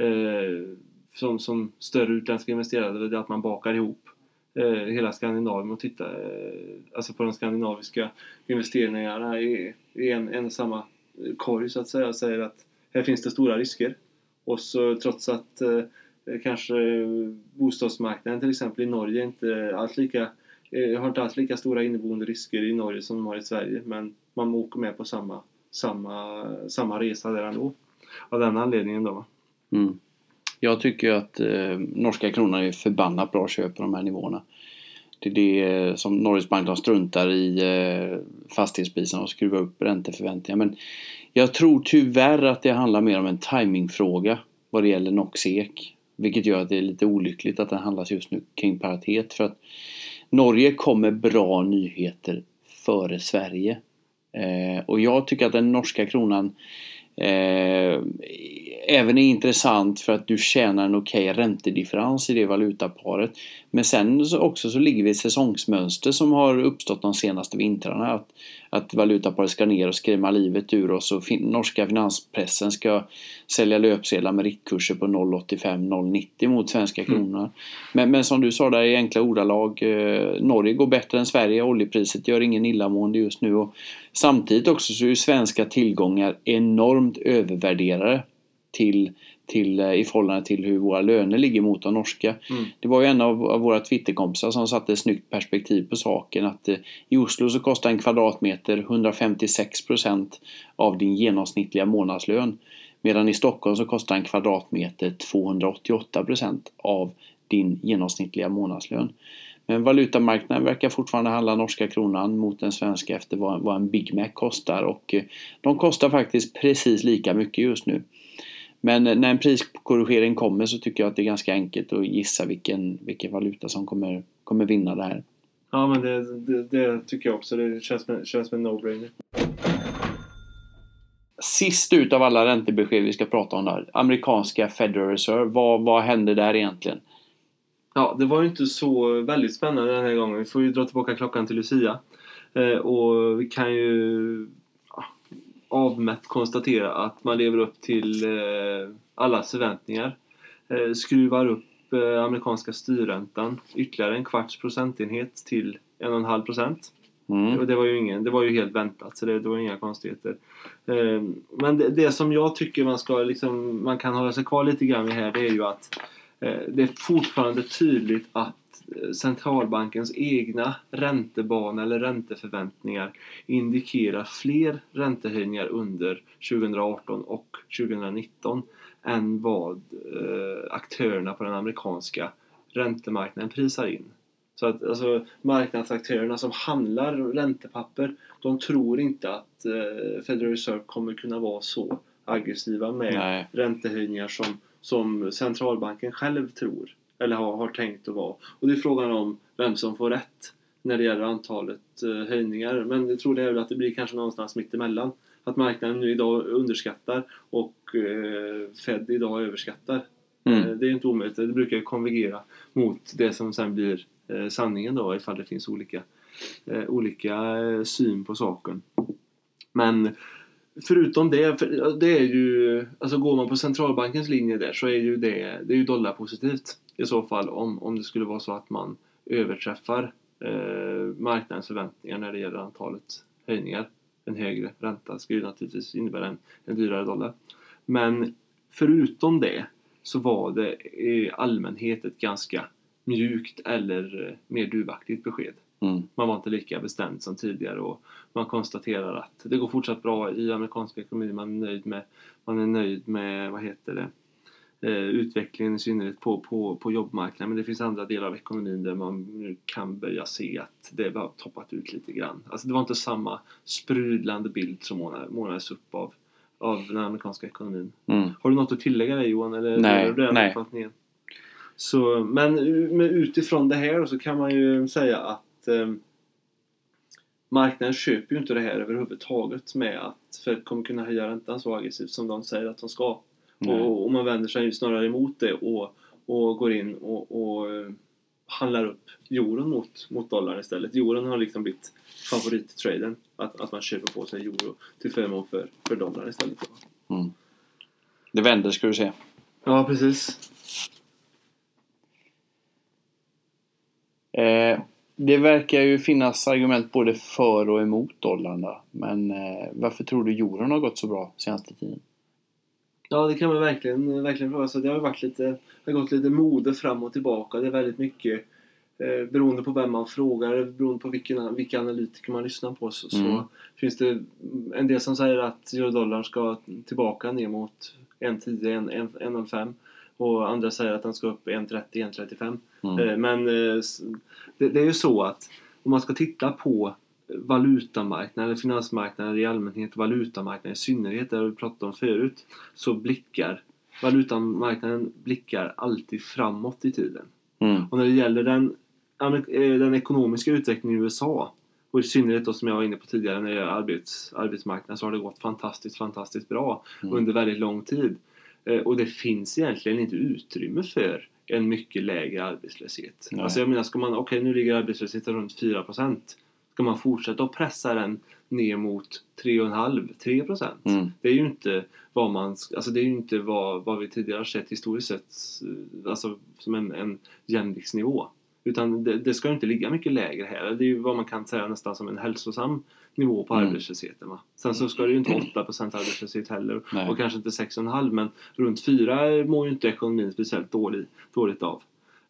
eh, 0.03 0.77
som, 1.15 1.39
som 1.39 1.73
större 1.79 2.13
utländska 2.13 2.53
investerare 2.53 3.09
det 3.09 3.17
är 3.17 3.21
att 3.21 3.29
man 3.29 3.41
bakar 3.41 3.75
ihop 3.75 4.09
eh, 4.55 4.65
hela 4.67 5.13
Skandinavien 5.13 5.71
och 5.71 5.81
tittar 5.81 6.05
eh, 6.05 6.97
alltså 6.97 7.13
på 7.13 7.23
de 7.23 7.33
skandinaviska 7.33 8.11
investeringarna 8.47 9.41
i, 9.41 9.75
i 9.93 10.11
en, 10.11 10.35
en 10.35 10.51
samma 10.51 10.79
eh, 10.79 11.35
korg 11.37 11.71
så 11.71 11.81
att 11.81 11.89
säga 11.89 12.09
och 12.09 12.17
säger 12.17 12.39
att 12.39 12.65
här 12.95 13.03
finns 13.03 13.23
det 13.23 13.31
stora 13.31 13.59
risker. 13.59 13.97
Och 14.45 14.61
så 14.61 14.97
trots 14.97 15.29
att 15.29 15.61
eh, 15.61 15.83
kanske 16.43 16.75
bostadsmarknaden 17.55 18.41
till 18.41 18.51
exempel 18.51 18.85
i 18.85 18.87
Norge 18.87 19.25
inte 19.25 19.73
alls 19.77 19.97
lika 19.97 20.31
eh, 20.71 21.01
har 21.01 21.09
inte 21.09 21.23
alls 21.23 21.37
lika 21.37 21.57
stora 21.57 21.83
inneboende 21.83 22.25
risker 22.25 22.65
i 22.65 22.73
Norge 22.73 23.03
som 23.03 23.17
de 23.17 23.27
har 23.27 23.37
i 23.37 23.43
Sverige 23.43 23.83
men 23.85 24.15
man 24.35 24.55
åker 24.55 24.81
med 24.81 24.97
på 24.97 25.05
samma, 25.05 25.43
samma, 25.71 26.47
samma 26.69 27.01
resa 27.01 27.31
där 27.31 27.43
ändå. 27.43 27.73
Av 28.29 28.41
den 28.41 28.57
anledningen 28.57 29.03
då. 29.03 29.25
Mm. 29.73 29.99
Jag 30.61 30.81
tycker 30.81 31.11
att 31.11 31.41
eh, 31.41 31.79
norska 31.79 32.33
kronan 32.33 32.65
är 32.65 32.73
förbannat 32.73 33.33
bra 33.33 33.49
köp 33.49 33.77
på 33.77 33.83
de 33.83 33.95
här 33.95 34.03
nivåerna. 34.03 34.43
Det 35.19 35.29
är 35.29 35.35
det 35.35 35.99
som 35.99 36.17
Norges 36.17 36.49
Bank 36.49 36.67
de 36.67 36.77
struntar 36.77 37.31
i 37.31 37.59
eh, 37.63 38.19
fastighetspriserna 38.55 39.23
och 39.23 39.31
skruvar 39.31 39.59
upp 39.59 39.83
ränteförväntningar. 39.83 40.57
Men 40.57 40.77
jag 41.33 41.55
tror 41.55 41.83
tyvärr 41.85 42.43
att 42.43 42.63
det 42.63 42.71
handlar 42.71 43.01
mer 43.01 43.19
om 43.19 43.27
en 43.27 43.39
timingfråga 43.39 44.39
vad 44.71 44.83
det 44.83 44.89
gäller 44.89 45.11
NOX-ek. 45.11 45.97
Vilket 46.17 46.47
gör 46.47 46.61
att 46.61 46.69
det 46.69 46.79
är 46.79 46.83
lite 46.83 47.07
olyckligt 47.07 47.61
att 47.61 47.71
den 47.71 47.79
handlas 47.79 48.11
just 48.11 48.31
nu 48.31 48.43
kring 48.55 48.79
paritet. 48.79 49.35
För 49.35 49.45
att 49.45 49.59
Norge 50.31 50.73
kommer 50.73 51.11
bra 51.11 51.63
nyheter 51.63 52.43
före 52.87 53.19
Sverige. 53.19 53.79
Eh, 54.33 54.85
och 54.87 55.01
jag 55.01 55.27
tycker 55.27 55.47
att 55.47 55.53
den 55.53 55.73
norska 55.73 56.07
kronan 56.07 56.55
eh, 57.17 58.01
även 58.89 59.19
är 59.19 59.23
intressant 59.23 60.01
för 60.01 60.13
att 60.13 60.27
du 60.27 60.39
tjänar 60.39 60.85
en 60.85 60.95
okej 60.95 61.31
okay 61.31 61.43
räntedifferens 61.43 62.31
i 62.31 62.35
det 62.35 62.47
valutaparet. 62.47 63.31
Men 63.71 63.85
sen 63.85 64.27
så 64.27 64.39
också 64.39 64.71
så 64.71 64.79
ligger 64.79 65.03
vi 65.03 65.09
i 65.09 65.11
ett 65.11 65.17
säsongsmönster 65.17 66.13
som 66.13 66.33
har 66.33 66.59
uppstått 66.59 67.03
de 67.03 67.15
senaste 67.15 67.57
vintrarna. 67.57 68.07
Att, 68.07 68.29
att 68.71 68.95
valutaparet 68.95 69.51
ska 69.51 69.67
ner 69.67 69.89
och 69.89 69.95
skrämma 69.95 70.31
livet 70.31 70.75
ur 70.75 70.91
oss 70.91 71.13
och 71.13 71.25
fin 71.25 71.43
norska 71.43 71.87
finanspressen 71.87 72.73
ska 72.73 73.05
sälja 73.53 73.79
löpsedlar 73.79 74.33
med 74.33 74.45
riktkurser 74.45 74.95
på 74.95 75.07
0,85-0,90 75.07 76.49
mot 76.49 76.71
svenska 76.71 77.03
Mm. 77.03 77.15
kronor. 77.15 77.51
Men, 77.93 78.11
men 78.11 78.25
som 78.25 78.41
du 78.41 78.53
sa 78.53 78.71
där 78.71 78.83
i 78.83 78.97
enkla 78.97 79.21
ordalag, 79.21 79.83
eh, 79.83 80.43
Norge 80.43 80.75
går 80.75 80.87
bättre 80.87 81.19
än 81.19 81.27
Sverige, 81.27 81.63
oljepriset 81.63 82.29
gör 82.29 82.41
ingen 82.41 82.67
illamående 82.67 83.19
just 83.19 83.41
nu. 83.41 83.55
Och 83.55 83.75
samtidigt 84.13 84.69
också 84.69 84.93
så 84.93 85.07
är 85.07 85.15
svenska 85.15 85.65
tillgångar 85.65 86.37
enormt 86.45 87.19
övervärderade 87.19 88.23
till, 88.73 89.13
till, 89.47 89.81
eh, 89.81 89.93
i 89.93 90.05
förhållande 90.05 90.45
till 90.45 90.65
hur 90.65 90.79
våra 90.79 91.01
löner 91.01 91.39
ligger 91.39 91.61
mot 91.61 91.83
de 91.83 91.95
norska. 91.95 92.35
Mm. 92.51 92.65
Det 92.81 92.89
var 92.89 93.01
ju 93.01 93.07
en 93.07 93.21
av, 93.21 93.45
av 93.45 93.61
våra 93.61 93.81
Twitterkompisar 93.81 94.51
som 94.51 94.69
satte 94.69 94.93
ett 94.93 94.99
snyggt 94.99 95.31
perspektiv 95.31 95.89
på 95.89 95.97
saken 95.97 96.47
att 96.47 96.69
eh, 96.69 96.77
i 97.09 97.17
Oslo 97.17 97.51
så 97.51 97.61
kostar 97.61 97.91
en 97.91 97.99
kvadratmeter 97.99 98.79
156 98.79 99.87
procent 99.87 100.41
av 100.77 100.99
din 100.99 101.17
genomsnittliga 101.17 101.87
månadslön. 101.87 102.59
Medan 103.03 103.29
i 103.29 103.35
Stockholm 103.35 103.77
så 103.77 103.85
kostar 103.85 104.17
en 104.17 104.25
kvadratmeter 104.25 105.11
288 105.11 106.25
procent 106.25 106.73
av 106.77 107.13
din 107.49 107.81
genomsnittliga 107.83 108.49
månadslön. 108.49 109.13
Men 109.67 109.85
valutamarknaden 109.85 110.65
verkar 110.65 110.89
fortfarande 110.89 111.31
handla 111.31 111.55
norska 111.55 111.89
kronan 111.89 112.39
mot 112.39 112.61
den 112.61 112.73
svenska 112.73 113.17
efter 113.17 113.37
vad, 113.37 113.61
vad 113.61 113.77
en 113.77 113.91
Big 113.91 114.15
Mac 114.15 114.29
kostar 114.35 114.83
och 114.83 115.15
eh, 115.15 115.23
de 115.61 115.79
kostar 115.79 116.11
faktiskt 116.11 116.55
precis 116.55 117.05
lika 117.05 117.35
mycket 117.35 117.65
just 117.65 117.87
nu. 117.87 118.03
Men 118.85 119.05
när 119.05 119.31
en 119.31 119.39
priskorrigering 119.39 120.35
kommer 120.35 120.67
så 120.67 120.79
tycker 120.79 121.03
jag 121.03 121.11
att 121.11 121.17
det 121.17 121.23
är 121.23 121.27
ganska 121.27 121.53
enkelt 121.53 121.93
att 121.93 122.07
gissa 122.07 122.47
vilken, 122.47 122.99
vilken 123.03 123.33
valuta 123.33 123.69
som 123.69 123.87
kommer, 123.87 124.23
kommer 124.45 124.65
vinna 124.65 124.95
det 124.95 125.03
här. 125.03 125.23
Ja 125.71 125.87
men 125.87 126.01
det, 126.01 126.39
det, 126.39 126.63
det 126.63 127.01
tycker 127.07 127.29
jag 127.29 127.37
också. 127.37 127.57
Det 127.57 127.83
känns 127.83 128.05
som, 128.05 128.25
känns 128.25 128.49
som 128.49 128.59
en 128.59 128.67
no-brainer. 128.67 129.09
Sist 131.43 131.93
ut 131.93 132.13
av 132.13 132.23
alla 132.23 132.47
räntebesked 132.47 133.03
vi 133.03 133.13
ska 133.13 133.25
prata 133.25 133.57
om 133.57 133.65
där. 133.65 133.91
Amerikanska 133.93 134.69
Federal 134.69 135.09
Reserve. 135.09 135.45
Vad, 135.45 135.83
vad 135.83 136.03
händer 136.03 136.35
där 136.35 136.57
egentligen? 136.57 137.01
Ja, 137.95 138.17
det 138.19 138.25
var 138.25 138.43
ju 138.43 138.49
inte 138.49 138.67
så 138.67 139.23
väldigt 139.23 139.55
spännande 139.55 139.95
den 139.95 140.05
här 140.05 140.15
gången. 140.15 140.39
Vi 140.39 140.45
får 140.45 140.63
ju 140.63 140.73
dra 140.73 140.85
tillbaka 140.85 141.15
klockan 141.15 141.47
till 141.47 141.57
Lucia. 141.57 141.99
Eh, 142.55 142.79
och 142.79 143.41
vi 143.41 143.49
kan 143.49 143.75
ju 143.75 144.49
avmätt 145.73 146.27
konstatera 146.27 146.95
att 146.95 147.25
man 147.25 147.39
lever 147.39 147.59
upp 147.59 147.81
till 147.81 148.25
eh, 148.25 148.89
allas 149.15 149.51
förväntningar. 149.51 150.17
Eh, 150.69 150.93
skruvar 150.93 151.47
upp 151.47 151.93
eh, 151.93 152.25
amerikanska 152.25 152.73
styrräntan 152.73 153.61
ytterligare 153.75 154.17
en 154.17 154.25
kvarts 154.25 154.61
procentenhet 154.61 155.35
till 155.35 155.79
1,5 155.99 156.43
procent. 156.43 156.93
Mm. 157.29 157.59
Och 157.59 157.67
det 157.67 157.75
var 157.75 157.85
ju 157.85 157.99
ingen, 157.99 158.25
det 158.25 158.31
var 158.31 158.43
ju 158.43 158.51
helt 158.51 158.73
väntat 158.73 159.17
så 159.17 159.27
det, 159.27 159.41
det 159.41 159.49
var 159.49 159.59
inga 159.59 159.77
konstigheter. 159.77 160.37
Eh, 160.87 161.23
men 161.51 161.79
det, 161.79 161.89
det 161.89 162.13
som 162.13 162.33
jag 162.33 162.57
tycker 162.57 162.85
man 162.85 162.99
ska 162.99 163.19
liksom, 163.19 163.85
man 163.85 163.99
kan 163.99 164.15
hålla 164.15 164.33
sig 164.33 164.45
kvar 164.45 164.65
lite 164.65 164.87
grann 164.87 165.07
vid 165.07 165.15
här 165.15 165.33
det 165.33 165.41
är 165.41 165.53
ju 165.53 165.65
att 165.65 166.01
eh, 166.41 166.61
det 166.69 166.83
är 166.83 166.91
fortfarande 166.97 167.63
tydligt 167.63 168.29
att 168.33 168.57
centralbankens 169.15 170.13
egna 170.15 170.75
räntebana 170.91 171.83
eller 171.83 172.01
ränteförväntningar 172.01 173.13
indikerar 173.47 174.25
fler 174.25 174.81
räntehöjningar 174.93 175.67
under 175.67 176.23
2018 176.51 177.25
och 177.25 177.57
2019 177.79 178.63
än 179.03 179.43
vad 179.43 179.83
eh, 179.93 180.75
aktörerna 180.75 181.33
på 181.33 181.45
den 181.45 181.55
amerikanska 181.55 182.33
räntemarknaden 182.69 183.51
prisar 183.51 183.87
in. 183.87 184.05
Så 184.55 184.67
att 184.67 184.83
alltså, 184.83 185.27
marknadsaktörerna 185.43 186.39
som 186.39 186.51
handlar 186.55 187.17
räntepapper 187.17 188.15
de 188.41 188.59
tror 188.59 189.01
inte 189.01 189.35
att 189.35 189.65
eh, 189.65 190.23
Federal 190.27 190.51
Reserve 190.51 190.83
kommer 190.87 191.15
kunna 191.15 191.39
vara 191.39 191.61
så 191.61 191.99
aggressiva 192.25 192.93
med 192.93 193.15
Nej. 193.15 193.49
räntehöjningar 193.53 194.29
som, 194.29 194.47
som 194.81 195.33
centralbanken 195.33 196.13
själv 196.13 196.51
tror 196.51 196.95
eller 197.23 197.37
har, 197.37 197.57
har 197.57 197.69
tänkt 197.69 198.09
att 198.09 198.15
vara. 198.15 198.35
Och 198.61 198.69
det 198.69 198.75
är 198.75 198.77
frågan 198.77 199.11
om 199.11 199.39
vem 199.57 199.77
som 199.77 199.97
får 199.97 200.11
rätt 200.11 200.55
när 200.83 200.99
det 200.99 201.05
gäller 201.05 201.23
antalet 201.23 202.03
eh, 202.03 202.29
höjningar. 202.29 202.85
Men 202.85 203.09
jag 203.09 203.19
tror 203.19 203.35
det 203.35 203.43
är 203.43 203.47
väl 203.47 203.59
att 203.59 203.69
det 203.69 203.77
blir 203.77 203.95
kanske 203.95 204.17
någonstans 204.17 204.57
mitt 204.57 204.75
emellan. 204.75 205.13
Att 205.45 205.57
marknaden 205.57 206.01
nu 206.01 206.11
idag 206.11 206.47
underskattar 206.47 207.23
och 207.51 207.95
eh, 207.95 208.75
Fed 208.87 209.11
idag 209.11 209.43
överskattar. 209.43 210.05
Mm. 210.45 210.59
Eh, 210.59 210.77
Det 210.77 210.87
är 210.87 210.91
inte 210.91 211.07
omöjligt. 211.07 211.37
Det 211.37 211.47
brukar 211.47 211.77
ju 211.77 211.83
konvergera 211.83 212.41
mot 212.73 213.13
det 213.15 213.33
som 213.33 213.53
sen 213.53 213.75
blir 213.75 214.07
eh, 214.29 214.49
sanningen 214.49 214.95
då 214.95 215.17
ifall 215.17 215.37
det 215.37 215.45
finns 215.45 215.69
olika, 215.69 216.03
eh, 216.65 216.85
olika 216.89 217.35
eh, 217.59 217.83
syn 217.83 218.25
på 218.25 218.35
saken. 218.35 218.83
Men 219.73 220.11
förutom 220.89 221.31
det, 221.31 221.59
för 221.59 221.97
det 222.01 222.19
är 222.19 222.23
ju, 222.23 222.87
alltså 222.99 223.19
går 223.19 223.37
man 223.37 223.49
på 223.49 223.57
centralbankens 223.57 224.29
linje 224.29 224.59
där 224.59 224.73
så 224.73 224.87
är 224.87 225.01
ju 225.01 225.17
det, 225.17 225.61
det 225.65 225.75
är 225.75 225.79
ju 225.79 225.85
dollarpositivt 225.85 226.79
i 226.97 227.07
så 227.07 227.23
fall 227.23 227.49
om, 227.49 227.83
om 227.83 227.97
det 227.97 228.05
skulle 228.05 228.25
vara 228.25 228.41
så 228.41 228.53
att 228.53 228.71
man 228.71 228.97
överträffar 229.27 230.13
eh, 230.41 231.15
marknadens 231.19 231.67
förväntningar 231.67 232.19
när 232.19 232.33
det 232.33 232.39
gäller 232.39 232.59
antalet 232.59 233.25
höjningar. 233.47 233.89
En 234.25 234.37
högre 234.37 234.73
ränta 234.79 235.19
ska 235.19 235.35
ju 235.35 235.43
naturligtvis 235.43 235.95
innebära 235.95 236.27
en, 236.27 236.39
en 236.65 236.77
dyrare 236.77 237.05
dollar. 237.05 237.33
Men 237.87 238.35
förutom 238.71 239.41
det 239.41 239.67
så 240.03 240.19
var 240.19 240.53
det 240.53 240.75
i 241.03 241.31
allmänhet 241.33 242.05
ett 242.05 242.19
ganska 242.19 242.65
mjukt 243.05 243.61
eller 243.65 244.29
eh, 244.29 244.37
mer 244.47 244.67
duvaktigt 244.67 245.25
besked. 245.25 245.55
Mm. 245.83 246.03
Man 246.15 246.29
var 246.29 246.37
inte 246.37 246.51
lika 246.51 246.81
bestämd 246.81 247.23
som 247.23 247.37
tidigare 247.37 247.81
och 247.81 248.03
man 248.33 248.47
konstaterar 248.47 249.17
att 249.17 249.41
det 249.43 249.57
går 249.57 249.69
fortsatt 249.69 250.03
bra 250.03 250.33
i 250.33 250.53
amerikanska 250.53 251.01
ekonomin. 251.01 251.35
Man 251.35 251.63
är 251.63 251.67
nöjd 251.67 251.87
med, 251.87 252.03
man 252.45 252.59
är 252.59 252.67
nöjd 252.67 253.09
med 253.09 253.53
vad 253.53 253.63
heter 253.63 253.95
det, 253.95 254.09
eh, 254.89 255.05
utvecklingen 255.05 255.75
i 255.75 255.79
synnerhet 255.79 256.21
på, 256.21 256.41
på, 256.41 256.77
på 256.77 256.93
jobbmarknaden. 256.93 257.49
Men 257.49 257.57
det 257.57 257.65
finns 257.65 257.81
andra 257.81 258.05
delar 258.05 258.27
av 258.27 258.35
ekonomin 258.35 258.83
där 258.83 258.95
man 258.95 259.57
kan 259.65 259.99
börja 259.99 260.27
se 260.27 260.59
att 260.59 260.91
det 260.93 261.15
har 261.17 261.31
toppat 261.37 261.73
ut 261.73 261.93
lite 261.93 262.13
grann. 262.13 262.43
Alltså 262.49 262.69
det 262.69 262.75
var 262.75 262.81
inte 262.81 262.95
samma 262.95 263.41
sprudlande 263.65 264.49
bild 264.49 264.83
som 264.83 265.27
målades 265.31 265.71
upp 265.71 265.95
av, 265.95 266.15
av 266.59 266.87
den 266.89 266.97
amerikanska 266.97 267.47
ekonomin. 267.47 267.93
Mm. 268.07 268.31
Har 268.41 268.51
du 268.51 268.57
något 268.57 268.73
att 268.73 268.81
tillägga 268.81 269.17
där 269.17 269.23
Johan? 269.23 269.55
Eller 269.55 269.79
Nej, 269.79 270.13
delar 270.13 270.27
du 270.27 270.33
nej. 270.33 270.89
Så, 271.77 272.25
men 272.25 272.55
men 272.97 273.01
utifrån 273.01 273.69
det 273.69 273.77
här 273.77 274.07
så 274.07 274.19
kan 274.19 274.39
man 274.39 274.51
ju 274.51 274.89
säga 274.89 275.19
att 275.19 275.43
eh, 275.69 275.93
marknaden 277.49 277.95
köper 277.95 278.35
ju 278.35 278.41
inte 278.41 278.55
det 278.55 278.61
här 278.61 278.81
överhuvudtaget 278.81 279.75
med 279.75 279.99
att 279.99 280.41
Fed 280.45 280.65
kommer 280.65 280.83
kunna 280.83 281.05
höja 281.05 281.27
räntan 281.27 281.61
så 281.61 281.77
aggressivt 281.77 282.11
som 282.11 282.29
de 282.29 282.43
säger 282.43 282.67
att 282.67 282.79
de 282.79 282.89
ska. 282.89 283.21
Och, 283.59 284.05
och 284.05 284.13
man 284.13 284.25
vänder 284.25 284.49
sig 284.49 284.65
ju 284.65 284.73
snarare 284.73 285.07
emot 285.07 285.41
det 285.41 285.53
och, 285.53 285.97
och 286.27 286.57
går 286.57 286.73
in 286.73 286.95
och, 286.95 287.43
och 287.43 287.75
eh, 287.75 287.93
handlar 288.47 288.85
upp 288.85 289.11
euron 289.31 289.71
mot, 289.71 290.11
mot 290.11 290.31
dollarn 290.31 290.61
istället. 290.61 290.95
Euron 290.95 291.27
har 291.27 291.37
liksom 291.37 291.63
blivit 291.63 291.93
favorittraden. 292.31 293.17
Att, 293.37 293.61
att 293.61 293.73
man 293.73 293.83
köper 293.83 294.13
på 294.13 294.27
sig 294.27 294.43
euro 294.43 294.75
till 294.99 295.13
förmån 295.13 295.47
för, 295.47 295.69
för 295.89 295.97
dollarn 295.97 296.29
istället. 296.29 296.59
Det 298.33 298.43
vänder 298.43 298.71
ska 298.71 298.87
du 298.87 298.95
se. 298.95 299.13
Ja, 299.65 299.85
precis. 299.85 300.51
Eh, 304.33 304.81
det 305.27 305.37
verkar 305.37 305.81
ju 305.81 305.99
finnas 305.99 306.49
argument 306.49 306.93
både 306.93 307.15
för 307.15 307.69
och 307.69 307.83
emot 307.83 308.11
dollarn. 308.19 308.67
Men 308.91 309.31
eh, 309.31 309.69
varför 309.73 310.05
tror 310.05 310.25
du 310.25 310.33
euron 310.33 310.71
har 310.71 310.79
gått 310.79 310.99
så 310.99 311.07
bra 311.07 311.33
senaste 311.37 311.75
tiden? 311.75 312.01
Ja, 313.09 313.27
det 313.27 313.35
kan 313.35 313.49
man 313.49 313.61
verkligen, 313.61 314.23
verkligen 314.23 314.53
fråga 314.53 314.69
sig. 314.69 314.83
Det 314.83 314.89
har 314.89 314.99
varit 314.99 315.23
lite, 315.23 315.57
har 315.87 315.93
gått 315.93 316.13
lite 316.13 316.31
mode 316.31 316.75
fram 316.75 317.03
och 317.03 317.13
tillbaka. 317.13 317.61
Det 317.61 317.67
är 317.67 317.71
väldigt 317.71 317.99
mycket 317.99 318.45
eh, 318.99 319.31
beroende 319.31 319.63
på 319.63 319.73
vem 319.73 319.91
man 319.93 320.07
frågar, 320.07 320.65
beroende 320.65 321.03
på 321.03 321.09
vilken, 321.09 321.55
vilka 321.55 321.81
analytiker 321.81 322.33
man 322.33 322.43
lyssnar 322.43 322.73
på 322.73 322.91
så, 322.91 323.17
Mm. 323.19 323.33
så 323.33 323.45
finns 323.77 323.99
det 323.99 324.19
en 324.75 324.87
del 324.87 325.01
som 325.01 325.17
säger 325.17 325.39
att 325.39 325.73
eurodollarn 325.73 326.25
ska 326.25 326.57
tillbaka 326.85 327.33
ner 327.33 327.49
mot 327.49 327.95
1,10, 328.21 329.11
1,05 329.19 329.75
och 330.23 330.51
andra 330.51 330.71
säger 330.71 330.93
att 330.93 331.03
den 331.03 331.15
ska 331.15 331.27
upp 331.27 331.47
1,30, 331.47 331.83
1,35. 331.93 332.59
Mm. 332.83 333.09
Eh, 333.09 333.17
Men 333.17 333.49
eh, 333.49 333.83
det, 334.59 334.69
det 334.69 334.81
är 334.81 334.85
ju 334.85 334.93
så 334.93 335.23
att 335.23 335.51
om 335.83 335.91
man 335.91 336.01
ska 336.01 336.13
titta 336.15 336.53
på 336.53 336.95
valutamarknaden 337.35 338.51
eller 338.51 338.61
finansmarknaden 338.61 339.39
i 339.39 339.45
allmänhet, 339.45 339.97
valutamarknaden 339.97 340.73
i 340.73 340.77
synnerhet, 340.77 341.31
där 341.31 341.45
vi 341.45 341.53
pratade 341.55 341.87
om 341.87 341.93
förut, 341.93 342.47
så 342.75 342.95
blickar 342.95 343.63
valutamarknaden 344.03 345.13
blickar 345.25 345.75
alltid 345.77 346.23
framåt 346.23 346.85
i 346.85 346.93
tiden. 346.93 347.25
Mm. 347.59 347.83
Och 347.91 347.99
när 347.99 348.05
det 348.05 348.11
gäller 348.11 348.43
den, 348.43 348.77
eh, 349.21 349.79
den 349.79 349.95
ekonomiska 349.95 350.51
utvecklingen 350.51 351.01
i 351.01 351.03
USA 351.03 351.53
och 351.91 352.01
i 352.01 352.03
synnerhet 352.03 352.45
då 352.45 352.53
som 352.53 352.69
jag 352.69 352.75
var 352.75 352.83
inne 352.83 352.97
på 352.97 353.07
tidigare 353.07 353.41
när 353.41 353.49
det 353.51 353.55
gäller 353.55 353.67
arbets, 353.67 354.33
arbetsmarknaden 354.37 354.99
så 354.99 355.07
har 355.07 355.13
det 355.13 355.19
gått 355.19 355.39
fantastiskt, 355.39 355.97
fantastiskt 355.99 356.49
bra 356.49 356.83
Mm. 357.03 357.15
under 357.15 357.33
väldigt 357.33 357.59
lång 357.59 357.83
tid. 357.83 358.17
Eh, 358.65 358.79
Och 358.79 358.97
det 358.97 359.07
finns 359.07 359.59
egentligen 359.59 359.99
inte 359.99 360.17
utrymme 360.17 360.83
för 360.83 361.29
en 361.47 361.69
mycket 361.69 362.03
lägre 362.03 362.45
arbetslöshet. 362.45 363.29
Nej. 363.33 363.43
Alltså 363.43 363.61
jag 363.61 363.69
menar, 363.69 363.83
ska 363.83 363.99
man, 363.99 364.15
okej 364.15 364.43
nu 364.43 364.55
ligger 364.55 364.75
arbetslösheten 364.75 365.35
runt 365.35 365.61
4%. 365.61 366.17
Ska 366.73 366.83
man 366.83 366.99
fortsätta 366.99 367.45
att 367.45 367.53
pressa 367.53 367.95
den 367.95 368.21
ner 368.49 368.77
mot 368.77 369.23
3,5-3%? 369.43 370.69
Mm. 370.85 371.11
Det 371.21 371.29
är 371.29 371.33
ju 371.33 371.47
inte 371.47 371.85
vad 372.13 372.31
man, 372.31 372.51
alltså 372.77 372.91
det 372.91 373.01
är 373.01 373.05
inte 373.05 373.39
vad, 373.39 373.85
vad 373.85 373.99
vi 373.99 374.09
tidigare 374.09 374.45
sett 374.45 374.73
historiskt 374.73 375.09
sett, 375.09 375.25
eh, 375.63 376.11
alltså 376.11 376.39
som 376.59 376.75
en, 376.75 376.93
en 376.93 377.19
jämviktsnivå. 377.47 378.27
Utan 378.65 379.05
det, 379.05 379.19
det 379.19 379.35
ska 379.35 379.53
inte 379.53 379.67
ligga 379.67 379.91
mycket 379.91 380.13
lägre 380.13 380.47
här. 380.47 380.71
Det 380.71 380.85
är 380.85 380.87
ju 380.87 380.99
vad 380.99 381.17
man 381.17 381.25
kan 381.25 381.47
säga 381.47 381.69
nästan 381.69 381.97
som 381.97 382.09
en 382.09 382.19
hälsosam 382.19 382.83
nivå 383.15 383.45
på 383.45 383.55
Mm. 383.55 383.69
arbetslösheten. 383.69 384.29
Va? 384.29 384.41
Sen 384.57 384.75
så 384.75 384.89
ska 384.89 385.03
det 385.03 385.11
ju 385.13 385.19
inte 385.19 385.31
vara 385.31 385.43
8% 385.45 385.95
arbetslöshet 385.95 386.49
heller 386.49 386.81
Nej. 386.93 387.09
och 387.09 387.17
kanske 387.17 387.37
inte 387.37 387.49
6,5 387.51 388.11
men 388.11 388.29
runt 388.55 388.85
4 388.85 389.45
mår 389.45 389.67
ju 389.67 389.73
inte 389.73 389.89
ekonomin 389.89 390.33
speciellt 390.33 390.73
dålig, 390.73 391.07
dåligt 391.35 391.63
av. 391.63 391.83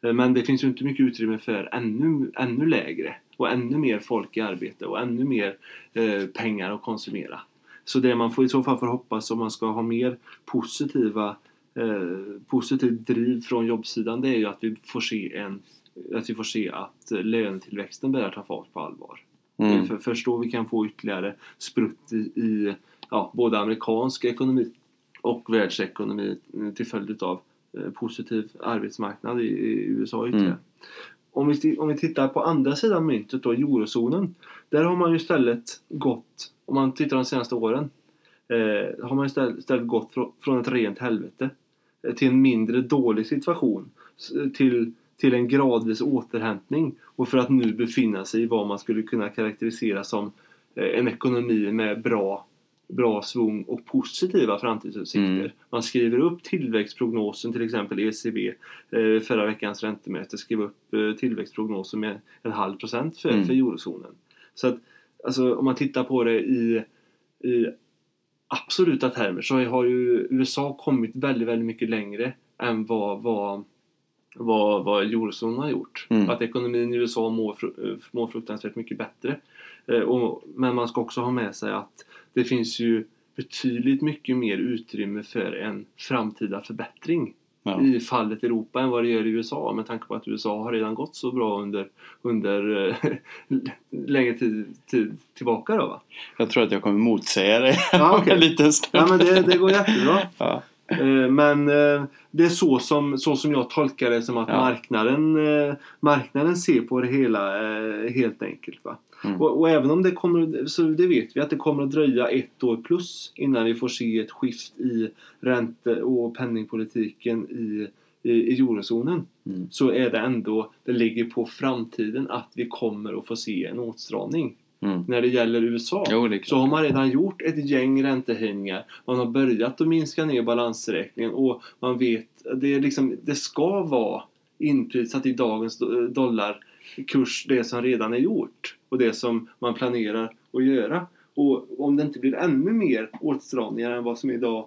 Eh, 0.03 0.13
Men 0.13 0.35
det 0.35 0.43
finns 0.43 0.65
ju 0.65 0.69
inte 0.69 0.85
mycket 0.85 1.07
utrymme 1.07 1.39
för 1.39 1.69
ännu, 1.73 2.31
ännu 2.37 2.67
lägre 2.67 3.15
och 3.37 3.51
ännu 3.51 3.79
mer 3.79 3.99
folk 3.99 4.37
i 4.37 4.41
arbete 4.41 4.87
och 4.87 5.01
ännu 5.01 5.25
mer 5.25 5.57
eh, 5.93 6.27
pengar 6.27 6.71
att 6.75 6.83
konsumera. 6.83 7.41
Så 7.85 7.99
det 7.99 8.15
man 8.15 8.31
får 8.33 8.45
i 8.45 8.49
så 8.49 8.63
fall 8.63 8.79
får 8.79 8.87
hoppas 8.87 9.31
om 9.31 9.39
man 9.39 9.51
ska 9.51 9.67
ha 9.67 9.83
mer 9.83 10.17
positiva 10.45 11.37
eh, 11.75 12.41
positivt 12.47 13.07
driv 13.07 13.41
från 13.41 13.67
jobbsidan 13.67 14.21
det 14.21 14.29
är 14.29 14.39
ju 14.39 14.47
att 14.47 14.59
vi 14.61 14.77
får 14.85 15.01
se 15.01 15.37
en 15.37 15.63
att 16.15 16.31
vi 16.31 16.35
får 16.35 16.45
se 16.45 16.71
att 16.71 17.13
eh, 17.13 17.23
lönetillväxten 17.23 18.13
börjar 18.13 18.31
ta 18.31 18.43
fart 18.43 18.73
på 18.73 18.81
allvar. 18.81 19.21
Mm. 19.65 19.87
För, 19.87 19.97
först 19.97 20.27
då 20.27 20.37
vi 20.37 20.51
kan 20.51 20.69
få 20.69 20.87
ytterligare 20.87 21.35
sprutt 21.59 22.13
i, 22.13 22.17
i 22.17 22.75
ja, 23.11 23.31
både 23.35 23.59
amerikansk 23.59 24.25
ekonomi 24.25 24.73
och 25.21 25.55
världsekonomi 25.55 26.37
till 26.75 26.87
följd 26.87 27.23
av 27.23 27.41
eh, 27.79 27.91
positiv 27.91 28.51
arbetsmarknad 28.61 29.41
i, 29.41 29.45
i 29.45 29.85
USA 29.87 30.29
ytterligare. 30.29 30.49
Mm. 30.49 30.59
Om, 31.33 31.49
vi, 31.49 31.79
om 31.79 31.89
vi 31.89 31.97
tittar 31.97 32.29
på 32.29 32.43
andra 32.43 32.77
sidan 32.77 33.07
myntet 33.07 33.43
då, 33.43 33.53
eurozonen. 33.53 34.35
Där 34.69 34.85
har 34.85 34.97
man 34.97 35.11
ju 35.11 35.17
istället 35.17 35.65
gått, 35.89 36.53
om 36.65 36.75
man 36.75 36.93
tittar 36.93 37.17
de 37.17 37.25
senaste 37.25 37.55
åren, 37.55 37.91
eh, 38.49 39.07
har 39.07 39.15
man 39.15 39.27
istället, 39.27 39.59
istället 39.59 39.87
gått 39.87 40.15
från, 40.15 40.33
från 40.41 40.61
ett 40.61 40.69
rent 40.69 40.99
helvete 40.99 41.51
eh, 42.03 42.15
till 42.15 42.29
en 42.29 42.43
mindre 42.43 42.81
dålig 42.81 43.27
situation. 43.27 43.91
Till, 44.55 44.93
till 45.23 45.35
en 45.35 45.49
gradvis 45.49 46.01
återhämtning 46.01 46.95
och 47.03 47.29
för 47.29 47.39
att 47.39 47.49
nu 47.49 47.73
befinna 47.73 48.25
sig 48.25 48.43
i 48.43 48.47
vad 48.47 48.67
man 48.67 48.79
skulle 48.79 49.03
kunna 49.03 49.29
karaktärisera 49.29 50.05
som 50.05 50.33
eh, 50.75 50.99
en 50.99 51.09
ekonomi 51.09 51.73
med 51.73 52.03
bra, 52.03 52.47
bra 52.89 53.23
svung 53.23 53.63
och 53.63 53.87
positiva 53.87 54.59
framtidsutsikter. 54.59 55.41
Mm. 55.41 55.51
Man 55.71 55.83
skriver 55.83 56.19
upp 56.19 56.43
tillväxtprognosen, 56.43 57.53
till 57.53 57.63
exempel 57.63 57.99
ECB, 57.99 58.49
eh, 58.91 59.21
förra 59.21 59.47
veckans 59.47 59.83
räntemöte 59.83 60.39
skrev 60.39 60.61
upp 60.63 60.95
eh, 60.95 61.13
tillväxtprognosen 61.19 62.01
med 62.01 62.21
en 62.43 62.53
halv 62.53 62.77
procent 62.77 63.19
för, 63.19 63.31
Mm. 63.31 63.45
för 63.45 63.55
eurozonen. 63.55 64.11
Så 64.55 64.69
att, 64.69 64.79
alltså, 65.25 65.55
om 65.55 65.65
man 65.65 65.75
tittar 65.75 66.05
på 66.05 66.25
det 66.25 66.41
i, 66.41 66.83
i 67.45 67.67
absoluta 68.49 69.11
termer 69.11 69.43
så 69.43 69.65
har 69.65 69.85
ju 69.85 70.27
USA 70.31 70.77
kommit 70.81 71.11
väldigt, 71.15 71.49
väldigt 71.49 71.67
mycket 71.67 71.91
längre 71.91 72.33
än 72.59 72.87
vad, 72.87 73.23
vad, 73.23 73.65
vad, 74.35 74.85
vad 74.85 75.03
eurozonen 75.03 75.59
har 75.59 75.71
gjort. 75.71 76.07
Mm. 76.11 76.31
Att 76.31 76.43
ekonomin 76.43 76.95
i 76.95 76.97
USA 76.97 77.31
mår, 77.31 77.57
mår 78.11 78.27
fruktansvärt 78.27 78.77
mycket 78.77 78.99
bättre. 78.99 79.37
Eh, 79.87 80.01
Och, 80.01 80.43
men 80.55 80.75
man 80.75 80.89
ska 80.89 81.01
också 81.01 81.21
ha 81.21 81.31
med 81.31 81.55
sig 81.55 81.73
att 81.73 82.05
det 82.33 82.45
finns 82.45 82.81
ju 82.81 83.05
betydligt 83.37 84.03
mycket 84.03 84.37
mer 84.37 84.57
utrymme 84.57 85.23
för 85.23 85.53
en 85.57 85.87
framtida 85.99 86.61
förbättring 86.61 87.35
Ja. 87.65 87.83
i 87.83 88.01
fallet 88.01 88.45
Europa 88.45 88.81
än 88.81 88.91
vad 88.91 89.05
det 89.05 89.09
gör 89.11 89.27
i 89.27 89.31
USA 89.31 89.73
med 89.73 89.87
tanke 89.87 90.07
på 90.07 90.15
att 90.15 90.29
USA 90.29 90.63
har 90.63 90.73
redan 90.73 90.95
gått 90.95 91.17
så 91.17 91.33
bra 91.33 91.61
under, 91.63 91.89
under 92.23 92.89
eh, 92.89 93.13
längre 93.91 94.35
tid, 94.35 94.75
tid 94.87 95.17
tillbaka 95.35 95.77
då 95.77 95.87
va? 95.87 96.01
Jag 96.39 96.51
tror 96.51 96.63
att 96.63 96.73
jag 96.73 96.83
kommer 96.83 96.99
motsäga 96.99 97.61
dig 97.61 97.77
Ja, 97.93 98.19
okej. 98.19 98.33
en 98.35 98.41
liten 98.41 98.73
stund. 98.73 99.05
Ja 99.05 99.17
men 99.17 99.19
det, 99.27 99.41
det 99.43 99.57
går 99.59 99.71
jättebra. 99.71 100.19
Ja. 100.39 100.63
Eh, 101.01 101.31
Men 101.31 101.69
eh, 101.69 102.05
det 102.31 102.45
är 102.45 102.49
så 102.49 102.79
som, 102.79 103.19
så 103.19 103.37
som 103.37 103.53
jag 103.53 103.71
tolkar 103.71 104.11
det 104.11 104.23
som 104.23 104.37
att 104.37 104.49
Ja. 104.49 104.57
marknaden, 104.57 105.47
eh, 105.47 105.75
marknaden 106.01 106.57
ser 106.57 106.81
på 106.81 107.01
det 107.01 107.09
hela 107.09 107.53
helt 108.09 108.43
enkelt. 108.43 108.79
Va? 108.83 108.99
Mm. 109.25 109.41
Och, 109.41 109.61
och 109.61 109.71
även 109.71 109.91
om 109.91 110.03
det 110.03 110.11
kommer, 110.11 110.67
så 110.67 110.83
det 110.83 111.07
vet 111.07 111.37
vi 111.37 111.41
att 111.41 111.51
det 111.51 111.57
kommer 111.57 111.83
att 111.83 111.91
dröja 111.91 112.29
ett 112.29 112.65
år 112.65 112.77
plus 112.77 113.33
innan 113.35 113.65
vi 113.65 113.75
får 113.75 113.89
se 113.89 114.19
ett 114.19 114.31
skift 114.31 114.81
i 114.81 115.11
ränte 115.41 116.03
och 116.03 116.37
penningpolitiken 116.37 117.47
i, 117.51 117.89
i, 118.23 118.33
i 118.33 118.61
eurozonen. 118.61 119.27
Mm. 119.47 119.69
Så 119.71 119.91
är 119.93 120.11
det 120.11 120.19
ändå, 120.19 120.71
det 120.85 120.93
ligger 120.93 121.25
på 121.25 121.47
framtiden 121.47 122.31
att 122.31 122.49
vi 122.55 122.67
kommer 122.67 123.19
att 123.19 123.27
få 123.27 123.37
se 123.37 123.65
en 123.65 123.79
åtstramning. 123.79 124.55
Mm. 124.83 125.05
När 125.09 125.23
det 125.23 125.29
gäller 125.29 125.63
USA 125.63 126.05
Jo, 126.11 126.29
det 126.29 126.47
så 126.47 126.57
har 126.57 126.67
man 126.67 126.83
redan 126.83 127.11
gjort 127.11 127.43
ett 127.43 127.71
gäng 127.71 128.05
räntehöjningar. 128.05 128.85
Man 129.07 129.19
har 129.19 129.27
börjat 129.27 129.81
att 129.81 129.89
minska 129.89 130.25
ner 130.25 130.43
balansräkningen 130.43 131.31
och 131.33 131.63
man 131.81 131.99
vet 131.99 132.27
det, 132.55 132.75
är 132.75 132.81
liksom, 132.81 133.17
det 133.23 133.35
ska 133.35 133.83
vara 133.83 134.23
inprisat 134.59 135.27
i 135.27 135.33
dagens 135.33 135.81
do- 135.81 136.09
dollarkurs 136.09 137.47
det 137.49 137.65
som 137.65 137.83
redan 137.83 138.13
är 138.15 138.19
gjort 138.19 138.77
och 138.89 138.99
det 138.99 139.13
som 139.13 139.49
man 139.59 139.75
planerar 139.75 140.33
att 140.53 140.65
göra. 140.65 141.07
Och 141.35 141.81
om 141.81 141.97
det 141.97 142.03
inte 142.03 142.19
blir 142.19 142.35
ännu 142.35 142.73
mer 142.73 143.11
åtstramningar 143.21 143.91
än 143.91 144.05
vad 144.05 144.19
som 144.19 144.31
idag 144.31 144.67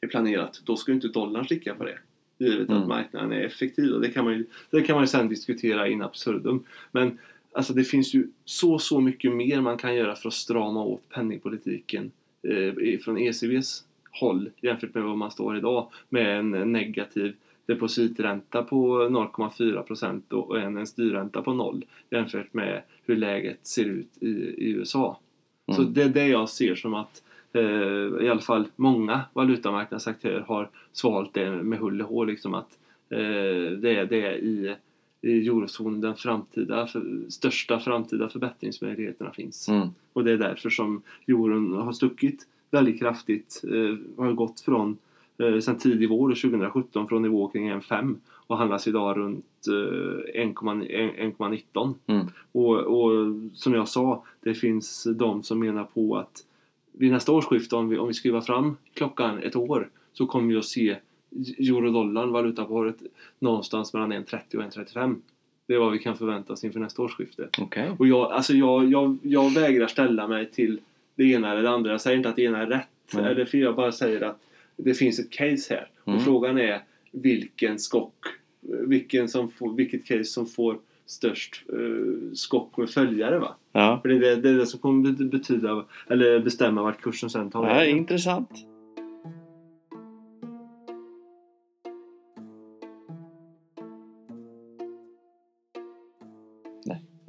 är 0.00 0.08
planerat, 0.08 0.60
då 0.64 0.76
ska 0.76 0.90
ju 0.92 0.94
inte 0.94 1.08
dollarn 1.08 1.44
sticka 1.44 1.74
på 1.74 1.84
det. 1.84 1.98
Givet 2.38 2.68
Mm. 2.68 2.82
att 2.82 2.88
marknaden 2.88 3.32
är 3.32 3.40
effektiv. 3.40 3.92
Och 3.92 4.00
det 4.00 4.08
kan 4.08 4.24
man 4.24 4.34
ju 4.34 4.44
det 4.70 4.82
kan 4.82 4.94
man 4.94 5.02
ju 5.02 5.06
sen 5.08 5.28
diskutera 5.28 5.88
in 5.88 6.02
absurdum. 6.02 6.64
Men 6.92 7.18
Alltså 7.56 7.72
det 7.74 7.84
finns 7.84 8.14
ju 8.14 8.28
så, 8.44 8.78
så 8.78 9.00
mycket 9.00 9.32
mer 9.32 9.60
man 9.60 9.78
kan 9.78 9.94
göra 9.94 10.14
för 10.14 10.28
att 10.28 10.34
strama 10.34 10.84
åt 10.84 11.08
penningpolitiken 11.08 12.10
eh, 12.42 12.98
från 12.98 13.18
ECBs 13.18 13.84
håll 14.10 14.50
jämfört 14.60 14.94
med 14.94 15.02
vad 15.02 15.18
man 15.18 15.30
står 15.30 15.56
idag 15.56 15.88
med 16.08 16.38
en 16.38 16.72
negativ 16.72 17.34
depositränta 17.66 18.62
på 18.62 18.98
0,4 19.08 19.82
procent 19.82 20.32
och 20.32 20.60
en, 20.60 20.76
en 20.76 20.86
styrränta 20.86 21.42
på 21.42 21.54
0 21.54 21.84
jämfört 22.10 22.54
med 22.54 22.82
hur 23.04 23.16
läget 23.16 23.66
ser 23.66 23.84
ut 23.84 24.08
i, 24.20 24.28
i 24.56 24.70
USA. 24.70 25.20
Så 25.72 25.80
Mm. 25.82 25.94
det 25.94 26.02
är 26.02 26.08
det 26.08 26.26
jag 26.28 26.48
ser 26.48 26.74
som 26.74 26.94
att 26.94 27.22
eh, 27.52 28.24
i 28.26 28.28
alla 28.30 28.40
fall 28.40 28.64
många 28.76 29.20
valutamarknadsaktörer 29.32 30.40
har 30.40 30.70
svalt 30.92 31.34
det 31.34 31.50
med 31.50 31.78
hull 31.78 32.02
och 32.02 32.08
hår 32.08 32.26
liksom 32.26 32.54
att 32.54 32.78
eh, 33.10 33.18
det, 33.78 33.96
är, 33.96 34.06
det 34.06 34.26
är 34.26 34.36
i, 34.36 34.74
i 35.22 35.48
eurozonen 35.48 36.00
den 36.00 36.16
framtida, 36.16 36.86
för, 36.86 37.30
största 37.30 37.78
framtida 37.78 38.28
förbättringsmöjligheterna 38.28 39.32
finns. 39.32 39.68
Mm. 39.68 39.88
Och 40.12 40.24
det 40.24 40.32
är 40.32 40.38
därför 40.38 40.70
som 40.70 41.02
euron 41.26 41.72
har 41.72 41.92
stuckit 41.92 42.46
väldigt 42.70 42.98
kraftigt. 42.98 43.62
Eh, 43.64 44.24
har 44.24 44.32
gått 44.32 44.60
från 44.60 44.98
eh, 45.38 45.58
sen 45.58 45.78
tidig 45.78 46.08
vår 46.08 46.28
2017 46.28 47.08
från 47.08 47.22
nivå 47.22 47.48
kring 47.48 47.72
1,5 47.72 48.16
och 48.28 48.58
handlas 48.58 48.88
idag 48.88 49.16
runt 49.16 49.44
eh, 49.68 50.42
1,1 50.42 51.36
1,19. 51.38 51.94
Mm. 52.06 52.26
Och, 52.52 52.76
och 52.76 53.34
som 53.52 53.74
jag 53.74 53.88
sa, 53.88 54.24
det 54.40 54.54
finns 54.54 55.06
de 55.16 55.42
som 55.42 55.58
menar 55.58 55.84
på 55.84 56.16
att 56.16 56.42
vid 56.92 57.12
nästa 57.12 57.32
årsskifte, 57.32 57.76
om 57.76 57.88
vi, 57.88 57.98
om 57.98 58.08
vi 58.08 58.14
skruvar 58.14 58.40
fram 58.40 58.76
klockan 58.94 59.38
ett 59.38 59.56
år, 59.56 59.88
så 60.12 60.26
kommer 60.26 60.48
vi 60.48 60.58
att 60.58 60.64
se 60.64 60.96
eurodollarn, 61.58 62.32
valutaparet, 62.32 62.96
någonstans 63.38 63.92
mellan 63.94 64.12
1,30 64.12 64.56
och 64.56 64.62
1,35. 64.62 65.16
Det 65.66 65.74
är 65.74 65.78
vad 65.78 65.92
vi 65.92 65.98
kan 65.98 66.16
förvänta 66.16 66.52
oss 66.52 66.64
inför 66.64 66.80
nästa 66.80 67.02
årsskifte. 67.02 67.48
Okej. 67.60 67.90
Och 67.98 68.06
jag, 68.06 68.32
alltså 68.32 68.52
jag, 68.52 68.90
jag, 68.92 69.18
jag 69.22 69.54
vägrar 69.54 69.86
ställa 69.86 70.28
mig 70.28 70.50
till 70.50 70.80
det 71.14 71.24
ena 71.24 71.52
eller 71.52 71.62
det 71.62 71.70
andra. 71.70 71.90
Jag 71.90 72.00
säger 72.00 72.16
inte 72.16 72.28
att 72.28 72.36
det 72.36 72.42
ena 72.42 72.62
är 72.62 72.66
rätt. 72.66 72.88
Nej. 73.14 73.24
Eller 73.24 73.44
för 73.44 73.58
jag 73.58 73.76
bara 73.76 73.92
säger 73.92 74.20
att 74.20 74.40
det 74.76 74.94
finns 74.94 75.18
ett 75.18 75.30
case 75.30 75.74
här. 75.74 75.88
Mm. 76.04 76.18
Och 76.18 76.24
frågan 76.24 76.58
är 76.58 76.82
vilken 77.12 77.78
skock, 77.78 78.24
vilken 78.86 79.28
som 79.28 79.50
får, 79.50 79.72
vilket 79.76 80.06
case 80.06 80.24
som 80.24 80.46
får 80.46 80.78
störst 81.06 81.64
eh, 81.72 82.32
skock 82.34 82.76
med 82.76 82.90
följare 82.90 83.38
va? 83.38 83.56
Ja. 83.72 83.98
För 84.02 84.08
det 84.08 84.14
är 84.14 84.20
det, 84.20 84.36
det, 84.36 84.48
är 84.50 84.54
det 84.54 84.66
som 84.66 84.80
kommer 84.80 85.10
bet- 85.10 85.30
betyda, 85.30 85.84
eller 86.08 86.40
bestämma 86.40 86.82
vart 86.82 87.00
kursen 87.00 87.30
sen 87.30 87.50
tar 87.50 87.62
vägen. 87.64 87.98
intressant. 87.98 88.50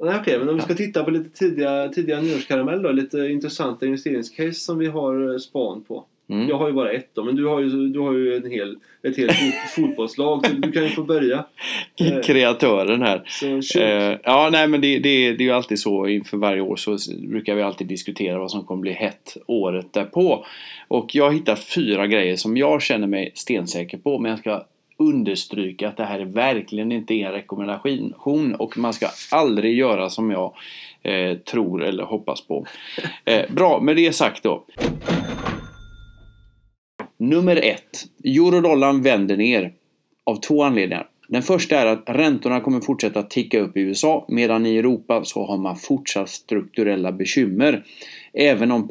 Nej, 0.08 0.18
okej, 0.20 0.38
men 0.38 0.48
om 0.48 0.56
vi 0.56 0.62
ska 0.62 0.74
titta 0.74 1.04
på 1.04 1.10
lite 1.10 1.38
tidiga, 1.38 1.88
tidiga 1.88 2.20
nyårskaramell 2.20 2.82
då, 2.82 2.92
lite 2.92 3.18
intressanta 3.18 3.86
investeringscase 3.86 4.54
som 4.54 4.78
vi 4.78 4.86
har 4.86 5.32
eh, 5.32 5.38
span 5.38 5.84
på. 5.88 6.04
Mm. 6.30 6.48
Jag 6.48 6.58
har 6.58 6.66
ju 6.66 6.72
bara 6.72 6.92
ett 6.92 7.10
då, 7.14 7.24
men 7.24 7.36
du 7.36 7.46
har 7.46 7.60
ju, 7.60 7.88
du 7.88 8.00
har 8.00 8.12
ju 8.12 8.36
en 8.36 8.50
hel, 8.50 8.76
ett 9.02 9.16
helt 9.16 9.32
fot, 9.32 9.54
fotbollslag 9.76 10.46
så 10.46 10.52
du 10.52 10.72
kan 10.72 10.82
ju 10.82 10.88
få 10.88 11.02
börja. 11.02 11.44
Eh, 12.00 12.20
Kreatören 12.22 13.02
här. 13.02 13.22
Så. 13.60 13.80
Eh, 13.80 14.18
ja, 14.22 14.48
nej 14.52 14.68
men 14.68 14.80
det, 14.80 14.98
det, 14.98 15.32
det 15.32 15.44
är 15.44 15.46
ju 15.46 15.50
alltid 15.50 15.78
så 15.78 16.06
inför 16.06 16.36
varje 16.36 16.60
år 16.60 16.76
så 16.76 16.96
brukar 17.28 17.54
vi 17.54 17.62
alltid 17.62 17.86
diskutera 17.86 18.38
vad 18.38 18.50
som 18.50 18.64
kommer 18.64 18.80
bli 18.80 18.92
hett 18.92 19.36
året 19.46 19.92
därpå. 19.92 20.44
Och 20.88 21.14
jag 21.14 21.34
hittar 21.34 21.56
fyra 21.56 22.06
grejer 22.06 22.36
som 22.36 22.56
jag 22.56 22.82
känner 22.82 23.06
mig 23.06 23.32
stensäker 23.34 23.98
på 23.98 24.18
men 24.18 24.30
jag 24.30 24.38
ska 24.38 24.64
understryka 24.98 25.88
att 25.88 25.96
det 25.96 26.04
här 26.04 26.20
är 26.20 26.24
verkligen 26.24 26.92
inte 26.92 27.14
en 27.14 27.32
rekommendation 27.32 28.54
och 28.54 28.78
man 28.78 28.92
ska 28.92 29.08
aldrig 29.30 29.78
göra 29.78 30.10
som 30.10 30.30
jag 30.30 30.54
eh, 31.02 31.38
tror 31.38 31.84
eller 31.84 32.04
hoppas 32.04 32.46
på. 32.46 32.66
Eh, 33.24 33.50
bra, 33.50 33.80
med 33.80 33.96
det 33.96 34.12
sagt 34.12 34.42
då. 34.42 34.64
Nummer 37.16 37.56
ett. 37.56 38.04
Eurodollarn 38.24 39.02
vänder 39.02 39.36
ner 39.36 39.72
av 40.24 40.36
två 40.36 40.62
anledningar. 40.62 41.08
Den 41.28 41.42
första 41.42 41.78
är 41.78 41.86
att 41.86 42.02
räntorna 42.06 42.60
kommer 42.60 42.80
fortsätta 42.80 43.22
ticka 43.22 43.60
upp 43.60 43.76
i 43.76 43.80
USA 43.80 44.24
medan 44.28 44.66
i 44.66 44.76
Europa 44.76 45.24
så 45.24 45.46
har 45.46 45.58
man 45.58 45.76
fortsatt 45.76 46.28
strukturella 46.28 47.12
bekymmer. 47.12 47.84
Även 48.32 48.72
om 48.72 48.88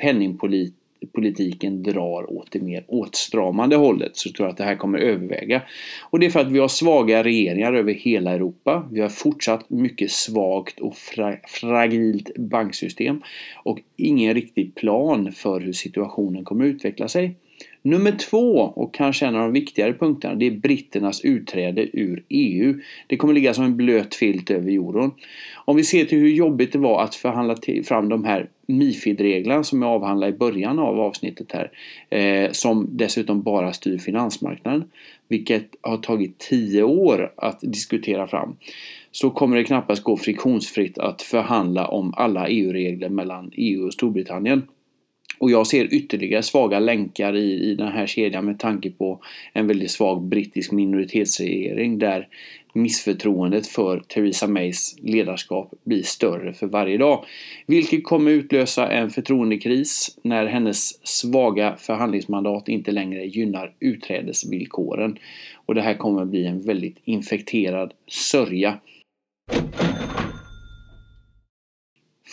politiken 1.14 1.84
drar 1.84 2.32
åt 2.32 2.52
det 2.52 2.62
mer 2.62 2.86
åtstramande 2.88 3.76
hållet 3.76 4.18
så 4.18 4.32
tror 4.32 4.46
jag 4.48 4.52
att 4.52 4.58
det 4.58 4.64
här 4.64 4.76
kommer 4.76 5.00
överväga. 5.00 5.62
Och 6.10 6.20
det 6.20 6.26
är 6.26 6.30
för 6.30 6.40
att 6.40 6.52
vi 6.52 6.60
har 6.60 6.68
svaga 6.68 7.24
regeringar 7.24 7.74
över 7.74 7.94
hela 7.94 8.32
Europa. 8.32 8.88
Vi 8.92 9.02
har 9.02 9.10
fortsatt 9.10 9.70
mycket 9.70 10.12
svagt 10.12 10.80
och 10.80 10.96
fra 10.96 11.36
fragilt 11.48 12.38
banksystem 12.38 13.22
och 13.64 13.80
ingen 13.96 14.34
riktig 14.34 14.76
plan 14.76 15.32
för 15.32 15.60
hur 15.60 15.74
situationen 15.74 16.44
kommer 16.44 16.66
utveckla 16.66 17.08
sig. 17.08 17.36
Nummer 17.82 18.12
två, 18.12 18.60
och 18.60 18.94
kanske 18.94 19.26
en 19.26 19.36
av 19.36 19.42
de 19.42 19.54
viktigare 19.54 19.94
punkterna, 19.94 20.36
det 20.36 20.48
är 20.48 20.52
britternas 20.52 21.22
utträde 21.22 21.88
ur 21.94 22.24
EU. 22.30 22.82
Det 23.08 23.18
kommer 23.18 23.34
ligga 23.34 23.54
som 23.54 23.64
en 23.64 23.78
blöt 23.78 24.16
filt 24.16 24.52
över 24.52 24.72
euron. 24.72 25.12
Om 25.56 25.76
vi 25.76 25.84
ser 25.84 26.06
till 26.06 26.20
hur 26.20 26.30
jobbigt 26.30 26.72
det 26.72 26.80
var 26.80 27.04
att 27.04 27.16
förhandla 27.16 27.56
till, 27.56 27.86
fram 27.86 28.10
de 28.10 28.24
här 28.24 28.50
Mifid-reglerna 28.68 29.64
som 29.64 29.82
jag 29.82 29.92
avhandlade 29.92 30.36
i 30.36 30.38
början 30.38 30.80
av 30.80 31.00
avsnittet 31.00 31.52
här. 31.52 31.72
Eh, 32.10 32.52
som 32.52 32.88
dessutom 32.92 33.42
bara 33.42 33.74
styr 33.74 33.98
finansmarknaden. 33.98 34.84
Vilket 35.28 35.68
har 35.82 35.98
tagit 35.98 36.38
tio 36.38 36.84
år 36.84 37.34
att 37.38 37.60
diskutera 37.62 38.28
fram. 38.28 38.56
Så 39.12 39.30
kommer 39.30 39.58
det 39.58 39.64
knappast 39.64 40.04
gå 40.04 40.18
friktionsfritt 40.18 40.98
att 40.98 41.22
förhandla 41.22 41.88
om 41.88 42.14
alla 42.18 42.48
EU-regler 42.48 43.10
mellan 43.10 43.52
EU 43.54 43.86
och 43.86 43.94
Storbritannien. 43.94 44.68
Och 45.40 45.52
jag 45.52 45.68
ser 45.68 45.94
ytterligare 45.94 46.44
svaga 46.44 46.80
länkar 46.80 47.36
i, 47.36 47.72
i 47.72 47.76
den 47.76 47.92
här 47.92 48.08
kedjan 48.08 48.46
med 48.46 48.60
tanke 48.60 48.90
på 48.92 49.20
en 49.54 49.68
väldigt 49.68 49.92
svag 49.92 50.24
brittisk 50.24 50.72
minoritetsregering 50.72 52.00
där 52.00 52.28
missförtroendet 52.74 53.68
för 53.68 54.00
Theresa 54.00 54.48
Mays 54.48 54.96
ledarskap 55.02 55.74
blir 55.84 56.04
större 56.04 56.54
för 56.54 56.68
varje 56.68 56.98
dag. 56.98 57.26
Vilket 57.66 58.04
kommer 58.04 58.32
utlösa 58.32 58.92
en 58.92 59.10
förtroendekris 59.10 60.18
när 60.22 60.46
hennes 60.46 61.08
svaga 61.08 61.76
förhandlingsmandat 61.78 62.70
inte 62.70 62.92
längre 62.92 63.26
gynnar 63.26 63.74
utträdesvillkoren. 63.80 65.18
Och 65.66 65.76
det 65.76 65.82
här 65.82 65.94
kommer 65.94 66.26
bli 66.26 66.46
en 66.46 66.62
väldigt 66.62 66.98
infekterad 67.04 67.94
sörja 68.08 68.80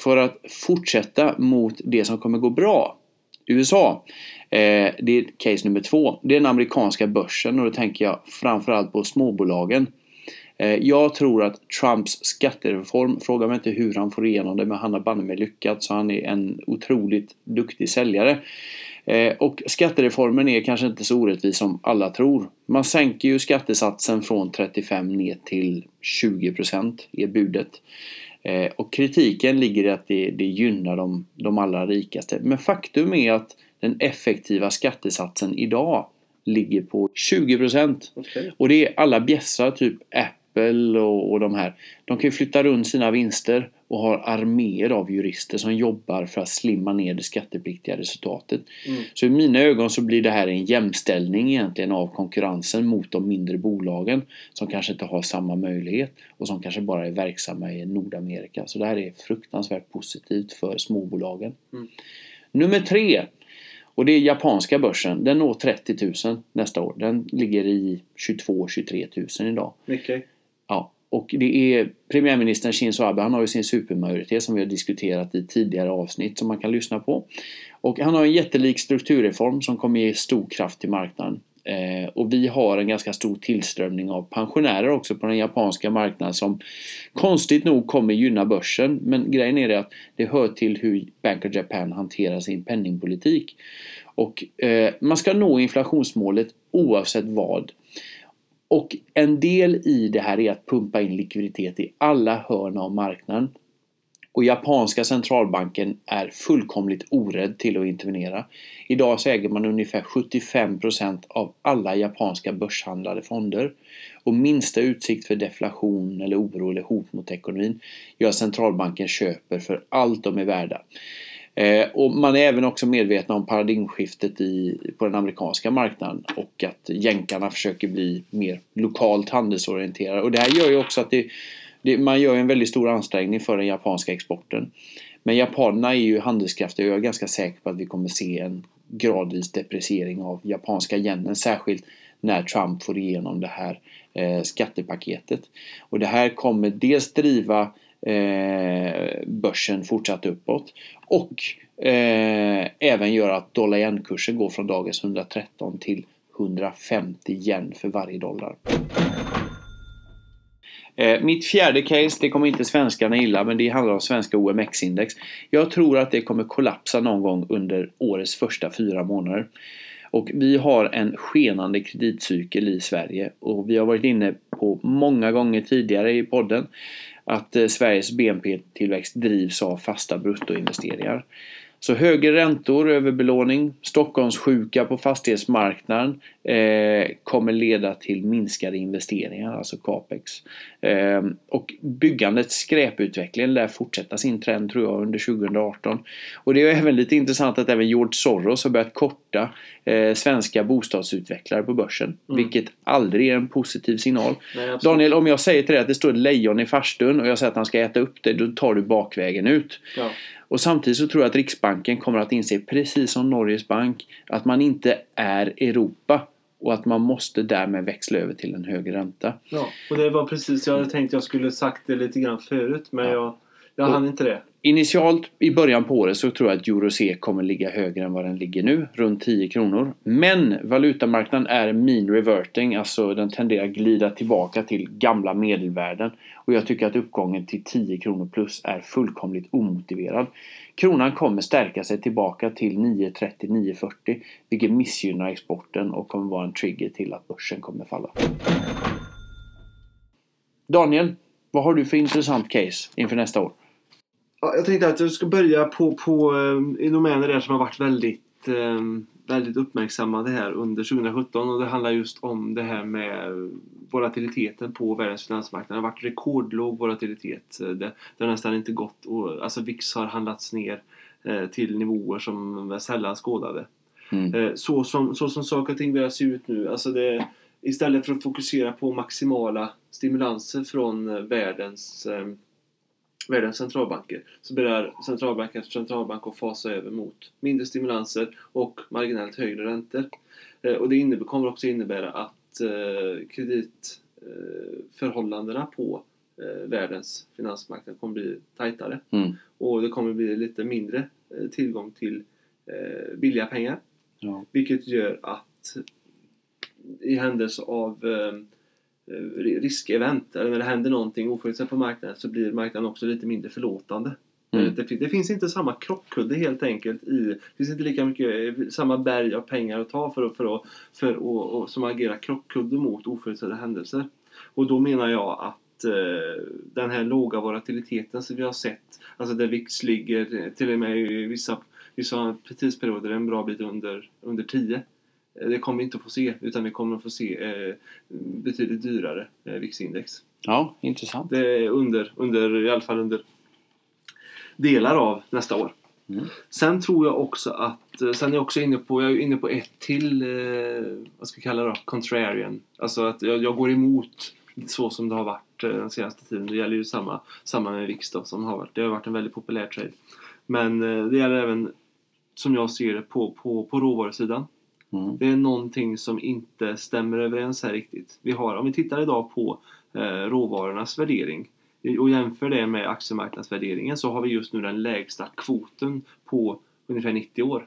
för 0.04 0.16
att 0.16 0.38
fortsätta 0.66 1.34
mot 1.38 1.74
det 1.84 2.04
som 2.04 2.18
kommer 2.18 2.38
gå 2.38 2.50
bra. 2.50 2.98
USA. 3.46 4.04
Eh, 4.50 4.90
det 4.98 5.18
är 5.18 5.24
case 5.36 5.68
nummer 5.68 5.80
två. 5.80 6.18
Det 6.22 6.36
är 6.36 6.40
den 6.40 6.50
amerikanska 6.50 7.06
börsen 7.06 7.58
och 7.58 7.64
då 7.64 7.70
tänker 7.70 8.04
jag 8.04 8.20
framförallt 8.26 8.92
på 8.92 9.04
småbolagen. 9.04 9.86
Eh, 10.58 10.74
jag 10.74 11.14
tror 11.14 11.44
att 11.44 11.68
Trumps 11.80 12.18
skattereform, 12.24 13.20
fråga 13.20 13.46
mig 13.46 13.54
inte 13.54 13.70
hur 13.70 13.94
han 13.94 14.10
får 14.10 14.26
igenom 14.26 14.56
det 14.56 14.66
men 14.66 14.78
han 14.78 14.92
har 14.92 15.00
banne 15.00 15.22
mig 15.22 15.36
lyckats 15.36 15.86
så 15.86 15.94
han 15.94 16.10
är 16.10 16.22
en 16.24 16.60
otroligt 16.66 17.30
duktig 17.44 17.88
säljare. 17.88 18.38
Eh, 19.04 19.32
och 19.38 19.62
skattereformen 19.66 20.48
är 20.48 20.60
kanske 20.60 20.86
inte 20.86 21.04
så 21.04 21.20
orättvis 21.20 21.56
som 21.58 21.78
alla 21.82 22.10
tror. 22.10 22.50
Man 22.66 22.84
sänker 22.84 23.28
ju 23.28 23.38
skattesatsen 23.38 24.22
från 24.22 24.52
35 24.52 25.08
ner 25.08 25.38
till 25.44 25.84
20% 26.22 27.00
är 27.12 27.26
budet. 27.26 27.68
Eh, 28.44 28.72
och 28.76 28.92
kritiken 28.92 29.60
ligger 29.60 29.84
i 29.84 29.90
att 29.90 30.08
det, 30.08 30.30
det 30.30 30.44
gynnar 30.44 30.96
de, 30.96 31.26
de 31.34 31.58
allra 31.58 31.86
rikaste. 31.86 32.38
Men 32.42 32.58
faktum 32.58 33.14
är 33.14 33.32
att 33.32 33.56
den 33.80 33.96
effektiva 34.00 34.70
skattesatsen 34.70 35.58
idag 35.58 36.06
ligger 36.44 36.82
på 36.82 37.08
20%. 37.32 37.96
Okej. 38.14 38.52
Och 38.56 38.68
det 38.68 38.86
är 38.86 38.94
alla 38.96 39.20
bjässar, 39.20 39.70
typ 39.70 39.94
Apple 40.14 41.00
och, 41.00 41.32
och 41.32 41.40
de 41.40 41.54
här. 41.54 41.74
De 42.04 42.16
kan 42.18 42.28
ju 42.28 42.32
flytta 42.32 42.62
runt 42.62 42.86
sina 42.86 43.10
vinster 43.10 43.70
och 43.88 43.98
har 43.98 44.18
arméer 44.18 44.90
av 44.90 45.10
jurister 45.10 45.58
som 45.58 45.74
jobbar 45.74 46.26
för 46.26 46.40
att 46.40 46.48
slimma 46.48 46.92
ner 46.92 47.14
det 47.14 47.22
skattepliktiga 47.22 47.96
resultatet. 47.96 48.60
Mm. 48.86 49.02
Så 49.14 49.26
i 49.26 49.30
mina 49.30 49.58
ögon 49.58 49.90
så 49.90 50.02
blir 50.02 50.22
det 50.22 50.30
här 50.30 50.48
en 50.48 50.64
jämställning 50.64 51.50
egentligen 51.50 51.92
av 51.92 52.06
konkurrensen 52.06 52.86
mot 52.86 53.10
de 53.10 53.28
mindre 53.28 53.58
bolagen 53.58 54.22
som 54.52 54.66
kanske 54.66 54.92
inte 54.92 55.04
har 55.04 55.22
samma 55.22 55.56
möjlighet 55.56 56.12
och 56.36 56.48
som 56.48 56.62
kanske 56.62 56.80
bara 56.80 57.06
är 57.06 57.10
verksamma 57.10 57.72
i 57.72 57.86
Nordamerika. 57.86 58.66
Så 58.66 58.78
det 58.78 58.86
här 58.86 58.98
är 58.98 59.12
fruktansvärt 59.26 59.90
positivt 59.92 60.52
för 60.52 60.78
småbolagen. 60.78 61.52
Mm. 61.72 61.88
Nummer 62.52 62.80
tre 62.80 63.26
och 63.94 64.04
det 64.04 64.12
är 64.12 64.18
japanska 64.18 64.78
börsen. 64.78 65.24
Den 65.24 65.38
når 65.38 65.54
30 65.54 66.12
000 66.26 66.42
nästa 66.52 66.80
år. 66.82 66.94
Den 66.96 67.28
ligger 67.32 67.64
i 67.64 68.02
22-23 68.28 69.42
000 69.42 69.52
idag. 69.52 69.72
Mycket. 69.86 70.24
Ja, 70.68 70.92
och 71.14 71.34
det 71.38 71.74
är 71.74 71.88
premiärministern 72.12 72.72
Shinzo 72.72 73.02
Abe. 73.04 73.22
Han 73.22 73.34
har 73.34 73.40
ju 73.40 73.46
sin 73.46 73.64
supermajoritet 73.64 74.42
som 74.42 74.54
vi 74.54 74.60
har 74.60 74.66
diskuterat 74.66 75.34
i 75.34 75.46
tidigare 75.46 75.90
avsnitt 75.90 76.38
som 76.38 76.48
man 76.48 76.58
kan 76.58 76.72
lyssna 76.72 76.98
på. 76.98 77.24
Och 77.80 77.98
han 77.98 78.14
har 78.14 78.24
en 78.24 78.32
jättelik 78.32 78.78
strukturreform 78.78 79.62
som 79.62 79.76
kommer 79.76 80.00
ge 80.00 80.14
stor 80.14 80.46
kraft 80.50 80.80
till 80.80 80.90
marknaden. 80.90 81.40
Eh, 81.64 82.08
och 82.14 82.32
vi 82.32 82.46
har 82.46 82.78
en 82.78 82.88
ganska 82.88 83.12
stor 83.12 83.36
tillströmning 83.36 84.10
av 84.10 84.22
pensionärer 84.22 84.88
också 84.88 85.14
på 85.14 85.26
den 85.26 85.38
japanska 85.38 85.90
marknaden 85.90 86.34
som 86.34 86.60
konstigt 87.12 87.64
nog 87.64 87.86
kommer 87.86 88.14
gynna 88.14 88.44
börsen. 88.44 88.98
Men 89.02 89.30
grejen 89.30 89.58
är 89.58 89.68
det 89.68 89.78
att 89.78 89.92
det 90.16 90.26
hör 90.26 90.48
till 90.48 90.78
hur 90.78 91.04
Bank 91.22 91.44
of 91.44 91.54
Japan 91.54 91.92
hanterar 91.92 92.40
sin 92.40 92.64
penningpolitik. 92.64 93.56
Och 94.14 94.44
eh, 94.64 94.94
man 95.00 95.16
ska 95.16 95.32
nå 95.32 95.60
inflationsmålet 95.60 96.48
oavsett 96.70 97.24
vad. 97.24 97.72
Och 98.74 98.96
en 99.14 99.40
del 99.40 99.74
i 99.74 100.08
det 100.08 100.20
här 100.20 100.40
är 100.40 100.52
att 100.52 100.66
pumpa 100.66 101.00
in 101.00 101.16
likviditet 101.16 101.80
i 101.80 101.92
alla 101.98 102.36
hörn 102.48 102.78
av 102.78 102.94
marknaden. 102.94 103.48
Och 104.32 104.44
japanska 104.44 105.04
centralbanken 105.04 105.96
är 106.06 106.28
fullkomligt 106.28 107.04
orädd 107.10 107.58
till 107.58 107.80
att 107.80 107.86
intervenera. 107.86 108.44
Idag 108.88 109.20
så 109.20 109.30
äger 109.30 109.48
man 109.48 109.64
ungefär 109.64 110.00
75% 110.00 111.22
av 111.28 111.54
alla 111.62 111.96
japanska 111.96 112.52
börshandlade 112.52 113.22
fonder. 113.22 113.72
Och 114.24 114.34
minsta 114.34 114.80
utsikt 114.80 115.26
för 115.26 115.36
deflation 115.36 116.20
eller 116.20 116.40
oro 116.40 116.70
eller 116.70 116.82
hot 116.82 117.12
mot 117.12 117.30
ekonomin 117.30 117.80
gör 118.18 118.30
centralbanken 118.30 119.08
köper 119.08 119.58
för 119.58 119.84
allt 119.88 120.24
de 120.24 120.38
är 120.38 120.44
värda. 120.44 120.82
Eh, 121.54 121.86
och 121.94 122.10
man 122.10 122.36
är 122.36 122.40
även 122.40 122.64
också 122.64 122.86
medveten 122.86 123.36
om 123.36 123.46
paradigmskiftet 123.46 124.40
i, 124.40 124.78
på 124.98 125.04
den 125.04 125.14
amerikanska 125.14 125.70
marknaden 125.70 126.24
och 126.36 126.64
att 126.64 126.88
jänkarna 126.88 127.50
försöker 127.50 127.88
bli 127.88 128.22
mer 128.30 128.60
lokalt 128.74 129.30
handelsorienterade. 129.30 130.22
Och 130.22 130.30
det 130.30 130.38
här 130.38 130.58
gör 130.58 130.70
ju 130.70 130.76
också 130.76 131.00
att 131.00 131.10
det, 131.10 131.26
det, 131.82 131.98
man 131.98 132.20
gör 132.20 132.36
en 132.36 132.46
väldigt 132.46 132.68
stor 132.68 132.88
ansträngning 132.88 133.40
för 133.40 133.56
den 133.56 133.66
japanska 133.66 134.12
exporten. 134.12 134.70
Men 135.22 135.36
japanerna 135.36 135.94
är 135.94 135.98
ju 135.98 136.20
handelskraftiga 136.20 136.86
och 136.86 136.92
jag 136.92 136.98
är 136.98 137.02
ganska 137.02 137.26
säker 137.26 137.60
på 137.60 137.70
att 137.70 137.76
vi 137.76 137.86
kommer 137.86 138.08
se 138.08 138.38
en 138.38 138.66
gradvis 138.88 139.52
depreciering 139.52 140.22
av 140.22 140.40
japanska 140.42 140.96
yenen. 140.96 141.36
Särskilt 141.36 141.84
när 142.20 142.42
Trump 142.42 142.82
får 142.82 142.98
igenom 142.98 143.40
det 143.40 143.46
här 143.46 143.80
eh, 144.14 144.42
skattepaketet. 144.42 145.40
Och 145.80 145.98
det 145.98 146.06
här 146.06 146.28
kommer 146.28 146.70
dels 146.70 147.12
driva 147.12 147.60
eh, 147.62 147.68
Eh, 148.06 149.22
börsen 149.26 149.84
fortsatt 149.84 150.26
uppåt 150.26 150.74
och 151.06 151.34
eh, 151.86 152.68
även 152.78 153.12
göra 153.12 153.36
att 153.36 153.54
dollar 153.54 153.78
yen 153.78 154.02
kursen 154.02 154.36
går 154.36 154.50
från 154.50 154.66
dagens 154.66 155.04
113 155.04 155.78
till 155.78 156.06
150 156.38 157.32
yen 157.32 157.72
för 157.76 157.88
varje 157.88 158.18
dollar. 158.18 158.56
Eh, 160.96 161.20
mitt 161.20 161.46
fjärde 161.46 161.82
case, 161.82 162.18
det 162.20 162.28
kommer 162.28 162.46
inte 162.46 162.64
svenskarna 162.64 163.16
gilla, 163.16 163.44
men 163.44 163.56
det 163.56 163.68
handlar 163.68 163.94
om 163.94 164.00
svenska 164.00 164.36
OMX-index. 164.36 165.14
Jag 165.50 165.70
tror 165.70 165.98
att 165.98 166.10
det 166.10 166.22
kommer 166.22 166.44
kollapsa 166.44 167.00
någon 167.00 167.22
gång 167.22 167.46
under 167.48 167.90
årets 167.98 168.36
första 168.36 168.70
fyra 168.70 169.04
månader. 169.04 169.48
Och 170.10 170.30
vi 170.34 170.56
har 170.56 170.84
en 170.92 171.16
skenande 171.16 171.80
kreditcykel 171.80 172.68
i 172.68 172.80
Sverige 172.80 173.30
och 173.40 173.70
vi 173.70 173.76
har 173.76 173.86
varit 173.86 174.04
inne 174.04 174.34
på 174.50 174.80
många 174.82 175.32
gånger 175.32 175.60
tidigare 175.60 176.12
i 176.12 176.22
podden 176.22 176.66
att 177.24 177.56
eh, 177.56 177.66
Sveriges 177.66 178.12
BNP-tillväxt 178.12 179.14
drivs 179.14 179.62
av 179.62 179.76
fasta 179.76 180.18
bruttoinvesteringar. 180.18 181.24
Så 181.80 181.94
högre 181.94 182.32
räntor, 182.32 182.90
överbelåning, 182.90 183.74
Stockholmssjuka 183.82 184.84
på 184.84 184.98
fastighetsmarknaden 184.98 186.20
eh, 186.44 187.10
kommer 187.22 187.52
leda 187.52 187.94
till 187.94 188.24
minskade 188.24 188.76
investeringar, 188.76 189.56
alltså 189.56 189.76
capex. 189.76 190.32
Eh, 190.80 191.22
och 191.48 191.74
byggandets 191.80 192.56
skräputveckling 192.56 193.46
lär 193.46 193.68
fortsätta 193.68 194.18
sin 194.18 194.40
trend 194.40 194.70
tror 194.70 194.84
jag 194.84 195.02
under 195.02 195.18
2018. 195.18 196.04
Och 196.36 196.54
det 196.54 196.62
är 196.62 196.74
även 196.74 196.96
lite 196.96 197.16
intressant 197.16 197.58
att 197.58 197.68
även 197.68 197.88
George 197.88 198.12
Soros 198.12 198.64
har 198.64 198.70
börjat 198.70 198.94
korta 198.94 199.50
eh, 199.84 200.14
svenska 200.14 200.64
bostadsutvecklare 200.64 201.62
på 201.62 201.74
börsen. 201.74 202.18
Mm. 202.28 202.36
Vilket 202.36 202.64
aldrig 202.84 203.28
är 203.28 203.34
en 203.34 203.48
positiv 203.48 203.96
signal. 203.96 204.34
Nej, 204.56 204.78
Daniel, 204.82 205.14
om 205.14 205.26
jag 205.26 205.40
säger 205.40 205.62
till 205.62 205.72
dig 205.72 205.80
att 205.80 205.88
det 205.88 205.94
står 205.94 206.10
ett 206.10 206.18
lejon 206.18 206.60
i 206.60 206.66
farstun 206.66 207.20
och 207.20 207.26
jag 207.26 207.38
säger 207.38 207.50
att 207.50 207.56
han 207.56 207.66
ska 207.66 207.80
äta 207.80 208.00
upp 208.00 208.14
det, 208.22 208.32
då 208.32 208.46
tar 208.46 208.74
du 208.74 208.82
bakvägen 208.82 209.46
ut. 209.46 209.80
Ja. 209.96 210.10
Och 210.48 210.60
samtidigt 210.60 210.96
så 210.96 211.08
tror 211.08 211.22
jag 211.22 211.28
att 211.28 211.36
Riksbanken 211.36 211.96
kommer 211.96 212.18
att 212.18 212.32
inse, 212.32 212.58
precis 212.58 213.10
som 213.10 213.30
Norges 213.30 213.68
bank, 213.68 214.06
att 214.26 214.44
man 214.44 214.60
inte 214.60 214.98
är 215.14 215.46
Europa 215.46 216.28
och 216.60 216.74
att 216.74 216.84
man 216.84 217.00
måste 217.00 217.42
därmed 217.42 217.84
växla 217.84 218.18
över 218.18 218.34
till 218.34 218.54
en 218.54 218.64
högre 218.64 218.92
ränta. 218.92 219.32
Ja, 219.44 219.68
och 219.90 219.96
det 219.96 220.10
var 220.10 220.26
precis, 220.26 220.66
jag 220.66 220.74
hade 220.74 220.90
tänkt 220.90 221.12
jag 221.12 221.22
skulle 221.22 221.50
sagt 221.50 221.82
det 221.86 221.96
lite 221.96 222.20
grann 222.20 222.38
förut 222.38 222.86
men 222.90 223.04
ja. 223.04 223.12
jag, 223.12 223.34
jag 223.76 223.86
hann 223.86 224.06
inte 224.06 224.24
det. 224.24 224.42
Initialt 224.66 225.30
i 225.38 225.50
början 225.50 225.84
på 225.84 225.98
året 225.98 226.16
så 226.16 226.30
tror 226.30 226.50
jag 226.50 226.58
att 226.58 226.68
EuroC 226.68 227.00
kommer 227.20 227.42
ligga 227.42 227.70
högre 227.70 228.04
än 228.04 228.12
vad 228.12 228.24
den 228.24 228.36
ligger 228.36 228.62
nu, 228.62 228.88
runt 228.92 229.22
10 229.22 229.48
kronor. 229.48 229.94
Men 230.04 230.56
valutamarknaden 230.62 231.46
är 231.46 231.72
mean 231.72 232.10
reverting, 232.10 232.74
alltså 232.74 233.14
den 233.14 233.30
tenderar 233.30 233.66
glida 233.66 234.10
tillbaka 234.10 234.62
till 234.62 234.90
gamla 234.90 235.34
medelvärden. 235.34 236.10
Och 236.34 236.52
jag 236.52 236.66
tycker 236.66 236.86
att 236.86 236.96
uppgången 236.96 237.46
till 237.46 237.64
10 237.64 237.98
kronor 237.98 238.28
plus 238.32 238.60
är 238.64 238.80
fullkomligt 238.80 239.48
omotiverad. 239.50 240.26
Kronan 240.74 241.12
kommer 241.12 241.42
stärka 241.42 241.84
sig 241.84 242.00
tillbaka 242.00 242.50
till 242.50 242.78
9.30-9.40 242.78 244.22
vilket 244.50 244.70
missgynnar 244.70 245.28
exporten 245.28 245.90
och 245.90 246.08
kommer 246.08 246.30
vara 246.30 246.44
en 246.44 246.52
trigger 246.52 246.88
till 246.88 247.12
att 247.12 247.28
börsen 247.28 247.60
kommer 247.60 247.84
falla. 247.84 248.10
Daniel, 250.68 251.14
vad 251.50 251.64
har 251.64 251.74
du 251.74 251.84
för 251.84 251.96
intressant 251.96 252.48
case 252.48 252.90
inför 252.96 253.16
nästa 253.16 253.40
år? 253.40 253.52
Jag 254.40 254.64
tänkte 254.64 254.88
att 254.88 255.00
jag 255.00 255.10
ska 255.10 255.26
börja 255.26 255.64
på, 255.64 255.94
på 255.94 256.34
eh, 256.36 256.86
i 256.86 256.88
domäner 256.88 257.28
där 257.28 257.40
som 257.40 257.52
har 257.52 257.58
varit 257.58 257.80
väldigt, 257.80 258.48
eh, 258.48 258.80
väldigt 259.26 259.56
uppmärksammade 259.56 260.30
här 260.30 260.52
under 260.52 260.84
2017 260.84 261.48
och 261.48 261.60
det 261.60 261.66
handlar 261.66 261.90
just 261.90 262.18
om 262.20 262.54
det 262.54 262.62
här 262.62 262.84
med 262.84 263.50
volatiliteten 263.90 264.72
på 264.72 264.94
världens 264.94 265.26
finansmarknad. 265.26 265.76
Det 265.76 265.82
har 265.82 265.90
varit 265.90 266.04
rekordlåg 266.04 266.78
volatilitet. 266.78 267.58
Det, 267.58 267.74
det 267.74 268.24
har 268.24 268.26
nästan 268.26 268.54
inte 268.54 268.72
gått 268.72 269.06
och, 269.06 269.44
alltså 269.44 269.60
VIX 269.62 269.94
har 269.94 270.06
handlats 270.06 270.52
ner 270.52 270.82
eh, 271.22 271.46
till 271.46 271.78
nivåer 271.78 272.18
som 272.18 272.78
sällan 272.80 273.14
skådade. 273.14 273.66
Mm. 274.12 274.56
Så, 274.56 274.84
som, 274.84 275.14
så 275.14 275.28
som 275.28 275.44
saker 275.44 275.72
och 275.72 275.78
ting 275.78 275.92
börjar 275.92 276.08
se 276.08 276.24
ut 276.24 276.48
nu, 276.48 276.68
alltså 276.68 276.92
det, 276.92 277.28
istället 277.60 278.06
för 278.06 278.12
att 278.12 278.22
fokusera 278.22 278.72
på 278.72 278.92
maximala 278.92 279.70
stimulanser 279.90 280.64
från 280.64 281.28
världens 281.28 282.06
världens 283.28 283.56
centralbanker 283.56 284.22
så 284.42 284.54
börjar 284.54 284.94
centralbank 285.06 285.54
efter 285.54 285.70
centralbank 285.70 286.26
att 286.26 286.36
fasa 286.36 286.72
över 286.72 286.90
mot 286.90 287.32
mindre 287.40 287.66
stimulanser 287.66 288.38
och 288.52 288.80
marginellt 288.88 289.36
högre 289.36 289.64
räntor. 289.64 290.04
Eh, 290.62 290.74
och 290.74 290.88
det 290.88 291.18
kommer 291.26 291.48
också 291.48 291.66
innebära 291.66 292.10
att 292.10 292.60
eh, 292.60 293.26
kreditförhållandena 293.28 295.60
eh, 295.60 295.66
på 295.76 296.02
världens 296.66 297.26
finansmarknad 297.36 298.00
kommer 298.00 298.14
bli 298.14 298.36
tajtare. 298.56 299.00
Mm. 299.10 299.32
Och 299.58 299.82
det 299.82 299.88
kommer 299.88 300.12
bli 300.12 300.36
lite 300.36 300.64
mindre 300.64 301.08
tillgång 301.52 301.90
till 301.90 302.22
billiga 303.16 303.46
pengar. 303.46 303.80
Ja. 304.18 304.44
Vilket 304.52 304.86
gör 304.86 305.18
att 305.22 305.76
i 307.00 307.14
händelse 307.14 307.62
av 307.62 307.98
riskevent 309.36 310.36
eller 310.36 310.50
när 310.50 310.58
det 310.58 310.64
händer 310.64 310.90
någonting 310.90 311.30
oförutsett 311.30 311.70
på 311.70 311.76
marknaden 311.76 312.16
så 312.16 312.28
blir 312.28 312.52
marknaden 312.52 312.90
också 312.90 313.06
lite 313.06 313.26
mindre 313.26 313.50
förlåtande. 313.50 314.16
Mm. 314.50 314.66
Eh, 314.66 314.72
det, 314.72 314.96
det, 314.96 315.08
finns 315.08 315.30
inte 315.30 315.48
samma 315.48 315.72
krockkudde 315.72 316.34
helt 316.34 316.62
enkelt 316.62 317.04
i, 317.04 317.18
det 317.24 317.56
finns 317.56 317.70
inte 317.70 317.82
lika 317.82 318.04
mycket, 318.04 318.58
eh, 318.58 318.68
samma 318.68 318.98
berg 318.98 319.34
av 319.34 319.40
pengar 319.40 319.80
att 319.80 319.90
ta 319.90 320.10
för 320.12 320.26
att, 320.26 320.36
för 320.36 320.54
att, 320.56 320.62
för 320.94 321.12
att 321.12 321.16
och, 321.16 321.60
och, 321.60 321.70
som 321.70 321.84
agerar 321.84 322.16
krockkudde 322.16 322.76
mot 322.76 323.06
oförutsedda 323.06 323.54
händelser. 323.54 324.04
Och 324.54 324.66
då 324.66 324.78
menar 324.78 325.08
jag 325.08 325.38
att 325.40 325.84
eh, 325.84 326.42
den 326.74 326.90
här 326.90 327.04
låga 327.04 327.40
volatiliteten 327.40 328.22
som 328.22 328.36
vi 328.36 328.42
har 328.42 328.52
sett, 328.52 329.00
alltså 329.16 329.34
där 329.34 329.46
VIX 329.46 329.82
ligger 329.82 330.50
till 330.50 330.72
och 330.72 330.78
med 330.78 330.98
i 330.98 331.26
vissa, 331.26 331.58
vissa 331.96 332.36
tidsperioder 332.58 333.10
en 333.10 333.26
bra 333.26 333.42
bit 333.42 333.60
under, 333.60 334.10
under 334.20 334.42
10 334.42 334.74
Eh, 334.76 334.93
det 335.34 335.58
kommer 335.58 335.78
vi 335.78 335.84
inte 335.84 335.96
att 335.96 336.02
få 336.02 336.10
se 336.10 336.34
utan 336.40 336.64
vi 336.64 336.70
kommer 336.70 336.96
att 336.96 337.02
få 337.02 337.10
se 337.10 337.44
eh, 337.44 337.74
betydligt 338.18 338.82
dyrare 338.82 339.26
eh, 339.44 339.52
VIX-index. 339.52 340.22
Ja, 340.40 340.76
intressant. 340.80 341.30
Det 341.30 341.38
är 341.38 341.68
under, 341.68 342.12
under, 342.16 342.64
i 342.64 342.70
alla 342.70 342.80
fall 342.80 342.98
under 342.98 343.22
delar 344.56 344.96
av 344.96 345.22
nästa 345.30 345.56
år. 345.56 345.72
Mm. 346.08 346.24
Sen 346.50 346.80
tror 346.80 347.06
jag 347.06 347.20
också 347.20 347.50
att, 347.50 348.02
eh, 348.02 348.12
sen 348.12 348.30
är 348.30 348.34
jag 348.34 348.42
också 348.42 348.60
inne 348.60 348.78
på, 348.78 349.02
jag 349.02 349.10
är 349.10 349.18
inne 349.18 349.36
på 349.36 349.48
ett 349.48 349.78
till, 349.78 350.22
eh, 350.22 350.28
vad 351.18 351.28
ska 351.28 351.38
vi 351.38 351.42
kalla 351.42 351.62
det 351.62 351.68
då, 351.68 351.74
contrarian. 351.84 352.60
Alltså 352.78 353.04
att 353.04 353.22
jag, 353.22 353.42
jag, 353.42 353.56
går 353.56 353.70
emot 353.70 354.34
så 354.66 354.90
som 354.90 355.08
det 355.08 355.14
har 355.14 355.24
varit 355.24 355.64
eh, 355.64 355.70
den 355.70 355.90
senaste 355.90 356.24
tiden. 356.24 356.46
Det 356.46 356.56
gäller 356.56 356.76
ju 356.76 356.84
samma, 356.84 357.20
samma 357.44 357.70
med 357.70 357.86
VIX 357.86 358.10
då, 358.10 358.24
som 358.24 358.44
har 358.44 358.56
varit, 358.56 358.74
det 358.74 358.82
har 358.82 358.88
varit 358.88 359.06
en 359.06 359.12
väldigt 359.12 359.34
populär 359.34 359.66
trade. 359.66 359.90
Men 360.46 360.82
eh, 360.82 361.06
det 361.06 361.18
gäller 361.18 361.42
även, 361.42 361.72
som 362.34 362.54
jag 362.54 362.70
ser 362.70 362.94
det, 362.94 363.02
på, 363.02 363.30
på, 363.30 363.64
på 363.64 363.80
råvarusidan. 363.80 364.46
Mm. 364.94 365.18
Det 365.18 365.26
är 365.26 365.36
någonting 365.36 365.98
som 365.98 366.20
inte 366.20 366.76
stämmer 366.76 367.18
överens 367.18 367.62
här 367.62 367.72
riktigt. 367.72 368.18
Vi 368.22 368.32
har, 368.32 368.56
om 368.56 368.66
vi 368.66 368.72
tittar 368.72 369.00
idag 369.00 369.34
på 369.34 369.58
eh, 369.92 370.00
råvarornas 370.02 370.98
värdering 370.98 371.48
och 371.98 372.10
jämför 372.10 372.48
det 372.48 372.66
med 372.66 372.88
aktiemarknadsvärderingen 372.88 373.96
så 373.96 374.12
har 374.12 374.22
vi 374.22 374.28
just 374.28 374.52
nu 374.52 374.60
den 374.60 374.82
lägsta 374.82 375.28
kvoten 375.34 376.02
på 376.24 376.58
ungefär 376.86 377.12
90 377.12 377.42
år. 377.42 377.66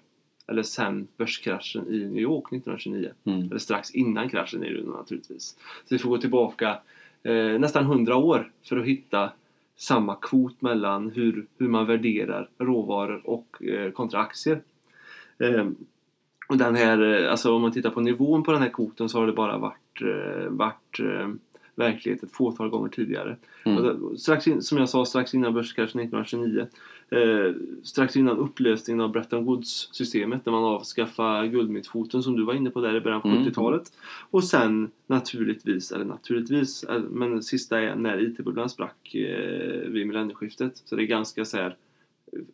eller 0.50 0.64
sen 0.64 1.08
börskraschen 1.18 1.88
i 1.88 1.98
New 1.98 2.22
York 2.22 2.46
1929. 2.46 3.12
Mm. 3.24 3.40
Eller 3.40 3.58
strax 3.58 3.92
innan 3.92 4.30
kraschen 4.30 4.60
det 4.60 4.68
ju 4.68 4.86
naturligtvis. 4.86 5.58
Så 5.86 5.96
vi 5.96 6.00
får 6.00 6.10
gå 6.10 6.18
tillbaka 6.18 6.80
eh, 7.24 7.60
nästan 7.60 7.84
100 7.84 8.16
år 8.16 8.52
för 8.64 8.78
att 8.78 8.86
hitta 8.86 9.32
samma 9.76 10.16
kvot 10.16 10.62
mellan 10.62 11.12
hur, 11.12 11.48
hur 11.58 11.68
man 11.68 11.86
värderar 11.86 12.50
råvaror 12.58 13.22
och 13.30 13.64
eh, 13.64 13.92
kontra 13.92 14.20
aktier. 14.20 14.62
Eh, 15.40 15.68
och 16.48 16.58
den 16.58 16.76
här, 16.76 17.24
eh, 17.24 17.32
alltså 17.32 17.56
om 17.56 17.62
man 17.62 17.72
tittar 17.72 17.90
på 17.90 18.02
nivån 18.02 18.44
på 18.44 18.52
den 18.52 18.62
här 18.62 18.70
kvoten 18.70 19.10
så 19.10 19.20
har 19.20 19.28
det 19.28 19.34
bara 19.34 19.58
varit, 19.58 20.02
eh, 20.02 20.50
varit 20.50 21.00
eh, 21.00 21.30
verklighet 21.76 22.24
ett 22.24 22.32
fåtal 22.32 22.70
gånger 22.70 22.90
tidigare. 22.90 23.36
Mm. 23.66 23.84
Då- 23.84 24.18
Strax 24.18 24.48
in, 24.48 24.62
som 24.62 24.78
jag 24.78 24.90
sa, 24.90 25.06
strax 25.06 25.34
innan 25.34 25.54
börskraschen 25.54 26.02
1929 26.02 26.68
eh, 27.10 27.54
strax 27.84 28.16
innan 28.18 28.38
upplösningen 28.38 29.02
av 29.02 29.12
Bretton 29.12 29.46
Woods-systemet 29.46 30.46
när 30.46 30.54
man 30.54 30.64
avskaffade 30.64 31.48
guldmyntfoten 31.48 32.24
som 32.24 32.36
du 32.36 32.44
var 32.46 32.54
inne 32.54 32.70
på 32.70 32.82
där 32.82 32.96
i 32.96 33.02
början 33.02 33.22
på 33.22 33.28
Mm. 33.28 33.44
70-talet. 33.44 33.92
Och 34.30 34.44
sen 34.44 34.92
naturligtvis, 35.08 35.92
eller 35.92 36.06
naturligtvis, 36.06 36.86
men 37.10 37.44
sista 37.44 37.80
är 37.80 37.96
när 37.96 38.22
IT-bubblan 38.22 38.70
sprack 38.70 39.16
eh, 39.16 39.90
vid 39.90 40.08
millennieskiftet. 40.08 40.82
Så 40.86 40.96
det 40.96 41.04
är 41.04 41.08
ganska 41.08 41.46
så 41.46 41.58
här, 41.58 41.76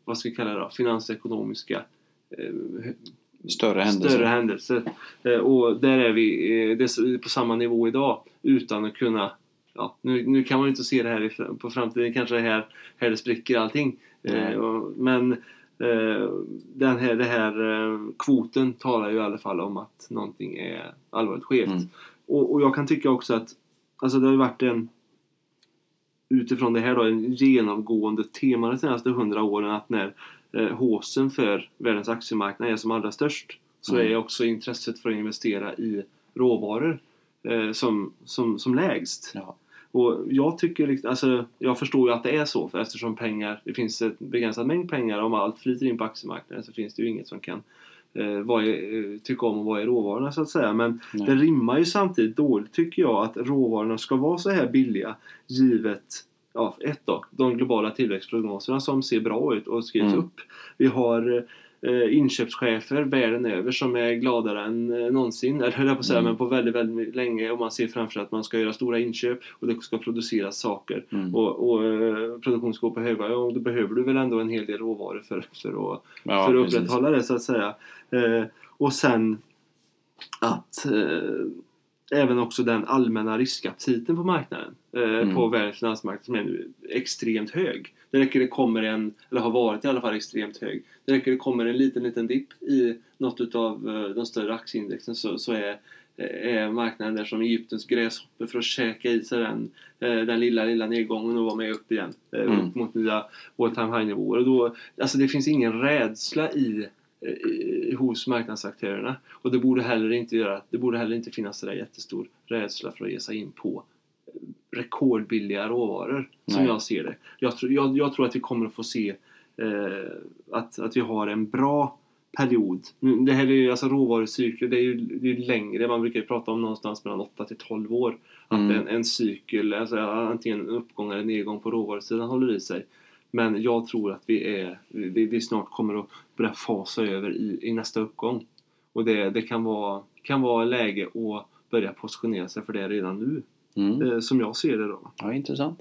vad 0.05 0.17
ska 0.17 0.29
vi 0.29 0.35
kalla 0.35 0.53
det 0.53 0.59
då, 0.59 0.69
finansekonomiska 0.69 1.81
eh, 2.37 2.53
Större 3.47 3.81
händelser. 3.81 4.09
större 4.09 4.27
händelser. 4.27 4.83
Eh, 5.23 5.37
och 5.37 5.79
där 5.79 5.97
är 5.97 6.11
vi 6.11 6.51
eh, 6.71 6.77
det 6.77 6.83
är 6.83 7.17
på 7.17 7.29
samma 7.29 7.55
nivå 7.55 7.87
idag 7.87 8.21
utan 8.41 8.85
att 8.85 8.93
kunna 8.93 9.31
Ja, 9.75 9.95
nu, 10.01 10.27
nu 10.27 10.43
kan 10.43 10.59
man 10.59 10.67
ju 10.67 10.69
inte 10.69 10.83
se 10.83 11.03
det 11.03 11.09
här 11.09 11.53
på 11.53 11.69
framtiden, 11.69 12.13
kanske 12.13 12.39
här, 12.39 12.67
här 12.97 13.09
det 13.09 13.17
spricker 13.17 13.57
allting. 13.57 13.97
Och, 14.59 14.91
men 14.97 15.35
den 16.73 16.97
här, 16.97 17.15
det 17.15 17.23
här 17.23 17.53
kvoten 18.19 18.73
talar 18.73 19.09
ju 19.09 19.17
i 19.17 19.19
alla 19.19 19.37
fall 19.37 19.59
om 19.59 19.77
att 19.77 20.07
någonting 20.09 20.57
är 20.57 20.93
allvarligt 21.09 21.43
skevt. 21.43 21.67
Mm. 21.67 21.83
Och, 22.27 22.53
och 22.53 22.61
jag 22.61 22.75
kan 22.75 22.87
tycka 22.87 23.09
också 23.09 23.33
att 23.33 23.49
alltså 23.95 24.19
det 24.19 24.25
har 24.25 24.31
ju 24.31 24.37
varit 24.37 24.61
en 24.61 24.89
utifrån 26.29 26.73
det 26.73 26.79
här 26.79 26.95
då, 26.95 27.03
en 27.03 27.33
genomgående 27.33 28.23
tema 28.23 28.69
de 28.69 28.77
senaste 28.77 29.09
hundra 29.09 29.43
åren 29.43 29.71
att 29.71 29.89
när 29.89 30.13
eh, 30.53 30.67
håsen 30.69 31.29
för 31.31 31.69
världens 31.77 32.09
aktiemarknad 32.09 32.69
är 32.69 32.75
som 32.75 32.91
allra 32.91 33.11
störst 33.11 33.59
så 33.81 33.95
Mm. 33.95 34.11
är 34.11 34.15
också 34.15 34.45
intresset 34.45 34.99
för 34.99 35.09
att 35.09 35.15
investera 35.15 35.73
i 35.75 36.03
råvaror 36.33 36.99
eh, 37.43 37.71
som, 37.71 38.13
som, 38.25 38.59
som 38.59 38.75
lägst. 38.75 39.31
Ja. 39.35 39.55
Och 39.91 40.19
jag 40.29 40.57
tycker 40.57 41.07
alltså, 41.07 41.45
jag 41.59 41.79
förstår 41.79 42.09
ju 42.09 42.15
att 42.15 42.23
det 42.23 42.35
är 42.35 42.45
så 42.45 42.69
för 42.69 42.79
eftersom 42.79 43.15
pengar, 43.15 43.61
det 43.63 43.73
finns 43.73 44.01
en 44.01 44.15
begränsad 44.19 44.67
mängd 44.67 44.89
pengar 44.89 45.19
om 45.19 45.33
allt 45.33 45.59
flyter 45.59 45.85
in 45.85 45.97
på 45.97 46.03
aktiemarknaden 46.03 46.63
så 46.63 46.73
finns 46.73 46.93
det 46.93 47.01
ju 47.01 47.09
inget 47.09 47.27
som 47.27 47.39
kan 47.39 47.63
eh, 48.13 48.39
vad 48.39 48.63
är, 48.63 49.13
eh, 49.13 49.19
tycka 49.19 49.45
om 49.45 49.57
och 49.57 49.65
vad 49.65 49.81
är 49.81 49.85
råvarorna 49.85 50.31
så 50.31 50.41
att 50.41 50.49
säga. 50.49 50.73
Men 50.73 50.99
Nej. 51.13 51.27
det 51.27 51.35
rimmar 51.35 51.77
ju 51.77 51.85
samtidigt 51.85 52.37
dåligt 52.37 52.71
tycker 52.73 53.01
jag 53.01 53.23
att 53.23 53.37
råvarorna 53.37 53.97
ska 53.97 54.15
vara 54.15 54.37
så 54.37 54.49
här 54.49 54.67
billiga 54.67 55.15
givet 55.47 56.03
Ja, 56.53 56.77
ett 56.79 57.01
då, 57.05 57.25
de 57.31 57.57
globala 57.57 57.91
tillväxtprognoserna 57.91 58.79
som 58.79 59.03
ser 59.03 59.19
bra 59.19 59.55
ut 59.55 59.67
och 59.67 59.85
skrivs 59.85 60.13
Mm. 60.13 60.19
upp. 60.19 60.33
Vi 60.77 60.85
har 60.87 61.45
eh, 61.81 62.17
inköpschefer 62.17 63.01
världen 63.03 63.45
över 63.45 63.71
som 63.71 63.95
är 63.95 64.13
gladare 64.13 64.61
än 64.65 64.93
eh, 65.05 65.11
någonsin, 65.11 65.61
eller 65.61 65.71
höll 65.71 65.87
jag 65.87 65.95
på 65.95 65.99
att 65.99 66.05
säga, 66.05 66.19
Mm. 66.19 66.29
men 66.29 66.37
på 66.37 66.45
väldigt, 66.45 66.75
väldigt 66.75 67.15
länge 67.15 67.51
och 67.51 67.59
man 67.59 67.71
ser 67.71 67.87
framför 67.87 68.13
sig 68.13 68.21
att 68.21 68.31
man 68.31 68.43
ska 68.43 68.59
göra 68.59 68.73
stora 68.73 68.99
inköp 68.99 69.39
och 69.59 69.67
det 69.67 69.81
ska 69.81 69.97
produceras 69.97 70.57
saker 70.59 71.05
Mm. 71.11 71.35
och, 71.35 71.69
och 71.69 71.83
eh, 71.85 72.37
produktion 72.39 72.73
ska 72.73 72.87
gå 72.87 72.93
på 72.93 72.99
höga 73.01 73.25
och 73.37 73.53
då 73.53 73.59
behöver 73.59 73.95
du 73.95 74.03
väl 74.03 74.17
ändå 74.17 74.39
en 74.39 74.49
hel 74.49 74.65
del 74.65 74.77
råvaror 74.77 75.19
för, 75.27 75.45
för 75.61 75.93
att 75.93 76.01
Ja, 76.23 76.47
för 76.47 76.55
att 76.55 76.67
upprätthålla 76.67 77.09
det 77.09 77.23
så 77.23 77.35
att 77.35 77.41
säga. 77.41 77.75
Eh, 78.11 78.43
och 78.67 78.93
sen 78.93 79.37
att 80.41 80.85
eh, 80.85 81.45
även 82.11 82.39
också 82.39 82.63
den 82.63 82.85
allmänna 82.85 83.37
riskaptiten 83.37 84.15
på 84.15 84.23
marknaden, 84.23 84.75
eh, 84.91 85.01
Mm. 85.03 85.35
på 85.35 85.47
världens 85.47 85.79
finansmarknad 85.79 86.25
som 86.25 86.35
är 86.35 86.43
nu 86.43 86.69
extremt 86.89 87.51
hög. 87.51 87.93
Det 88.11 88.19
räcker 88.19 88.39
det 88.39 88.47
kommer 88.47 88.83
en, 88.83 89.13
eller 89.31 89.41
har 89.41 89.51
varit 89.51 89.85
i 89.85 89.87
alla 89.87 90.01
fall 90.01 90.15
extremt 90.15 90.57
hög. 90.57 90.83
Det 91.05 91.13
räcker 91.13 91.31
det 91.31 91.37
kommer 91.37 91.65
en 91.65 91.77
liten, 91.77 92.03
liten 92.03 92.27
dipp 92.27 92.61
i 92.63 92.95
något 93.17 93.55
av 93.55 93.89
eh, 93.89 94.15
de 94.15 94.25
större 94.25 94.53
aktieindexen 94.53 95.15
så, 95.15 95.37
så 95.37 95.53
är, 95.53 95.77
är 96.17 96.69
marknaden 96.71 97.15
där 97.15 97.25
som 97.25 97.41
Egyptens 97.41 97.85
gräshoppor 97.85 98.45
för 98.47 98.59
att 98.59 98.63
käka 98.65 99.09
i 99.11 99.23
sig 99.23 99.39
den, 99.39 99.71
eh, 99.99 100.25
den 100.25 100.39
lilla, 100.39 100.65
lilla 100.65 100.87
nedgången 100.87 101.37
och 101.37 101.45
vara 101.45 101.55
med 101.55 101.71
upp 101.71 101.91
igen. 101.91 102.13
eh, 102.31 102.41
Mm. 102.41 102.59
Upp 102.59 102.75
mot 102.75 102.93
nya 102.93 103.25
all 103.57 103.75
time 103.75 103.97
high 103.97 104.05
nivåer. 104.07 104.39
Och 104.39 104.45
då, 104.45 104.75
alltså 105.01 105.17
det 105.17 105.27
finns 105.27 105.47
ingen 105.47 105.81
rädsla 105.81 106.51
i 106.51 106.77
eh, 106.81 106.87
hos 107.97 108.27
marknadsaktörerna. 108.27 109.15
Och 109.31 109.51
det 109.51 109.59
borde 109.59 109.81
heller 109.81 110.11
inte 110.11 110.37
göra, 110.37 110.61
det 110.69 110.77
borde 110.77 110.97
heller 110.97 111.15
inte 111.15 111.31
finnas 111.31 111.61
där 111.61 111.73
jättestor 111.73 112.27
rädsla 112.45 112.91
för 112.91 113.05
att 113.05 113.11
ge 113.11 113.19
sig 113.19 113.37
in 113.37 113.51
på 113.51 113.83
eh, 114.27 114.77
rekordbilliga 114.77 115.67
råvaror 115.67 116.29
som 116.47 116.57
Nej. 116.61 116.67
jag 116.67 116.81
ser 116.81 117.03
det. 117.03 117.15
Jag, 117.39 117.57
tror- 117.57 117.71
jag, 117.71 117.97
jag 117.97 118.13
tror 118.13 118.25
att 118.25 118.35
vi 118.35 118.39
kommer 118.39 118.65
att 118.65 118.73
få 118.73 118.83
se 118.83 119.15
eh, 119.57 120.11
att, 120.51 120.79
att 120.79 120.97
vi 120.97 121.01
har 121.01 121.27
en 121.27 121.49
bra 121.49 121.97
period. 122.37 122.81
Det 123.25 123.33
här 123.33 123.47
är 123.47 123.51
ju 123.51 123.71
alltså 123.71 123.87
råvarucykler, 123.87 124.67
det 124.67 124.77
är 124.77 124.81
ju 124.81 124.95
det 124.95 125.27
är 125.27 125.33
ju 125.33 125.37
längre. 125.43 125.87
Man 125.87 126.01
brukar 126.01 126.19
ju 126.19 126.25
prata 126.25 126.51
om 126.51 126.61
någonstans 126.61 127.05
mellan 127.05 127.19
8 127.21 127.45
till 127.45 127.57
12 127.57 127.93
år. 127.93 128.17
Att 128.47 128.59
Mm. 128.59 128.71
en, 128.71 128.87
en 128.87 129.03
cykel, 129.05 129.73
alltså 129.73 129.97
antingen 129.99 130.59
en 130.59 130.69
uppgång 130.69 131.11
eller 131.11 131.23
nedgång 131.23 131.59
på 131.59 131.71
råvarusidan 131.71 132.29
håller 132.29 132.55
i 132.55 132.59
sig. 132.59 132.85
Men 133.35 133.61
jag 133.61 133.87
tror 133.87 134.11
att 134.11 134.23
vi, 134.25 134.55
är, 134.55 134.79
vi, 134.87 135.25
vi 135.25 135.41
snart 135.41 135.71
kommer 135.71 135.99
att 135.99 136.07
börja 136.35 136.53
fasa 136.53 137.03
över 137.03 137.31
i, 137.31 137.59
i 137.61 137.73
nästa 137.73 137.99
uppgång. 137.99 138.45
Och 138.93 139.05
det, 139.05 139.29
det 139.29 139.41
kan, 139.41 139.63
vara, 139.63 140.03
kan 140.21 140.41
vara 140.41 140.65
läge 140.65 141.05
att 141.05 141.45
börja 141.69 141.93
positionera 141.93 142.47
sig 142.47 142.63
för 142.63 142.73
det 142.73 142.89
redan 142.89 143.19
nu. 143.19 143.41
Mm. 143.75 144.01
Eh, 144.01 144.19
som 144.19 144.39
jag 144.39 144.55
ser 144.55 144.77
det 144.77 144.87
då. 144.87 145.11
Ja, 145.17 145.33
intressant. 145.33 145.79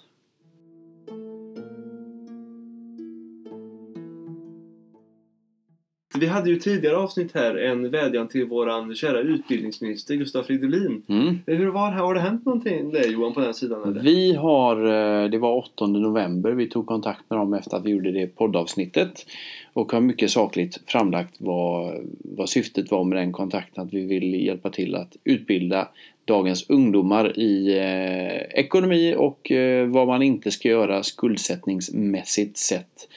Vi 6.19 6.27
hade 6.27 6.51
ju 6.51 6.57
tidigare 6.57 6.97
avsnitt 6.97 7.35
här 7.35 7.55
en 7.55 7.91
vädjan 7.91 8.29
till 8.29 8.45
våran 8.45 8.95
kära 8.95 9.21
utbildningsminister 9.21 10.15
Gustav 10.15 10.43
Fridolin. 10.43 11.03
Mm. 11.09 11.39
Eh, 11.47 11.57
Hur 11.57 11.67
var, 11.67 11.93
har 11.93 12.15
det 12.15 12.21
hänt 12.21 12.47
någonting 12.47 12.93
där 12.93 13.09
Johan 13.09 13.35
på 13.35 13.41
den 13.41 13.55
sidan 13.55 13.83
eller? 13.83 14.01
Vi 14.01 14.35
har, 14.35 14.77
eh, 14.77 15.31
det 15.31 15.39
var 15.39 15.57
8 15.57 15.87
november, 15.87 16.51
vi 16.51 16.69
tog 16.69 16.87
kontakt 16.87 17.21
med 17.29 17.39
dem 17.39 17.55
efter 17.55 17.77
att 17.77 17.85
vi 17.85 17.91
gjorde 17.91 18.13
det 18.13 18.27
poddavsnittet 18.27 19.27
och 19.73 19.93
har 19.93 20.01
mycket 20.01 20.31
sakligt 20.31 20.81
framlagt 20.87 21.35
vad, 21.39 21.95
vad 22.19 22.49
syftet 22.49 22.91
var 22.91 23.05
med 23.05 23.19
den 23.19 23.33
kontakten, 23.33 23.85
att 23.85 23.95
vi 23.95 24.07
vill 24.07 24.47
hjälpa 24.47 24.71
till 24.71 24.95
att 24.95 25.17
utbilda 25.25 25.89
dagens 26.25 26.71
ungdomar 26.71 27.39
i 27.39 27.79
eh, 27.79 28.61
ekonomi 28.61 29.15
och 29.19 29.51
eh, 29.51 29.87
vad 29.87 30.07
man 30.07 30.23
inte 30.23 30.51
ska 30.51 30.69
göra 30.69 31.03
skuldsättningsmässigt 31.03 32.57
sett. 32.57 33.09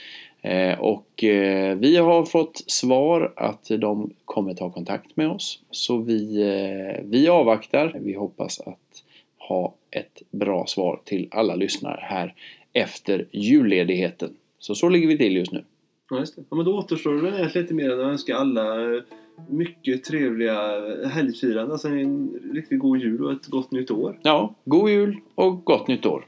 Eh, 0.46 0.80
och 0.80 1.24
eh, 1.24 1.78
vi 1.78 1.98
har 1.98 2.26
fått 2.26 2.64
svar 2.68 3.34
att 3.36 3.72
de 3.80 4.14
kommer 4.26 4.54
ta 4.54 4.72
kontakt 4.72 5.18
med 5.18 5.30
oss. 5.30 5.60
Så 5.72 5.98
vi, 5.98 6.41
eh, 6.41 7.04
vi 7.06 7.28
avvaktar. 7.28 8.00
Vi 8.02 8.14
hoppas 8.14 8.60
att 8.60 9.04
ha 9.38 9.76
ett 9.91 10.22
bra 10.32 10.66
svar 10.68 11.02
till 11.06 11.28
alla 11.32 11.56
lyssnare 11.56 12.00
här 12.02 12.34
efter 12.74 13.28
julledigheten. 13.32 14.30
Så 14.60 14.76
så 14.76 14.89
ligger 14.89 15.08
vi 15.08 15.18
till 15.18 15.36
just 15.36 15.52
nu. 15.52 15.64
Ja, 16.10 16.20
just 16.20 16.36
det. 16.36 16.43
Ja, 16.50 16.56
men 16.56 16.66
då 16.66 16.78
återstår 16.78 17.14
det 17.14 17.32
väl 17.32 17.50
lite 17.56 17.74
mer 17.74 17.91
än 17.91 18.00
att 18.00 18.06
önska 18.06 18.36
alla 18.36 19.02
mycket 19.50 20.04
trevliga 20.04 20.58
helgfirande. 21.08 21.72
Alltså 21.74 21.88
en 21.88 22.39
riktigt 22.54 22.80
god 22.80 23.00
jul 23.00 23.26
och 23.26 23.32
ett 23.32 23.46
gott 23.46 23.72
nytt 23.72 23.91
år. 23.91 24.20
Ja, 24.24 24.56
god 24.66 24.89
jul 24.89 25.18
och 25.36 25.66
gott 25.66 25.88
nytt 25.88 26.06
år! 26.06 26.26